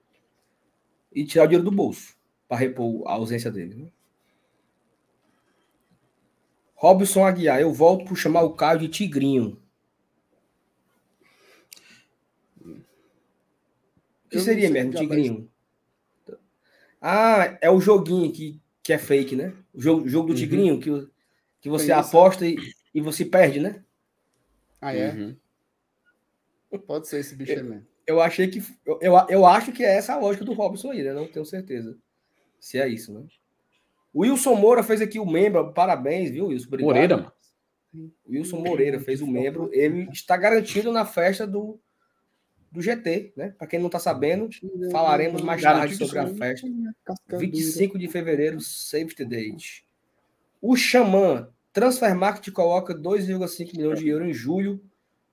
[1.14, 2.16] e tirar o dinheiro do bolso
[2.48, 3.74] para repor a ausência dele.
[3.74, 3.92] Né?
[6.74, 9.62] Robson Aguiar, eu volto por chamar o Caio de Tigrinho.
[12.64, 12.80] O
[14.30, 15.49] que seria mesmo, Tigrinho?
[17.00, 19.54] Ah, é o joguinho que, que é fake, né?
[19.72, 20.38] O jogo, jogo do uhum.
[20.38, 21.08] Tigrinho, que,
[21.60, 22.56] que você aposta e,
[22.94, 23.82] e você perde, né?
[24.80, 25.10] Ah, é?
[25.12, 25.36] Uhum.
[26.86, 27.86] Pode ser esse bicho aí mesmo.
[28.06, 28.62] Eu achei que.
[28.84, 31.12] Eu, eu, eu, acho que é essa a lógica do Robson aí, né?
[31.12, 31.96] Não tenho certeza
[32.58, 33.24] se é isso, né?
[34.12, 35.72] O Wilson Moura fez aqui o membro.
[35.72, 36.66] Parabéns, viu, Wilson?
[36.66, 36.86] Obrigado.
[36.86, 37.32] Moreira.
[38.28, 39.70] Wilson Moreira fez o membro.
[39.72, 41.80] Ele está garantido na festa do,
[42.70, 43.54] do GT, né?
[43.58, 44.48] Para quem não está sabendo,
[44.92, 46.68] falaremos mais tarde sobre a festa.
[47.28, 49.84] 25 de fevereiro, Safety Date.
[50.60, 54.80] O Xamã, Transfer Market coloca 2,5 milhões de euros em julho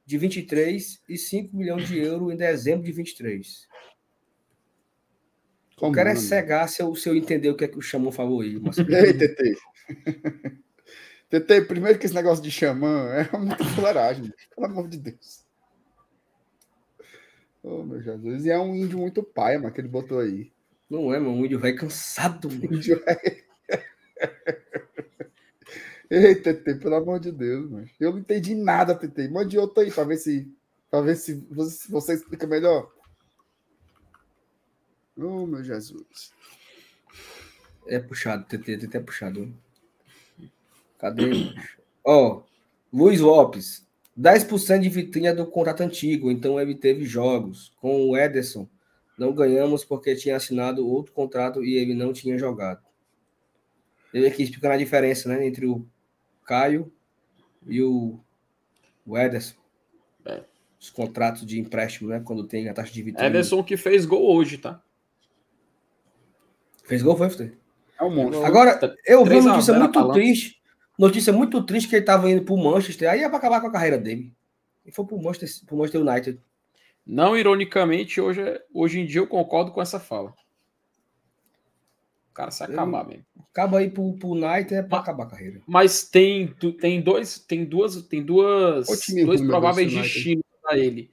[0.05, 3.67] de 23 e 5 milhões de euros em dezembro de 23.
[5.75, 7.81] Como, eu quero é cegar se eu, se eu entender o que é que o
[7.81, 8.59] Xamã falou aí.
[8.59, 8.77] Mas...
[8.79, 9.57] Ei, TT.
[11.29, 15.46] TT, primeiro que esse negócio de Xamã é muita fuleiragem, pelo amor de Deus.
[17.63, 18.45] Oh, meu Jesus.
[18.45, 20.51] E é um índio muito pai, mano, que ele botou aí.
[20.89, 21.33] Não é, mano.
[21.33, 22.75] Um índio velho cansado, mano.
[22.75, 23.03] Índio.
[26.09, 27.89] Eita, pelo amor de Deus, mano.
[27.99, 29.27] Eu não entendi nada, TT.
[29.29, 30.49] Mande outro aí pra ver se,
[30.89, 32.89] pra ver se você, você explica melhor.
[35.17, 36.31] Oh, meu Jesus.
[37.87, 39.53] É puxado, TT, TT é puxado.
[40.99, 41.53] Cadê?
[42.03, 42.43] Ó, oh,
[42.93, 43.86] Luiz Lopes.
[44.19, 47.71] 10% de vitrine é do contrato antigo, então ele teve jogos.
[47.79, 48.67] Com o Ederson,
[49.17, 52.81] não ganhamos porque tinha assinado outro contrato e ele não tinha jogado.
[54.11, 55.85] Ele aqui explicando a diferença né, entre o
[56.43, 56.91] Caio
[57.67, 58.19] e o,
[59.05, 59.55] o Ederson.
[60.25, 60.43] É.
[60.79, 62.19] Os contratos de empréstimo, né?
[62.23, 63.27] Quando tem a taxa de vitrine.
[63.27, 64.81] Ederson que fez gol hoje, tá?
[66.85, 67.57] Fez gol, foi,
[67.99, 68.45] É um monstro.
[68.45, 70.56] Agora, eu vi uma notícia muito triste
[70.97, 73.67] Notícia muito triste que ele estava indo para o Manchester, aí ia para acabar com
[73.67, 74.33] a carreira dele.
[74.85, 76.39] E foi para o Manchester, pro Manchester United.
[77.05, 78.41] Não ironicamente, hoje,
[78.73, 80.33] hoje em dia eu concordo com essa fala.
[82.31, 83.25] O cara se acabar mesmo.
[83.51, 85.61] Acaba aí pro, pro Knight é pra acabar a carreira.
[85.67, 86.47] Mas tem,
[86.79, 88.87] tem dois, tem duas, tem duas,
[89.25, 91.09] dois prováveis destinos para ele.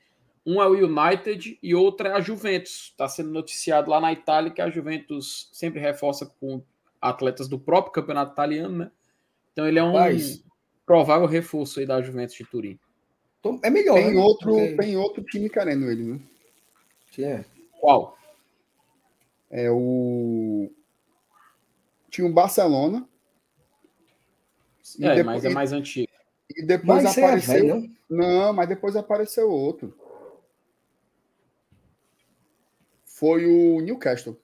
[0.46, 2.90] Um é o United e outro é a Juventus.
[2.90, 6.62] Está sendo noticiado lá na Itália que a Juventus sempre reforça com
[7.00, 8.90] atletas do próprio campeonato italiano, né?
[9.54, 10.44] Então ele é um Mas...
[10.84, 12.78] provável reforço aí da Juventus de Turim.
[13.38, 13.94] Então, é melhor.
[13.94, 14.20] Tem, né?
[14.20, 14.76] outro, Porque...
[14.76, 16.20] tem outro time querendo ele, né?
[17.12, 17.44] Que é?
[17.80, 18.18] Qual?
[19.48, 20.68] É o.
[22.10, 23.08] Tinha um Barcelona.
[25.00, 25.24] É, depois...
[25.24, 26.10] mas é mais antigo.
[26.50, 27.76] E depois mas é apareceu.
[27.76, 29.96] É não, mas depois apareceu outro.
[33.04, 34.36] Foi o Newcastle.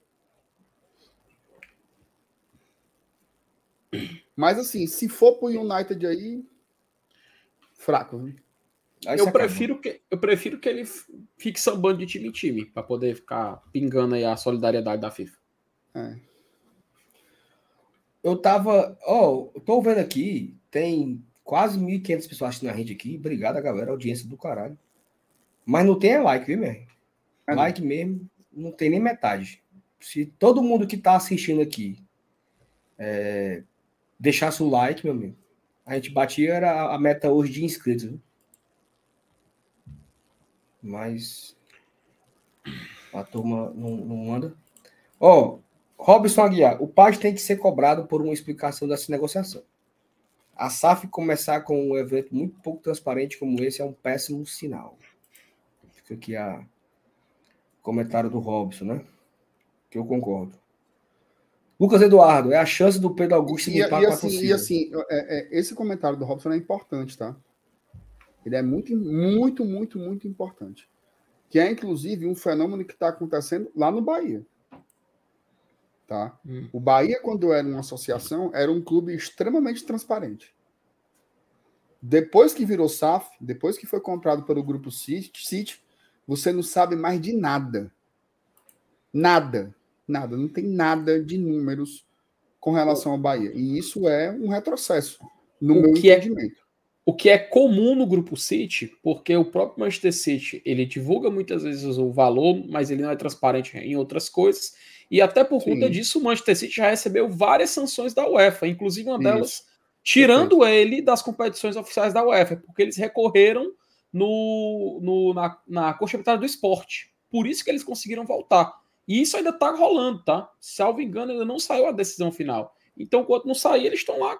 [4.41, 6.43] Mas assim, se for pro United aí,
[7.75, 8.17] fraco.
[8.17, 8.37] Viu?
[9.19, 10.89] eu prefiro, que, eu prefiro que ele
[11.37, 15.37] fique sambando de time em time, para poder ficar pingando aí a solidariedade da FIFA.
[15.95, 16.17] É.
[18.25, 18.99] Eu tava.
[19.05, 23.17] Ó, oh, tô vendo aqui, tem quase 1.500 pessoas assistindo a gente aqui.
[23.17, 24.79] Obrigado, galera, audiência do caralho.
[25.67, 26.83] Mas não tem like, viu, meu?
[27.47, 29.63] É like mesmo, não tem nem metade.
[30.01, 32.03] Se todo mundo que tá assistindo aqui
[32.99, 33.65] é,
[34.21, 35.37] deixasse o like, meu amigo,
[35.87, 38.21] a gente batia era a meta hoje de inscritos?
[40.83, 41.57] Mas
[43.13, 44.55] a turma não, não anda.
[45.19, 45.59] Ó,
[45.99, 49.63] oh, Robson Aguiar, o PAG tem que ser cobrado por uma explicação dessa negociação.
[50.55, 54.99] A SAF começar com um evento muito pouco transparente como esse é um péssimo sinal.
[55.93, 56.65] Fica aqui a
[57.83, 59.05] comentário do Robson, né?
[59.91, 60.59] Que eu concordo.
[61.81, 65.39] Lucas Eduardo, é a chance do Pedro Augusto e, limpar e, assim, E assim, é,
[65.39, 67.35] é, esse comentário do Robson é importante, tá?
[68.45, 70.87] Ele é muito, muito, muito, muito importante.
[71.49, 74.45] Que é, inclusive, um fenômeno que está acontecendo lá no Bahia.
[76.07, 76.39] Tá?
[76.45, 76.69] Hum.
[76.71, 80.55] O Bahia, quando era uma associação, era um clube extremamente transparente.
[82.03, 85.83] Depois que virou SAF, depois que foi comprado pelo grupo City,
[86.27, 87.91] você não sabe mais de nada.
[89.13, 89.75] Nada.
[90.11, 90.37] Nada.
[90.37, 92.05] Não tem nada de números
[92.59, 93.53] com relação ao Bahia.
[93.55, 95.19] E isso é um retrocesso,
[95.61, 96.57] no o meu que é entendimento.
[96.57, 96.71] É
[97.11, 101.63] o que é comum no grupo City, porque o próprio Manchester City ele divulga muitas
[101.63, 104.75] vezes o valor, mas ele não é transparente em outras coisas.
[105.11, 105.71] E até por Sim.
[105.71, 109.63] conta disso, o Manchester City já recebeu várias sanções da UEFA, inclusive uma delas Isso.
[110.05, 110.75] tirando Perfeito.
[110.75, 113.73] ele das competições oficiais da UEFA, porque eles recorreram
[114.13, 117.11] no, no na, na Corte do Esporte.
[117.31, 118.73] Por isso que eles conseguiram voltar.
[119.11, 120.49] E isso ainda está rolando, tá?
[120.61, 122.77] Salvo engano, ainda não saiu a decisão final.
[122.97, 124.39] Então, enquanto não sair, eles estão lá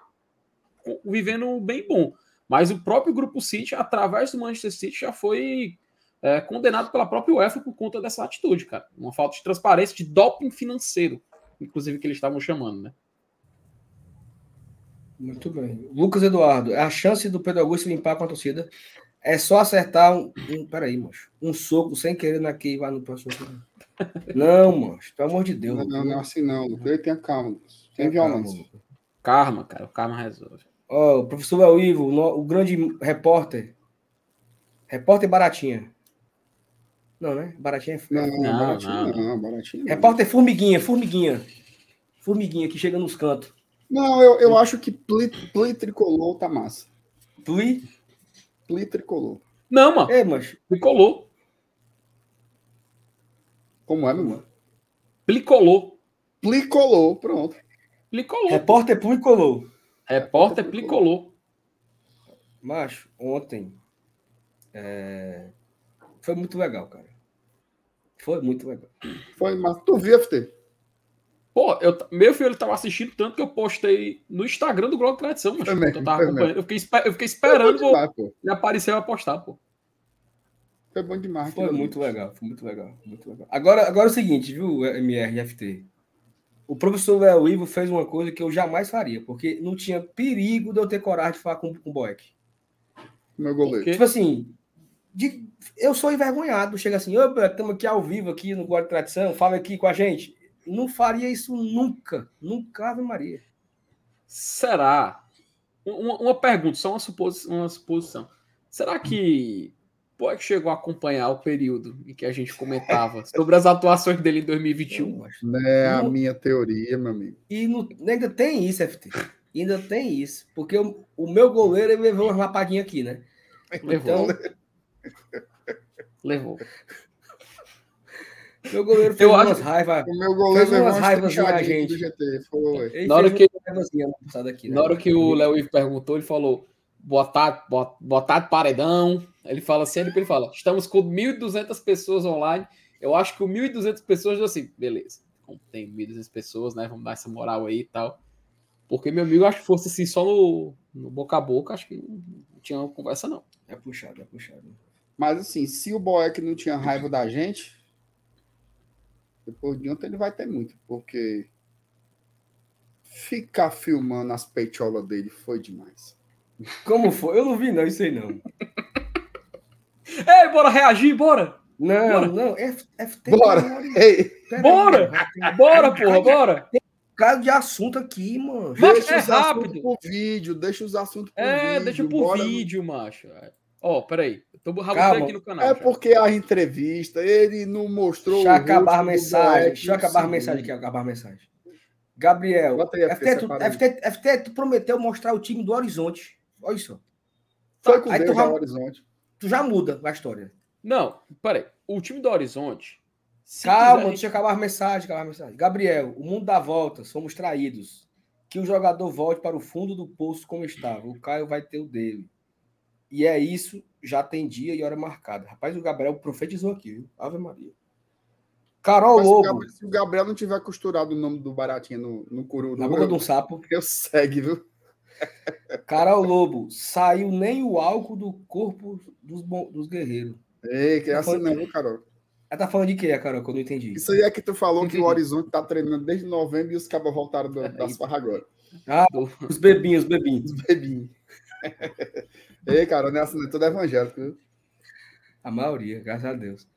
[1.03, 2.13] vivendo bem bom.
[2.47, 5.77] Mas o próprio Grupo City, através do Manchester City, já foi
[6.21, 8.87] é, condenado pela própria UEFA por conta dessa atitude, cara.
[8.97, 11.21] Uma falta de transparência, de doping financeiro,
[11.59, 12.93] inclusive que eles estavam chamando, né?
[15.19, 15.85] Muito bem.
[15.93, 18.69] Lucas Eduardo, a chance do Pedro Augusto limpar com a torcida
[19.21, 20.31] é só acertar um.
[20.49, 21.29] um peraí, moço.
[21.41, 23.33] Um soco sem querer naquele vai no próximo.
[24.35, 25.13] Não, moço.
[25.15, 25.77] Pelo amor de Deus.
[25.77, 26.65] Não, não, não é assim não.
[26.65, 27.57] Ele tem calma.
[27.95, 28.65] Tem violência.
[29.21, 29.85] Karma, cara.
[29.85, 30.63] O karma resolve.
[30.89, 33.75] Oh, o professor El Ivo, o, grande repórter.
[34.87, 35.89] Repórter Baratinha.
[37.19, 37.53] Não, né?
[37.57, 38.01] Baratinha é.
[38.09, 39.13] Não, não, baratinha, não.
[39.13, 39.85] não baratinha.
[39.85, 41.41] Repórter Formiguinha, Formiguinha.
[42.19, 43.53] Formiguinha que chega nos cantos.
[43.89, 46.87] Não, eu, eu acho que pli, pli tricolor tá massa.
[47.45, 47.83] Pli?
[48.67, 49.39] Pli tricolor.
[49.69, 50.11] Não, mano.
[50.11, 50.57] É, mas.
[50.67, 51.27] Tricolor.
[53.91, 54.45] Como é, meu mano?
[55.25, 55.97] Plicolor.
[56.39, 57.57] Plicolor, pronto.
[58.09, 58.49] Plicolor.
[58.49, 59.69] Repórter Plicolor.
[60.05, 61.33] Repórter Plicolor.
[62.61, 63.77] Macho, ontem
[64.73, 65.49] é...
[66.21, 67.09] foi muito legal, cara.
[68.21, 68.89] Foi muito legal.
[69.37, 70.49] Foi, mas tu viu, FT?
[71.53, 75.57] Pô, eu, meu filho estava assistindo tanto que eu postei no Instagram do Globo Tradição,
[75.57, 76.55] mas eu, tava acompanhando.
[76.55, 79.59] Eu, fiquei, eu fiquei esperando demais, ele aparecer e postar, pô.
[80.91, 81.53] Foi bom demais.
[81.53, 83.47] Foi muito legal, foi muito legal, muito legal.
[83.49, 85.85] Agora, agora é o seguinte, viu, MR e FT?
[86.71, 90.71] o professor Léo Ivo fez uma coisa que eu jamais faria, porque não tinha perigo
[90.71, 92.23] de eu ter coragem de falar com, com o Boeck.
[93.37, 93.91] Meu goleiro.
[93.91, 94.55] Tipo assim,
[95.13, 96.77] de, eu sou envergonhado.
[96.77, 100.33] Chega assim, estamos aqui ao vivo, aqui no Guarda Tradição, fala aqui com a gente.
[100.65, 102.29] Não faria isso nunca.
[102.39, 103.43] Nunca, Ave Maria.
[104.25, 105.25] Será?
[105.85, 108.29] Uma, uma pergunta, só uma suposição, uma suposição.
[108.69, 109.73] Será que
[110.21, 114.41] Pode chegou a acompanhar o período em que a gente comentava sobre as atuações dele
[114.41, 115.23] em 2021.
[115.41, 117.37] Não é a minha teoria, meu amigo.
[117.49, 119.09] E no, ainda tem isso, FT.
[119.55, 120.45] Ainda tem isso.
[120.53, 123.21] Porque o, o meu goleiro ele levou uma lapadinha aqui, né?
[123.83, 124.27] Levou.
[124.29, 124.51] Então,
[126.23, 126.59] Levou.
[128.71, 130.05] Meu goleiro fez Eu umas acho- raivas.
[130.07, 131.97] O meu goleiro Fez umas raivas na gente.
[131.97, 132.41] GT.
[133.07, 134.75] Na hora que- no aqui, né?
[134.75, 136.69] Na hora que o Léo Ivo perguntou, ele falou:
[136.99, 139.25] boa tarde, boa, boa tarde, paredão.
[139.43, 142.67] Ele fala assim, ele, ele fala: estamos com 1.200 pessoas online.
[142.99, 145.21] Eu acho que o 1.200 pessoas, eu assim, beleza.
[145.43, 146.87] Como tem 1.200 pessoas, né?
[146.87, 148.21] Vamos dar essa moral aí e tal.
[148.87, 151.95] Porque, meu amigo, acho que fosse assim só no, no boca a boca, acho que
[151.95, 152.21] não,
[152.53, 153.43] não tinha uma conversa, não.
[153.67, 154.63] É puxado, é puxado.
[155.17, 157.79] Mas assim, se o Boeck não tinha raiva da gente,
[159.45, 161.47] depois de ontem ele vai ter muito, porque
[163.03, 166.17] ficar filmando as peitolas dele foi demais.
[166.85, 167.39] Como foi?
[167.39, 168.41] Eu não vi, não, isso aí não.
[170.17, 171.55] Ei, bora reagir, bora!
[171.79, 172.27] Não, Bora.
[172.27, 172.57] não.
[172.57, 173.61] F, FT, Bora.
[173.95, 174.31] Ei,
[174.61, 175.11] Bora.
[175.41, 176.69] aí, Bora, porra, bora!
[177.17, 178.75] Cara de assunto aqui, mano.
[178.77, 179.81] Mas deixa é os assuntos rápido.
[179.81, 181.85] pro vídeo, deixa os assuntos pro É, vídeo.
[181.85, 183.27] deixa por bora- vídeo, macho.
[183.81, 184.43] Ó, peraí.
[184.53, 185.23] Eu tô Calma.
[185.23, 185.65] aqui no canal.
[185.65, 185.75] É já.
[185.75, 189.67] porque a entrevista, ele não mostrou Deixa eu acabar a mensagem.
[189.69, 191.49] Deixa eu acabar a mensagem aqui, acabar a mensagem.
[192.15, 193.47] Gabriel, FT, tu.
[193.47, 196.39] FT, FT, tu prometeu mostrar o time do Horizonte.
[196.61, 197.01] Olha isso.
[197.81, 199.03] Foi com Aí tu Deus vai- o horizonte.
[199.41, 200.53] Tu já muda a história.
[200.83, 201.65] Não, peraí.
[201.87, 203.01] O time do Horizonte.
[203.43, 205.57] se Calma, quiser, deixa eu acabar a mensagem, acabar a mensagem.
[205.57, 208.07] Gabriel, o mundo dá volta, somos traídos.
[208.47, 211.07] Que o jogador volte para o fundo do poço como estava.
[211.07, 212.29] O Caio vai ter o dele.
[213.09, 215.47] E é isso, já tem dia e hora marcada.
[215.49, 217.09] Rapaz, o Gabriel profetizou aqui, viu?
[217.17, 217.71] Ave Maria.
[218.81, 221.53] Carol Mas se o Lobo, Gabriel- se o Gabriel não tiver costurado o nome do
[221.53, 223.61] Baratinha no, no curu, na boca de um sapo.
[223.69, 224.65] eu segue, viu?
[225.85, 230.35] Carol Lobo, saiu nem o álcool do corpo dos, dos guerreiros.
[230.63, 232.03] Ei, que é assim não, viu, Carol?
[232.49, 233.93] Ela tá falando de quê, Carol, que eu não entendi?
[233.93, 235.03] Isso aí é que tu falou que o.
[235.05, 238.45] Horizonte tá treinando desde novembro e os cabos voltaram do, das farras agora.
[239.49, 240.51] Os bebinhos, os bebinhos.
[240.63, 241.09] Bebinho.
[242.67, 244.37] Ei, Carol, não é assim, não, é tudo evangélico, viu?
[245.43, 246.67] A maioria, graças a Deus.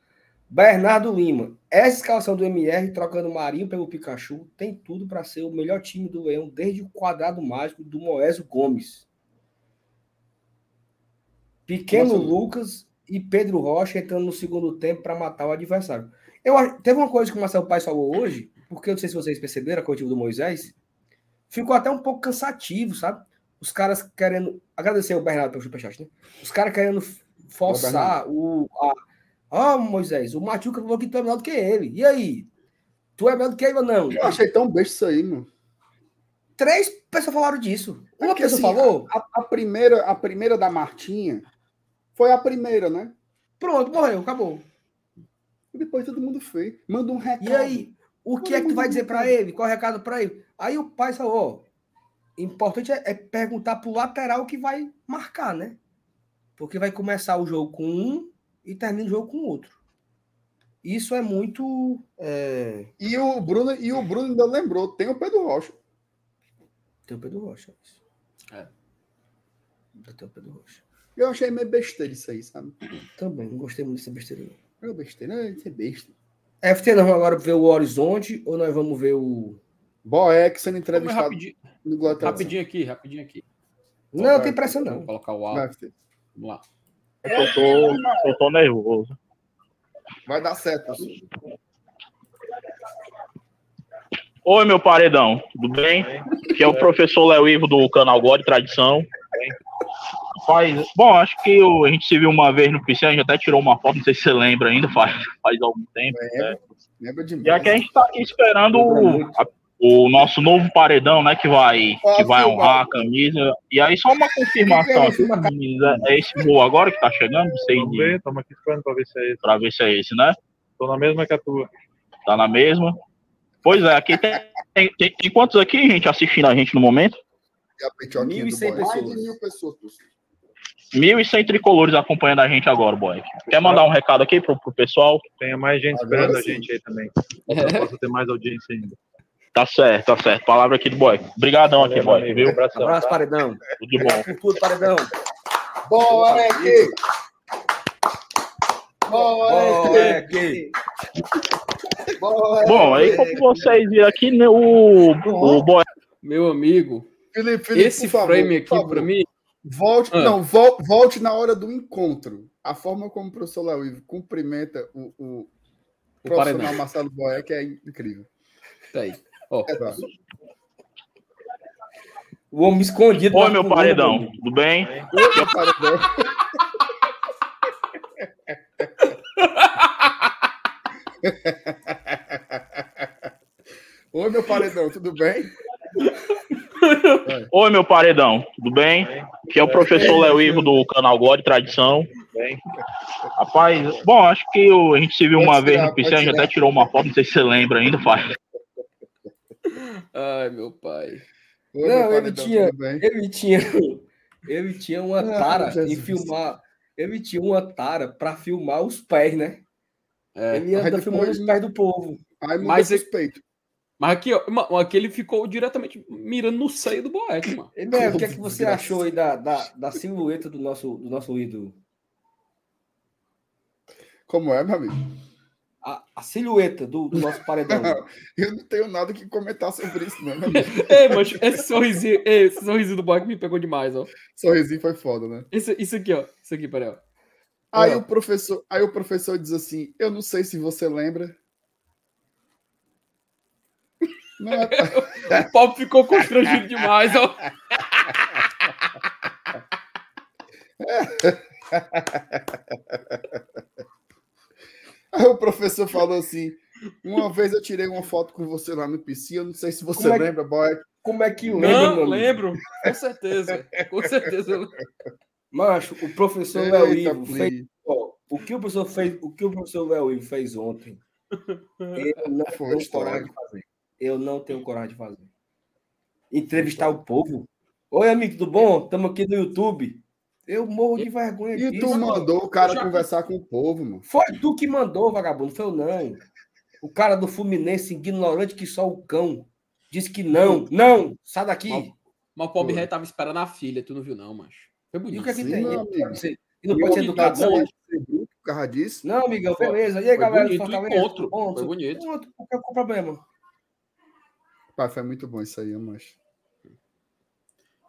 [0.48, 1.56] Bernardo Lima.
[1.70, 5.80] Essa escalação do MR trocando o Marinho pelo Pikachu tem tudo para ser o melhor
[5.82, 9.08] time do Leão desde o quadrado mágico do Moésio Gomes.
[11.66, 12.24] Pequeno Nossa.
[12.24, 16.10] Lucas e Pedro Rocha entrando no segundo tempo para matar o adversário.
[16.44, 19.14] Eu, teve uma coisa que o Marcelo Paes falou hoje, porque eu não sei se
[19.14, 20.74] vocês perceberam a coletiva do Moisés,
[21.48, 23.24] ficou até um pouco cansativo, sabe?
[23.60, 24.62] Os caras querendo.
[24.76, 26.08] Agradecer o Bernardo pelo superchat, né?
[26.42, 27.00] Os caras querendo
[27.48, 28.68] forçar o.
[28.80, 28.92] A,
[29.56, 31.90] ah, Moisés, o Machuca falou que tu é melhor do que ele.
[31.94, 32.46] E aí?
[33.16, 34.10] Tu é melhor do que ele ou não?
[34.10, 35.46] Eu achei tão besta isso aí, mano.
[36.56, 38.02] Três pessoas falaram disso.
[38.18, 41.42] É Uma pessoa assim, falou, A, a primeira, a primeira da Martinha
[42.14, 43.12] foi a primeira, né?
[43.64, 44.60] pronto, morreu, acabou.
[45.72, 46.74] E depois todo mundo fez.
[46.86, 47.48] Manda um recado.
[47.48, 47.94] E aí?
[48.22, 49.52] O que é que tu vai dizer para ele?
[49.52, 50.44] Qual é o recado para ele?
[50.58, 55.76] Aí o pai falou: ó, importante é, é perguntar pro lateral que vai marcar, né?
[56.56, 58.30] Porque vai começar o jogo com um
[58.64, 59.78] e termina o jogo com outro.
[60.82, 61.98] Isso é muito.
[62.18, 65.72] é, E o Bruno, e o Bruno ainda lembrou, tem o Pedro Rocha.
[67.06, 67.74] Tem o Pedro Rocha.
[67.82, 68.02] isso.
[68.52, 68.68] É.
[70.16, 70.82] Tem o Pedro Rocha.
[71.16, 72.72] Eu achei meio besteira isso aí, sabe?
[73.16, 74.42] Também, não gostei muito dessa besteira.
[74.80, 74.90] não.
[74.90, 76.12] É besteira, é, isso é besta.
[76.60, 79.58] FT, nós vamos agora ver o Horizonte ou nós vamos ver o.
[80.06, 82.28] Boeck sendo entrevistado rapidinho, no Tradição.
[82.30, 83.42] rapidinho aqui, rapidinho aqui.
[84.12, 85.06] Não, não tem pressa Vou não.
[85.06, 85.92] colocar o áudio.
[86.36, 86.60] Vamos lá.
[87.24, 89.16] Eu tô, eu tô nervoso.
[90.26, 90.92] Vai dar certo.
[94.46, 96.04] Oi, meu paredão, tudo bem?
[96.54, 99.02] Que é o professor Léo Ivo do canal God Tradição.
[100.46, 103.38] Faz, bom, acho que a gente se viu uma vez no piscina, a gente até
[103.38, 105.10] tirou uma foto, não sei se você lembra ainda, faz,
[105.42, 106.18] faz algum tempo.
[106.20, 106.58] Lembra,
[107.00, 107.46] lembra demais.
[107.46, 108.78] E aqui a gente tá aqui esperando
[109.38, 109.46] a-
[109.78, 113.52] o nosso novo paredão, né, que vai, que vai honrar a camisa.
[113.70, 117.48] E aí só uma confirmação aqui, meninos, é é esse voo agora que tá chegando,
[117.48, 119.40] não sei Vamos ver, estamos aqui esperando para ver se é esse.
[119.40, 120.32] pra ver se é esse, né?
[120.78, 121.68] Tô na mesma que a tua.
[122.24, 122.96] Tá na mesma.
[123.62, 124.32] Pois é, aqui tem,
[124.72, 127.16] tem, tem, tem quantos aqui, gente, assistindo a gente no momento?
[127.80, 128.80] E a peitioquinha do 1.100 Boeck.
[128.80, 129.22] Mais de pessoas.
[129.22, 129.76] mil pessoas.
[129.76, 130.14] pô.
[130.94, 133.22] 1.100 tricolores acompanhando a gente agora, boy.
[133.50, 135.20] Quer mandar um recado aqui pro, pro pessoal?
[135.38, 136.52] Tenha mais gente Agora esperando a sim.
[136.54, 137.10] gente aí também.
[137.48, 138.96] Eu posso ter mais audiência ainda.
[139.54, 140.44] Tá certo, tá certo.
[140.44, 141.20] Palavra aqui do boy.
[141.36, 142.48] Obrigadão aqui, boy, viu?
[142.48, 142.82] Um abração.
[142.82, 143.10] Abraço, tá?
[143.10, 143.56] paredão.
[143.78, 144.22] Tudo de bom.
[144.24, 144.96] Por tudo, paredão.
[145.88, 146.90] Boeck!
[149.08, 149.90] Boeck!
[149.90, 150.70] Boeck.
[152.20, 152.68] Boeck!
[152.68, 155.84] Bom, aí como vocês viram aqui, né, o, o boy
[156.22, 158.88] Meu amigo, Felipe, Felipe, esse por favor, frame por aqui favor.
[158.88, 159.22] pra mim.
[159.64, 160.20] Volte, Ah.
[160.22, 162.48] não, vol- volte na hora do encontro.
[162.62, 165.48] A forma como o professor Léo Ivo cumprimenta o, o O
[166.22, 166.74] profissional paredão.
[166.78, 168.26] Marcelo Boeck é incrível.
[168.92, 169.14] Tá aí.
[169.54, 169.74] Ó, É.
[172.50, 173.36] O homem escondido.
[173.38, 174.28] Oi, meu paredão.
[174.32, 174.86] Tudo bem?
[175.12, 175.98] Outro paredão.
[184.12, 185.44] Oi, meu paredão, tudo bem?
[187.52, 189.06] Oi, meu paredão, tudo bem?
[189.50, 192.06] Que é o professor Léo Ivo do canal God Tradição.
[192.34, 192.58] Bem.
[193.38, 196.46] Rapaz, bom, acho que a gente se viu uma vez no piscina, a gente até
[196.46, 198.34] tirou uma foto, não sei se você lembra ainda, pai.
[200.14, 201.20] Ai, meu pai.
[201.74, 202.70] Oi, Não, meu ele tinha-?
[203.02, 203.58] Ele tinha,
[204.48, 206.00] ele tinha uma Ah, tara em Jesus.
[206.04, 206.60] filmar.
[206.96, 209.62] Ele tinha uma tara para filmar os pés, né?
[210.34, 210.56] É.
[210.56, 212.16] Ele anda Aí filmando depois- os pés do povo.
[212.40, 213.42] Aí Mas é- suspeito.
[213.98, 217.72] Mas aqui, ó, aqui ele ficou diretamente mirando no seio do Boeck, mano.
[217.76, 218.74] E, Mel, o que é que você Desgraça.
[218.74, 221.74] achou aí da, da, da silhueta do nosso, do nosso ídolo?
[224.26, 224.94] Como é, meu amigo?
[225.84, 227.82] A, a silhueta do, do nosso paredão.
[228.38, 230.34] Eu não tenho nada que comentar sobre isso, não.
[230.88, 234.06] Ei, mas esse sorrisinho, esse sorrisinho do Boeck me pegou demais, ó.
[234.34, 235.44] Sorrisinho foi foda, né?
[235.52, 236.24] Isso, isso aqui, ó.
[236.42, 236.96] Isso aqui, peraí, ó.
[237.70, 241.36] Aí o professor, aí o professor diz assim: "Eu não sei se você lembra".
[244.40, 244.68] Não é,
[245.48, 247.36] O Paulo ficou constrangido demais, ó.
[255.14, 256.50] Aí o professor falou assim:
[257.04, 259.84] "Uma vez eu tirei uma foto com você lá no PC, eu não sei se
[259.84, 260.76] você Como é que- lembra, boy".
[261.02, 262.10] Como é que lembra, Não, meu amigo?
[262.10, 262.52] lembro.
[262.84, 263.66] Com certeza.
[263.90, 264.68] Com certeza.
[265.50, 267.64] Macho, o professor Léo Ivo fez.
[267.86, 270.98] ó, o que o professor fez, o que o professor Léo Ivo fez ontem,
[271.30, 273.06] eu não Foi tenho história.
[273.06, 273.64] coragem de fazer.
[274.00, 275.18] Eu não tenho coragem de fazer.
[276.32, 277.44] Entrevistar o povo.
[277.90, 278.84] Oi, amigo, tudo bom?
[278.84, 280.02] Estamos aqui no YouTube.
[280.46, 281.86] Eu morro de vergonha E disso.
[281.86, 284.02] tu mandou o cara Já- conversar com o povo, mano.
[284.02, 286.16] Foi tu que mandou, vagabundo, foi eu não.
[286.82, 289.48] O cara do Fluminense, ignorante que só o cão,
[289.90, 291.94] disse que não, não, sai daqui.
[292.36, 294.68] Mas o pobre ré tava esperando a filha, tu não viu, não, macho.
[294.90, 295.20] Foi E bonito.
[295.20, 295.62] o que é que Sim, tem?
[295.62, 297.64] não E pode ser o educado, não.
[298.06, 299.06] Bruto por causa disso?
[299.06, 300.00] Não, amigão, beleza.
[300.00, 302.00] E aí, foi galera, bonito o Fortaleza, encontro, foi bonito.
[302.00, 303.26] Pronto, Qual que é o problema?
[304.76, 306.16] Pai, foi muito bom isso aí, mas.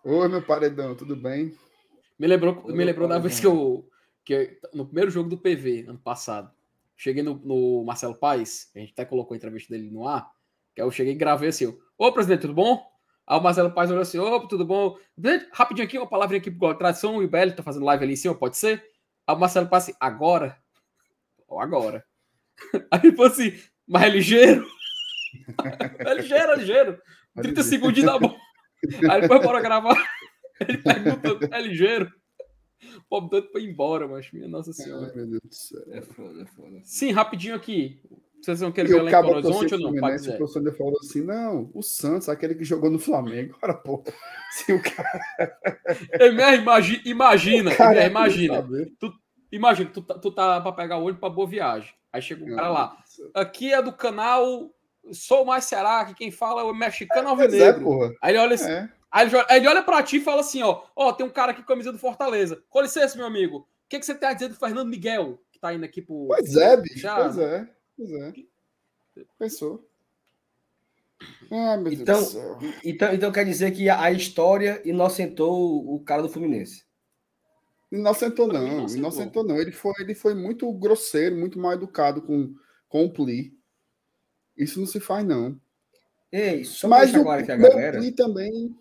[0.03, 1.57] Oi, meu paredão, tudo bem?
[2.18, 3.90] Me lembrou, me lembrou da pai, vez que eu,
[4.24, 6.52] que eu- No primeiro jogo do PV, ano passado.
[6.98, 10.32] Cheguei no, no Marcelo Paes, a gente até colocou a entrevista dele no ar.
[10.74, 12.82] Que aí eu cheguei e gravei assim: Ô, presidente, tudo bom?
[13.28, 14.98] Aí o Marcelo Paes olhou assim: Ô, tudo bom?
[15.52, 18.34] Rapidinho aqui, uma palavrinha aqui pro Tradição o Belly tá fazendo live ali em cima,
[18.36, 18.82] pode ser?
[19.28, 20.58] Aí o Marcelo Paes assim: Agora?
[21.48, 22.06] Ou agora?
[22.92, 23.54] Aí ele falou assim:
[23.86, 24.66] Mas é ligeiro?
[26.00, 27.02] é ligeiro, é ligeiro.
[27.42, 28.38] 30 segundos da bola.
[29.10, 29.96] Aí depois bora gravar.
[30.61, 32.11] Ele perguntou: É ligeiro?
[32.98, 35.07] O pobre doido foi embora, mas minha Nossa Senhora.
[35.07, 35.82] Ai, meu Deus do céu.
[35.91, 36.80] É foda, é foda.
[36.84, 37.99] Sim, rapidinho aqui.
[38.41, 39.90] Vocês vão querer ver o lá em Belo Horizonte ou não?
[39.91, 43.57] Fluminense, o professor ainda falou assim: não, o Santos, aquele que jogou no Flamengo.
[43.64, 44.03] Ora, pô,
[44.52, 45.19] se o cara.
[46.19, 48.56] Ei, Mer, imagi- Imagina, o cara Mer, imagina.
[48.56, 48.94] sabe?
[49.52, 51.91] Imagina, tu, tá- tu tá pra pegar o ônibus pra boa viagem.
[52.14, 52.98] Aí chega um cara lá.
[53.34, 54.69] Aqui é do canal
[55.11, 57.84] Sou Mais Ceará, que quem fala é o mexicano é, alvinegro.
[57.84, 58.14] porra.
[58.22, 58.90] Aí ele olha assim, É.
[59.16, 61.52] Aí ele, aí ele olha pra ti e fala assim, ó, ó, tem um cara
[61.54, 62.62] aqui com camisa do Fortaleza.
[62.70, 63.60] Com licença, meu amigo.
[63.60, 66.26] O que, que você tem a dizer do Fernando Miguel, que tá indo aqui pro...
[66.28, 67.00] Pois é, bicho.
[67.00, 67.70] Já- Pois é.
[67.96, 68.34] Pois é.
[69.40, 69.88] Pensou.
[71.50, 72.60] Ah, meu Então- Deus do céu.
[72.84, 76.84] Então, então quer dizer que a história inocentou o cara do Fluminense.
[77.90, 78.98] Inocentou não, inocentou.
[78.98, 79.58] inocentou não.
[79.58, 82.54] Ele foi, ele foi muito grosseiro, muito mal educado com,
[82.90, 83.58] com o Pli.
[84.58, 85.58] Isso não se faz, não.
[86.30, 88.76] Ei, só Mas o claro aqui a galera, Pli também.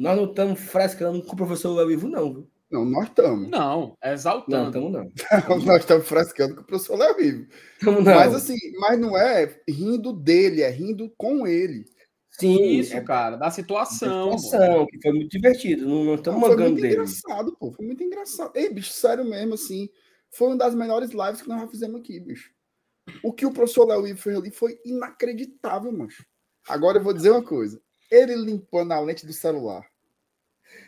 [0.00, 2.50] Nós não estamos frescando com o professor Léo Ivo, não, viu?
[2.70, 3.48] Não, nós estamos.
[3.50, 4.66] Não, é Não, exaltando.
[4.68, 5.66] estamos não.
[5.66, 7.46] nós estamos frescando com o professor Léo Vivo.
[7.78, 8.14] Estamos não.
[8.14, 11.84] Mas assim, mas não é rindo dele, é rindo com ele.
[12.30, 14.38] Sim, Isso, é cara, da situação.
[14.38, 15.86] situação, que foi muito divertido.
[15.86, 16.94] Não, não estamos Não, foi mangando muito dele.
[16.94, 17.72] engraçado, pô.
[17.72, 18.52] Foi muito engraçado.
[18.54, 19.88] Ei, bicho, sério mesmo, assim.
[20.30, 22.50] Foi uma das melhores lives que nós já fizemos aqui, bicho.
[23.22, 26.24] O que o professor Léo Ivo fez ali foi inacreditável, mancho.
[26.68, 27.82] Agora eu vou dizer uma coisa.
[28.10, 29.84] Ele limpando a lente do celular.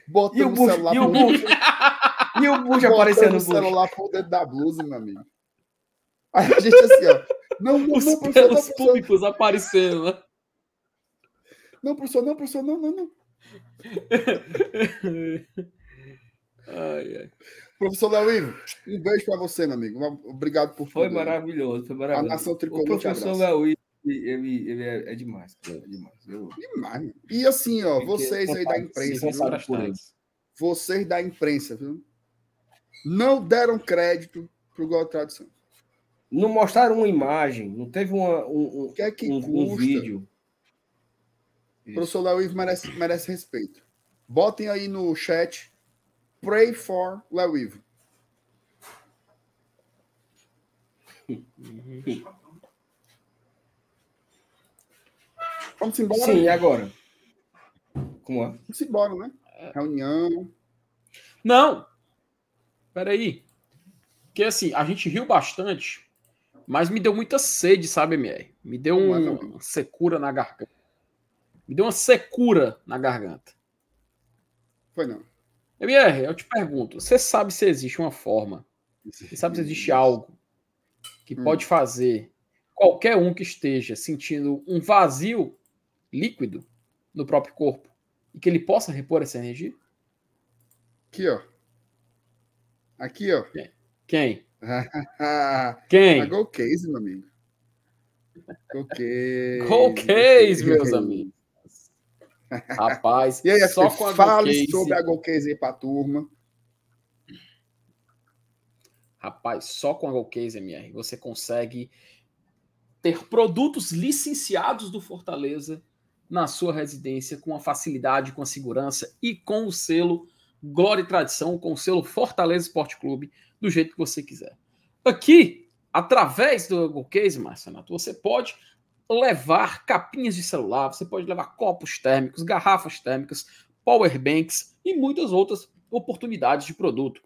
[0.08, 1.44] Botando E o o bucho, celular e o bucho,
[2.42, 5.24] e o botando aparecendo o no celular por dentro da blusa, meu amigo.
[6.34, 7.22] Aí a gente assim, ó.
[7.60, 8.76] Não, não, Os não, professor, não, pelos professor.
[8.86, 10.22] públicos aparecendo, né?
[11.82, 13.10] Não, professor, não, professor, não, não, não.
[16.68, 17.30] Ai, ai.
[17.78, 18.54] Professor Léo Ivo,
[18.86, 20.00] um beijo pra você, meu amigo.
[20.24, 21.16] Obrigado por Foi tudo.
[21.16, 22.28] maravilhoso, foi A maravilhoso.
[22.34, 23.36] nação O tricolor te professor.
[23.36, 23.81] Léo Ivo,
[24.28, 26.14] ele, ele é, é demais, cara, é demais.
[26.28, 27.12] Eu, Demais.
[27.30, 29.92] E assim, ó, vocês aí da imprensa, viu?
[30.58, 32.04] vocês da imprensa, viu?
[33.04, 35.46] Não deram crédito pro Gol Tradição.
[36.30, 40.26] Não mostraram uma imagem, não teve uma, um, O que é que um, um vídeo.
[41.86, 43.84] O professor Léo Ivo merece, merece respeito.
[44.28, 45.72] Botem aí no chat.
[46.40, 47.82] Pray for Léo Ivo.
[55.82, 56.20] Vamos embora?
[56.32, 56.88] Sim, e agora?
[58.22, 58.46] Como é?
[58.50, 59.32] Vamos embora, né?
[59.74, 60.48] Reunião.
[61.42, 61.84] Não!
[62.94, 63.44] Peraí.
[64.26, 66.08] Porque assim, a gente riu bastante,
[66.68, 68.54] mas me deu muita sede, sabe, MR?
[68.62, 70.70] Me deu um- uma secura na garganta.
[71.66, 73.52] Me deu uma secura na garganta.
[74.94, 75.20] Foi não.
[75.80, 78.64] MR, eu te pergunto, você sabe se existe uma forma,
[79.04, 80.28] você sabe se existe algo
[81.26, 81.42] que Hum.
[81.42, 82.30] pode fazer
[82.72, 85.58] qualquer um que esteja sentindo um vazio
[86.12, 86.66] líquido
[87.14, 87.88] no próprio corpo
[88.34, 89.74] e que ele possa repor essa energia?
[91.08, 91.40] Aqui, ó.
[92.98, 93.42] Aqui, ó.
[93.42, 93.72] Quem?
[94.06, 94.46] Quem?
[95.18, 97.26] a Go Case, meu amigo.
[98.72, 99.66] Go Case.
[99.68, 101.32] Go Case, meus amigos.
[102.50, 106.28] Rapaz, E aí, só com a fale Case, sobre a Go Case aí pra turma.
[109.18, 111.90] rapaz, só com a Go Case MR você consegue
[113.00, 115.82] ter produtos licenciados do Fortaleza
[116.32, 120.26] na sua residência com a facilidade, com a segurança e com o selo
[120.62, 123.30] Glória e Tradição, com o selo Fortaleza Esporte Clube,
[123.60, 124.56] do jeito que você quiser.
[125.04, 128.56] Aqui, através do Go Case, Marcenato, você pode
[129.10, 133.46] levar capinhas de celular, você pode levar copos térmicos, garrafas térmicas,
[133.84, 137.20] power banks e muitas outras oportunidades de produto.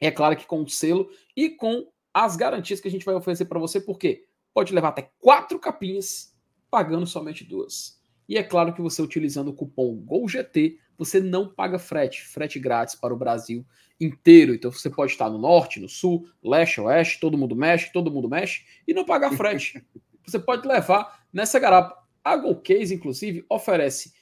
[0.00, 3.44] É claro que com o selo e com as garantias que a gente vai oferecer
[3.44, 6.34] para você, porque pode levar até quatro capinhas,
[6.68, 8.02] pagando somente duas.
[8.28, 12.94] E é claro que você utilizando o cupom GOLGT, você não paga frete, frete grátis
[12.94, 13.66] para o Brasil
[14.00, 14.54] inteiro.
[14.54, 18.28] Então você pode estar no norte, no sul, leste, oeste, todo mundo mexe, todo mundo
[18.28, 19.84] mexe, e não pagar frete.
[20.24, 22.02] você pode levar nessa garapa.
[22.22, 24.12] A Golcase, inclusive, oferece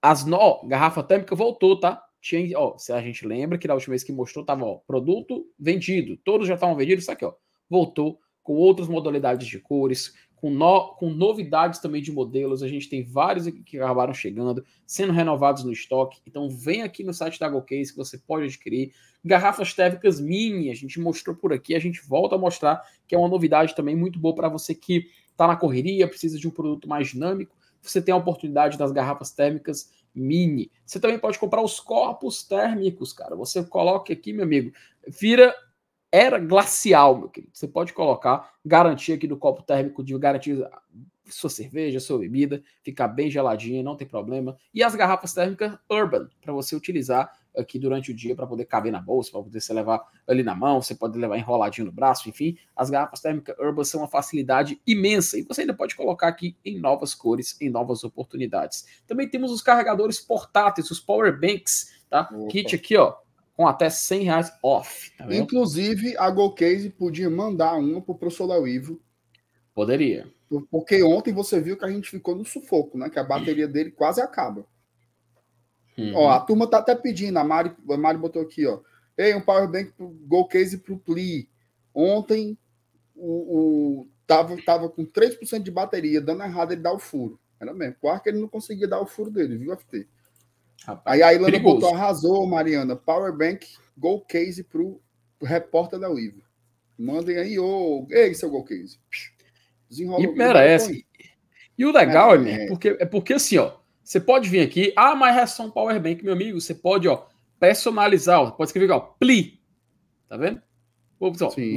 [0.00, 2.02] as no garrafa térmica voltou, tá?
[2.20, 5.46] Tinha, ó, se a gente lembra que da última vez que mostrou tava, ó, produto
[5.58, 7.32] vendido, todos já estavam vendidos, isso aqui, ó,
[7.70, 10.12] voltou com outras modalidades de cores,
[10.42, 12.64] com, no, com novidades também de modelos.
[12.64, 16.20] A gente tem vários que acabaram chegando, sendo renovados no estoque.
[16.26, 18.92] Então vem aqui no site da Golcase que você pode adquirir.
[19.24, 23.18] Garrafas térmicas mini, a gente mostrou por aqui, a gente volta a mostrar que é
[23.18, 26.88] uma novidade também muito boa para você que está na correria, precisa de um produto
[26.88, 27.56] mais dinâmico.
[27.80, 30.72] Você tem a oportunidade das garrafas térmicas mini.
[30.84, 33.36] Você também pode comprar os corpos térmicos, cara.
[33.36, 34.72] Você coloca aqui, meu amigo,
[35.06, 35.54] vira
[36.12, 37.52] era glacial, meu querido.
[37.54, 40.62] Você pode colocar garantia aqui do copo térmico de garantir
[41.24, 44.56] sua cerveja, sua bebida, ficar bem geladinha, não tem problema.
[44.74, 48.92] E as garrafas térmicas Urban, para você utilizar aqui durante o dia para poder caber
[48.92, 52.28] na bolsa, para poder você levar ali na mão, você pode levar enroladinho no braço,
[52.28, 52.56] enfim.
[52.76, 56.78] As garrafas térmicas Urban são uma facilidade imensa e você ainda pode colocar aqui em
[56.78, 58.84] novas cores, em novas oportunidades.
[59.06, 62.28] Também temos os carregadores portáteis, os power banks, tá?
[62.32, 62.48] Opa.
[62.48, 63.14] Kit aqui, ó,
[63.54, 65.16] com até 100 reais off.
[65.16, 65.26] Tá?
[65.34, 69.00] Inclusive, a Go Case podia mandar uma pro professor Léo Ivo,
[69.74, 70.30] Poderia.
[70.70, 73.08] porque ontem você viu que a gente ficou no sufoco, né?
[73.08, 74.66] Que a bateria dele quase acaba.
[75.96, 76.14] Uhum.
[76.14, 78.80] Ó, a turma tá até pedindo, a Mari, a Mari botou aqui, ó.
[79.16, 81.48] Ei, um power bank pro Go Case pro Pli.
[81.94, 82.58] Ontem
[83.14, 87.38] o, o tava, tava com 3% de bateria, dando errado ele dar o furo.
[87.60, 87.96] Era mesmo.
[88.22, 90.08] Que ele não conseguia dar o furo dele, viu, FT?
[90.86, 91.74] Rapaz, Aí a Ilana perigoso.
[91.80, 92.96] botou, arrasou, Mariana.
[92.96, 95.00] Power bank Go Case pro
[95.42, 96.42] repórter da Ivo.
[96.98, 98.06] Mandem aí, ô.
[98.10, 98.98] Ei, seu Go Case.
[99.88, 101.06] Desenrola E o- merece.
[101.78, 102.62] E o legal, Merece.
[102.64, 103.72] é, porque, é porque assim, ó,
[104.02, 107.08] você pode vir aqui, ah, mas é só um power bank, meu amigo, você pode,
[107.08, 107.24] ó,
[107.58, 109.60] personalizar, ó, pode escrever, ó, pli,
[110.28, 110.60] tá vendo?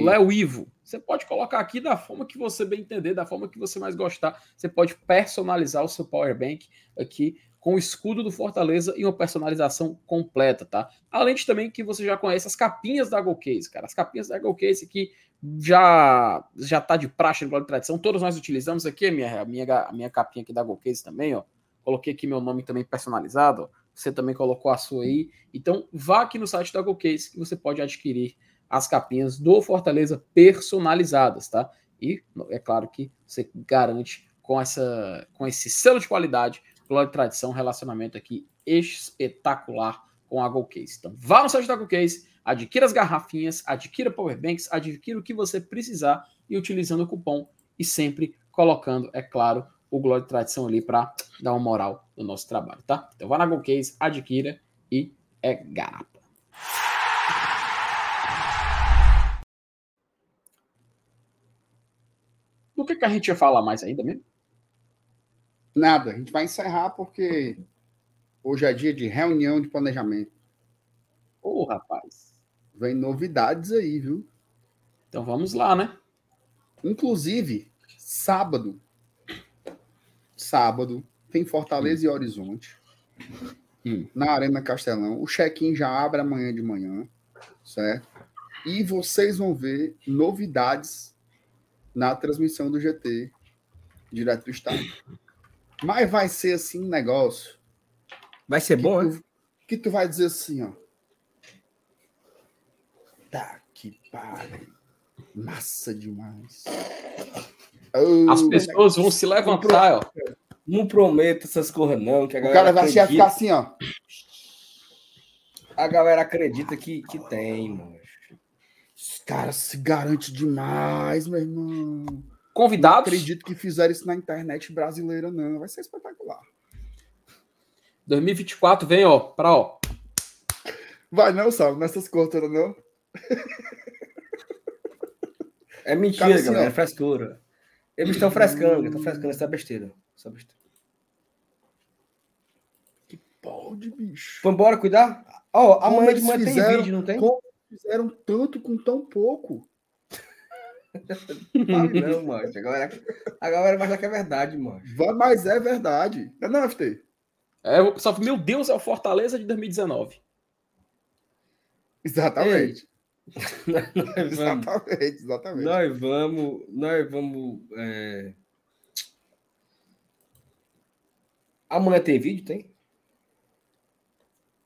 [0.03, 0.67] Léo Ivo.
[0.83, 3.95] Você pode colocar aqui da forma que você bem entender, da forma que você mais
[3.95, 4.39] gostar.
[4.55, 6.67] Você pode personalizar o seu power bank
[6.99, 10.87] aqui com o escudo do Fortaleza e uma personalização completa, tá?
[11.09, 13.87] Além de também que você já conhece as capinhas da GoCase, cara.
[13.87, 15.11] As capinhas da GoCase que
[15.57, 17.97] já já tá de praxe no Glória e Tradição.
[17.97, 21.33] Todos nós utilizamos aqui a minha, a minha, a minha capinha aqui da GoCase também,
[21.33, 21.41] ó.
[21.83, 23.67] Coloquei aqui meu nome também personalizado.
[23.95, 25.31] Você também colocou a sua aí.
[25.51, 28.35] Então, vá aqui no site da GoCase que você pode adquirir
[28.69, 31.67] as capinhas do Fortaleza personalizadas, tá?
[31.99, 32.21] E
[32.51, 37.51] é claro que você garante com essa com esse selo de qualidade, glória e tradição,
[37.51, 40.97] relacionamento aqui espetacular com a GoCase.
[40.99, 45.59] Então, vá no site da GoCase, adquira as garrafinhas, adquira powerbanks, adquira o que você
[45.59, 47.47] precisar e utilizando o cupom
[47.77, 52.23] e sempre colocando, é claro, o Glória e Tradição ali para dar uma moral no
[52.23, 53.09] nosso trabalho, tá?
[53.15, 54.59] Então vá na GoCase, adquira
[54.91, 56.19] e é garapa.
[62.75, 64.23] Do que, que a gente ia falar mais ainda mesmo?
[65.75, 67.57] Nada, a gente vai encerrar porque
[68.41, 70.31] hoje é dia de reunião de planejamento.
[71.41, 72.33] Ô, rapaz.
[72.73, 74.25] Vem novidades aí, viu?
[75.09, 75.97] Então vamos lá, né?
[76.83, 78.79] Inclusive, sábado.
[80.35, 82.77] Sábado, tem Fortaleza e Horizonte.
[83.85, 84.07] Hum.
[84.15, 85.21] Na Arena Castelão.
[85.21, 87.07] O check-in já abre amanhã de manhã,
[87.63, 88.07] certo?
[88.65, 91.13] E vocês vão ver novidades
[91.93, 93.31] na transmissão do GT,
[94.11, 94.93] direto do estádio.
[95.83, 97.55] Mas vai ser assim um negócio
[98.47, 99.11] Vai ser bom, que né?
[99.17, 99.23] tu,
[99.67, 100.71] que tu vai dizer assim, ó.
[103.31, 104.67] Tá que pariu.
[105.33, 106.63] Massa demais.
[107.93, 110.01] Oh, As pessoas vão se levantar, ó.
[110.65, 112.27] Não prometo essas coisas, não.
[112.27, 113.71] Que a O galera cara vai acredita, ficar assim, ó.
[115.75, 117.99] A galera acredita que, que tem, mano.
[118.95, 122.05] Os caras se garante demais, meu irmão.
[122.55, 122.99] Não Convidados.
[123.07, 125.59] acredito que fizeram isso na internet brasileira, não.
[125.59, 126.39] Vai ser espetacular.
[128.07, 129.77] 2024 vem, ó, pra ó.
[131.11, 132.73] Vai não, Saulo, nessas contas, não?
[135.83, 136.69] É mentira, Cara, assim, galera.
[136.69, 137.41] É frescura.
[137.97, 139.91] Eles estão frescando, estão frescando essa besteira.
[140.17, 140.55] Essa besteira.
[143.41, 144.39] Pode, bicho.
[144.43, 145.23] Vambora cuidar?
[145.53, 147.19] Ó, Como amanhã de manhã tem vídeo, não tem?
[147.19, 149.67] Como fizeram tanto com tão pouco?
[151.71, 152.47] Fale não, mano.
[152.47, 153.03] A galera,
[153.41, 154.81] a galera vai achar que é verdade, mano.
[154.95, 156.31] Vai, mas é verdade.
[156.39, 157.03] Não, é não, FT?
[157.63, 160.21] É, o pessoal, meu Deus, é o Fortaleza de 2019.
[162.03, 162.87] Exatamente.
[163.65, 165.65] Nós vamos, Exatamente, exatamente.
[165.65, 167.59] nós vamos, nós vamos.
[167.75, 168.35] é,
[171.67, 172.71] Amanhã tem vídeo, tem?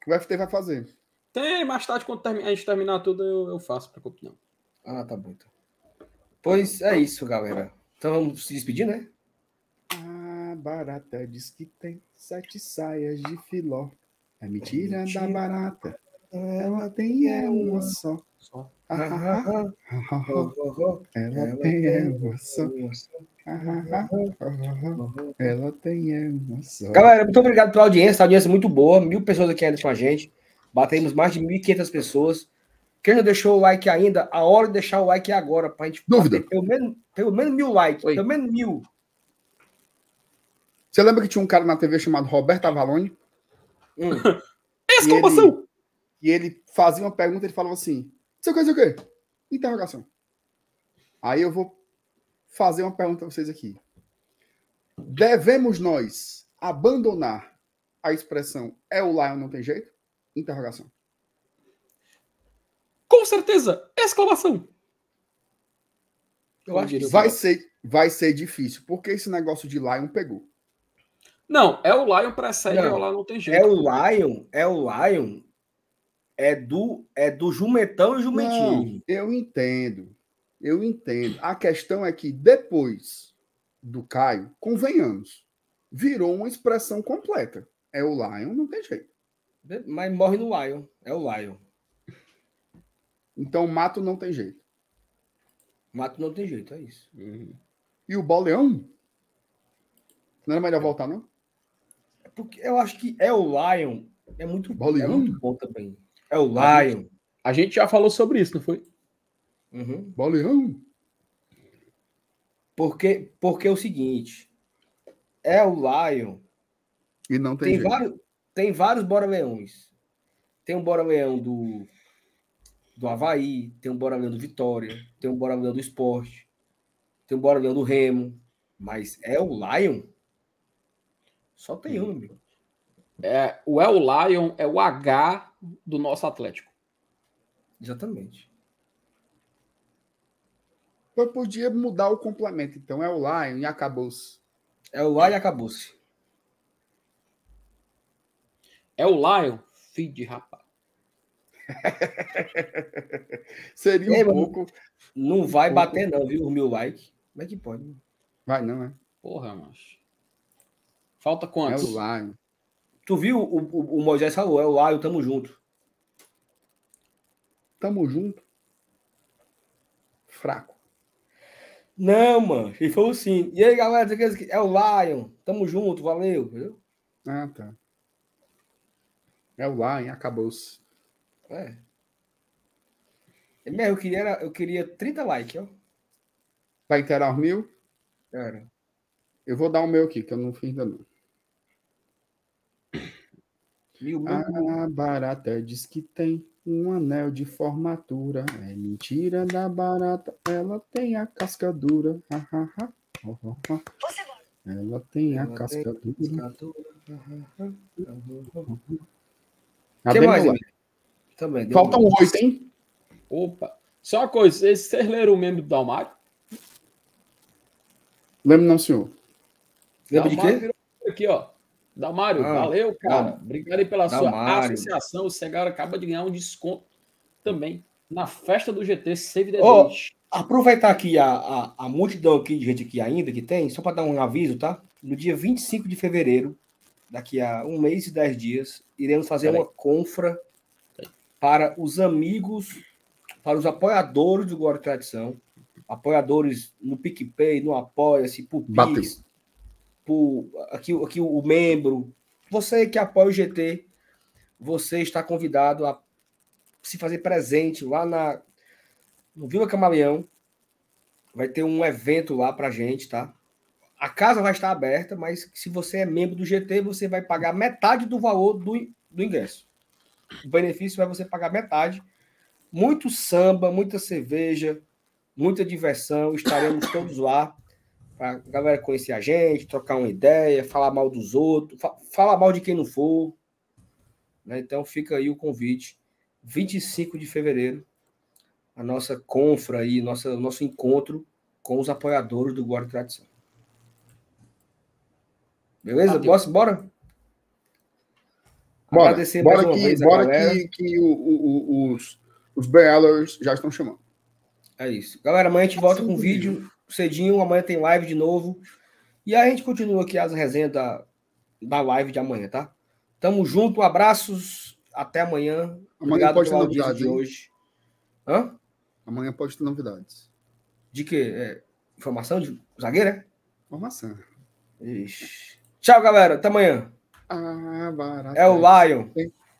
[0.05, 0.93] O FT vai fazer.
[1.31, 3.91] Tem, mais tarde, quando a gente terminar tudo, eu, eu faço,
[4.21, 4.37] não.
[4.83, 5.31] Ah, tá bom.
[5.31, 5.49] Então.
[6.41, 7.71] Pois é isso, galera.
[7.97, 9.07] Então vamos se despedir, né?
[9.91, 13.89] A barata diz que tem sete saias de filó.
[14.41, 15.27] É mentira, mentira.
[15.27, 15.99] da barata.
[16.31, 18.21] Ela tem é uma só.
[18.37, 18.71] Só.
[18.87, 20.25] Ah, ah, ah.
[21.15, 22.69] Ela tem é uma só.
[25.37, 26.91] Ela tem é uma só.
[26.91, 28.23] Galera, muito obrigado pela audiência.
[28.23, 29.01] A audiência é muito boa.
[29.01, 30.31] Mil pessoas aqui ainda com a gente.
[30.73, 32.47] Batemos mais de 1.500 pessoas.
[33.01, 35.85] Quem não deixou o like ainda, a hora de deixar o like é agora, pra
[35.85, 36.41] gente Dúvida.
[36.41, 38.03] pelo menos, pelo menos mil likes.
[38.03, 38.15] Oi.
[38.15, 38.83] Pelo menos mil.
[40.91, 43.15] Você lembra que tinha um cara na TV chamado Roberto Avalone?
[43.97, 44.09] Hum.
[44.89, 45.65] Exclamação!
[46.21, 48.11] E ele fazia uma pergunta, ele falava assim:
[48.41, 48.95] Seu que, seu quê?
[49.49, 50.05] Interrogação.
[51.21, 51.77] Aí eu vou
[52.47, 53.79] fazer uma pergunta para vocês aqui.
[54.97, 57.55] Devemos nós abandonar
[58.01, 59.91] a expressão é o Lion não tem jeito?
[60.35, 60.89] Interrogação.
[63.09, 63.91] Com certeza!
[63.97, 64.69] Exclamação!
[66.65, 70.47] Eu acho que Vai ser, vai ser difícil, porque esse negócio de Lion pegou.
[71.47, 72.83] Não, é o Lion precede, Não.
[72.83, 73.59] é o Lion não tem jeito.
[73.59, 75.41] é o Lion, é o Lion,
[76.37, 78.93] é do, é do jumentão e jumentinho.
[78.93, 80.15] Não, eu entendo.
[80.61, 81.39] Eu entendo.
[81.41, 83.33] A questão é que depois
[83.81, 85.43] do Caio, convenhamos,
[85.91, 87.67] virou uma expressão completa.
[87.91, 89.09] É o Lion, não tem jeito.
[89.87, 90.83] Mas morre no Lion.
[91.03, 91.55] É o Lion.
[93.39, 94.61] Então, mato não tem jeito.
[95.93, 97.09] Mato não tem jeito, é isso.
[97.15, 97.53] Uhum.
[98.07, 98.85] E o Boleão?
[100.45, 101.25] Não era melhor voltar, não?
[102.35, 104.03] Porque eu acho que é o Lion.
[104.37, 105.97] É muito, é muito bom também.
[106.29, 107.05] É o Lion.
[107.41, 108.83] A gente já falou sobre isso, não foi?
[109.71, 110.01] Uhum.
[110.11, 110.75] Boleão?
[112.75, 114.51] Porque, porque é o seguinte.
[115.41, 116.39] É o Lion.
[117.29, 117.89] E não tem, Tem, jeito.
[117.89, 118.19] vários,
[118.53, 119.89] tem vários Bora-Leões.
[120.65, 121.87] Tem um Bora-Leão do,
[122.99, 126.49] do Havaí, tem um Bora-Leão do Vitória, tem um Bora-Leão do Esporte,
[127.25, 128.37] tem um Bora-Leão do Remo.
[128.77, 130.03] Mas é o Lion?
[131.55, 132.37] Só tem um, amigo.
[133.21, 135.53] É, o El Lion é o H
[135.85, 136.69] do nosso Atlético.
[137.81, 138.51] Exatamente.
[141.15, 142.77] Eu podia mudar o complemento.
[142.77, 144.39] Então, é o Lion e acabou-se.
[144.91, 145.93] É o Lion e acabou-se.
[148.97, 149.57] É o Lion,
[149.93, 150.58] filho de rapaz.
[153.75, 154.51] Seria um Ei, mano.
[154.51, 154.65] pouco...
[155.15, 155.73] Não vai Pouco.
[155.73, 156.45] bater, não, viu?
[156.45, 157.11] O mil like.
[157.33, 157.95] Como é que pode?
[158.45, 158.93] Vai, não, é?
[159.21, 159.97] Porra, macho.
[161.19, 161.83] Falta É quantos?
[161.83, 162.33] o Lion.
[163.05, 163.39] Tu viu?
[163.39, 165.59] O, o, o Moisés falou, é o Lion, tamo junto.
[167.79, 168.41] Tamo junto.
[170.27, 170.75] Fraco.
[171.97, 172.73] Não, mano.
[172.79, 173.51] Ele falou assim.
[173.53, 174.09] E aí, galera,
[174.49, 176.43] é o Lion, tamo junto, valeu.
[176.43, 176.79] Entendeu?
[177.27, 177.73] Ah, tá.
[179.57, 180.78] É o Lion, acabou-se.
[181.49, 181.75] É.
[183.65, 185.67] Mesmo, eu queria, era- eu queria 30 likes, ó.
[186.87, 187.69] Vai inteirar os mil?
[188.31, 188.65] Cara.
[189.45, 190.99] Eu vou dar o meu aqui, que eu não fiz ainda não.
[194.01, 198.45] Mil, mil, A barata diz que tem Um anel de formatura.
[198.61, 200.35] É mentira da barata.
[200.47, 202.21] Ela tem a casca dura.
[202.31, 202.93] Ha, ha, ha.
[203.25, 203.81] Ho, ho, ho.
[204.65, 206.55] Ela tem a Ela casca tem dura.
[208.55, 208.99] O
[210.03, 210.43] Cadê que mais?
[211.39, 211.69] Também.
[211.71, 212.69] Faltam oito, hein?
[213.29, 213.75] Opa.
[214.01, 216.11] Só uma coisa, vocês leram o membro do Dalmário?
[218.43, 219.09] Lembro não, senhor.
[220.11, 220.71] Lembra de quê?
[221.07, 221.47] Aqui, ó.
[221.95, 223.21] Dalmário, Ah, valeu, cara.
[223.31, 224.77] Dal- Obrigado aí pela Dalmário.
[224.77, 225.25] sua associação.
[225.25, 226.83] O Cegar acaba de ganhar um desconto
[227.43, 230.15] também na festa do GT Save the Ó, Date.
[230.31, 233.97] Aproveitar aqui a, a, a multidão aqui de gente aqui ainda que tem, só para
[233.97, 234.81] dar um aviso, tá?
[235.03, 236.57] No dia 25 de fevereiro,
[237.09, 239.61] daqui a um mês e dez dias, iremos fazer Peraí.
[239.61, 240.39] uma confra
[241.39, 242.83] para os amigos,
[243.43, 245.39] para os apoiadores do Glória e Tradição,
[245.87, 248.63] apoiadores no PicPay, no Apoia-se, por.
[248.63, 249.23] Pix,
[250.05, 252.13] por aqui, aqui o membro,
[252.49, 253.85] você que apoia o GT,
[254.59, 256.01] você está convidado a
[256.81, 258.41] se fazer presente lá na
[259.35, 260.27] no Vila Camaleão.
[261.33, 263.33] Vai ter um evento lá pra gente, tá?
[263.99, 267.53] A casa vai estar aberta, mas se você é membro do GT, você vai pagar
[267.53, 268.73] metade do valor do,
[269.11, 269.68] do ingresso.
[270.43, 272.01] O benefício vai você pagar metade.
[272.71, 274.81] Muito samba, muita cerveja,
[275.35, 276.33] muita diversão.
[276.33, 277.55] Estaremos todos lá
[278.17, 282.37] para a galera conhecer a gente, trocar uma ideia, falar mal dos outros, fa falar
[282.37, 283.33] mal de quem não for.
[284.45, 284.59] né?
[284.59, 285.97] Então fica aí o convite.
[286.43, 287.85] 25 de fevereiro,
[288.75, 291.25] a nossa confra aí, nossa, nosso encontro
[291.61, 293.25] com os apoiadores do Guarda Tradição.
[295.83, 296.19] Beleza?
[296.49, 296.89] Bora?
[298.91, 299.03] Bora?
[299.03, 301.45] Bora, Agradecer mais bora uma que, vez bora que, que o- o-
[301.91, 302.19] o- os,
[302.55, 303.99] os Bealers já estão chamando.
[304.77, 305.21] É isso.
[305.23, 307.41] Galera, amanhã a gente volta com vídeo cedinho.
[307.41, 308.59] Amanhã tem live de novo.
[309.25, 311.05] E aí a gente continua aqui as resenhas da,
[311.61, 312.73] da live de amanhã, tá?
[313.19, 314.79] Tamo junto, abraços.
[314.93, 315.77] Até amanhã.
[315.99, 317.11] Amanhã pode ter novidades, de hein?
[317.13, 317.49] hoje.
[318.27, 318.55] Hã?
[319.05, 320.29] Amanhã pode ter novidades.
[320.91, 321.31] De quê?
[321.35, 321.61] É,
[321.97, 323.25] informação de zagueiro, é?
[323.67, 324.17] Informação.
[324.81, 325.59] Ixi.
[325.81, 326.35] Tchau, galera.
[326.35, 326.91] Até amanhã.
[327.29, 328.37] Ah, barato.
[328.37, 329.09] É o Lion.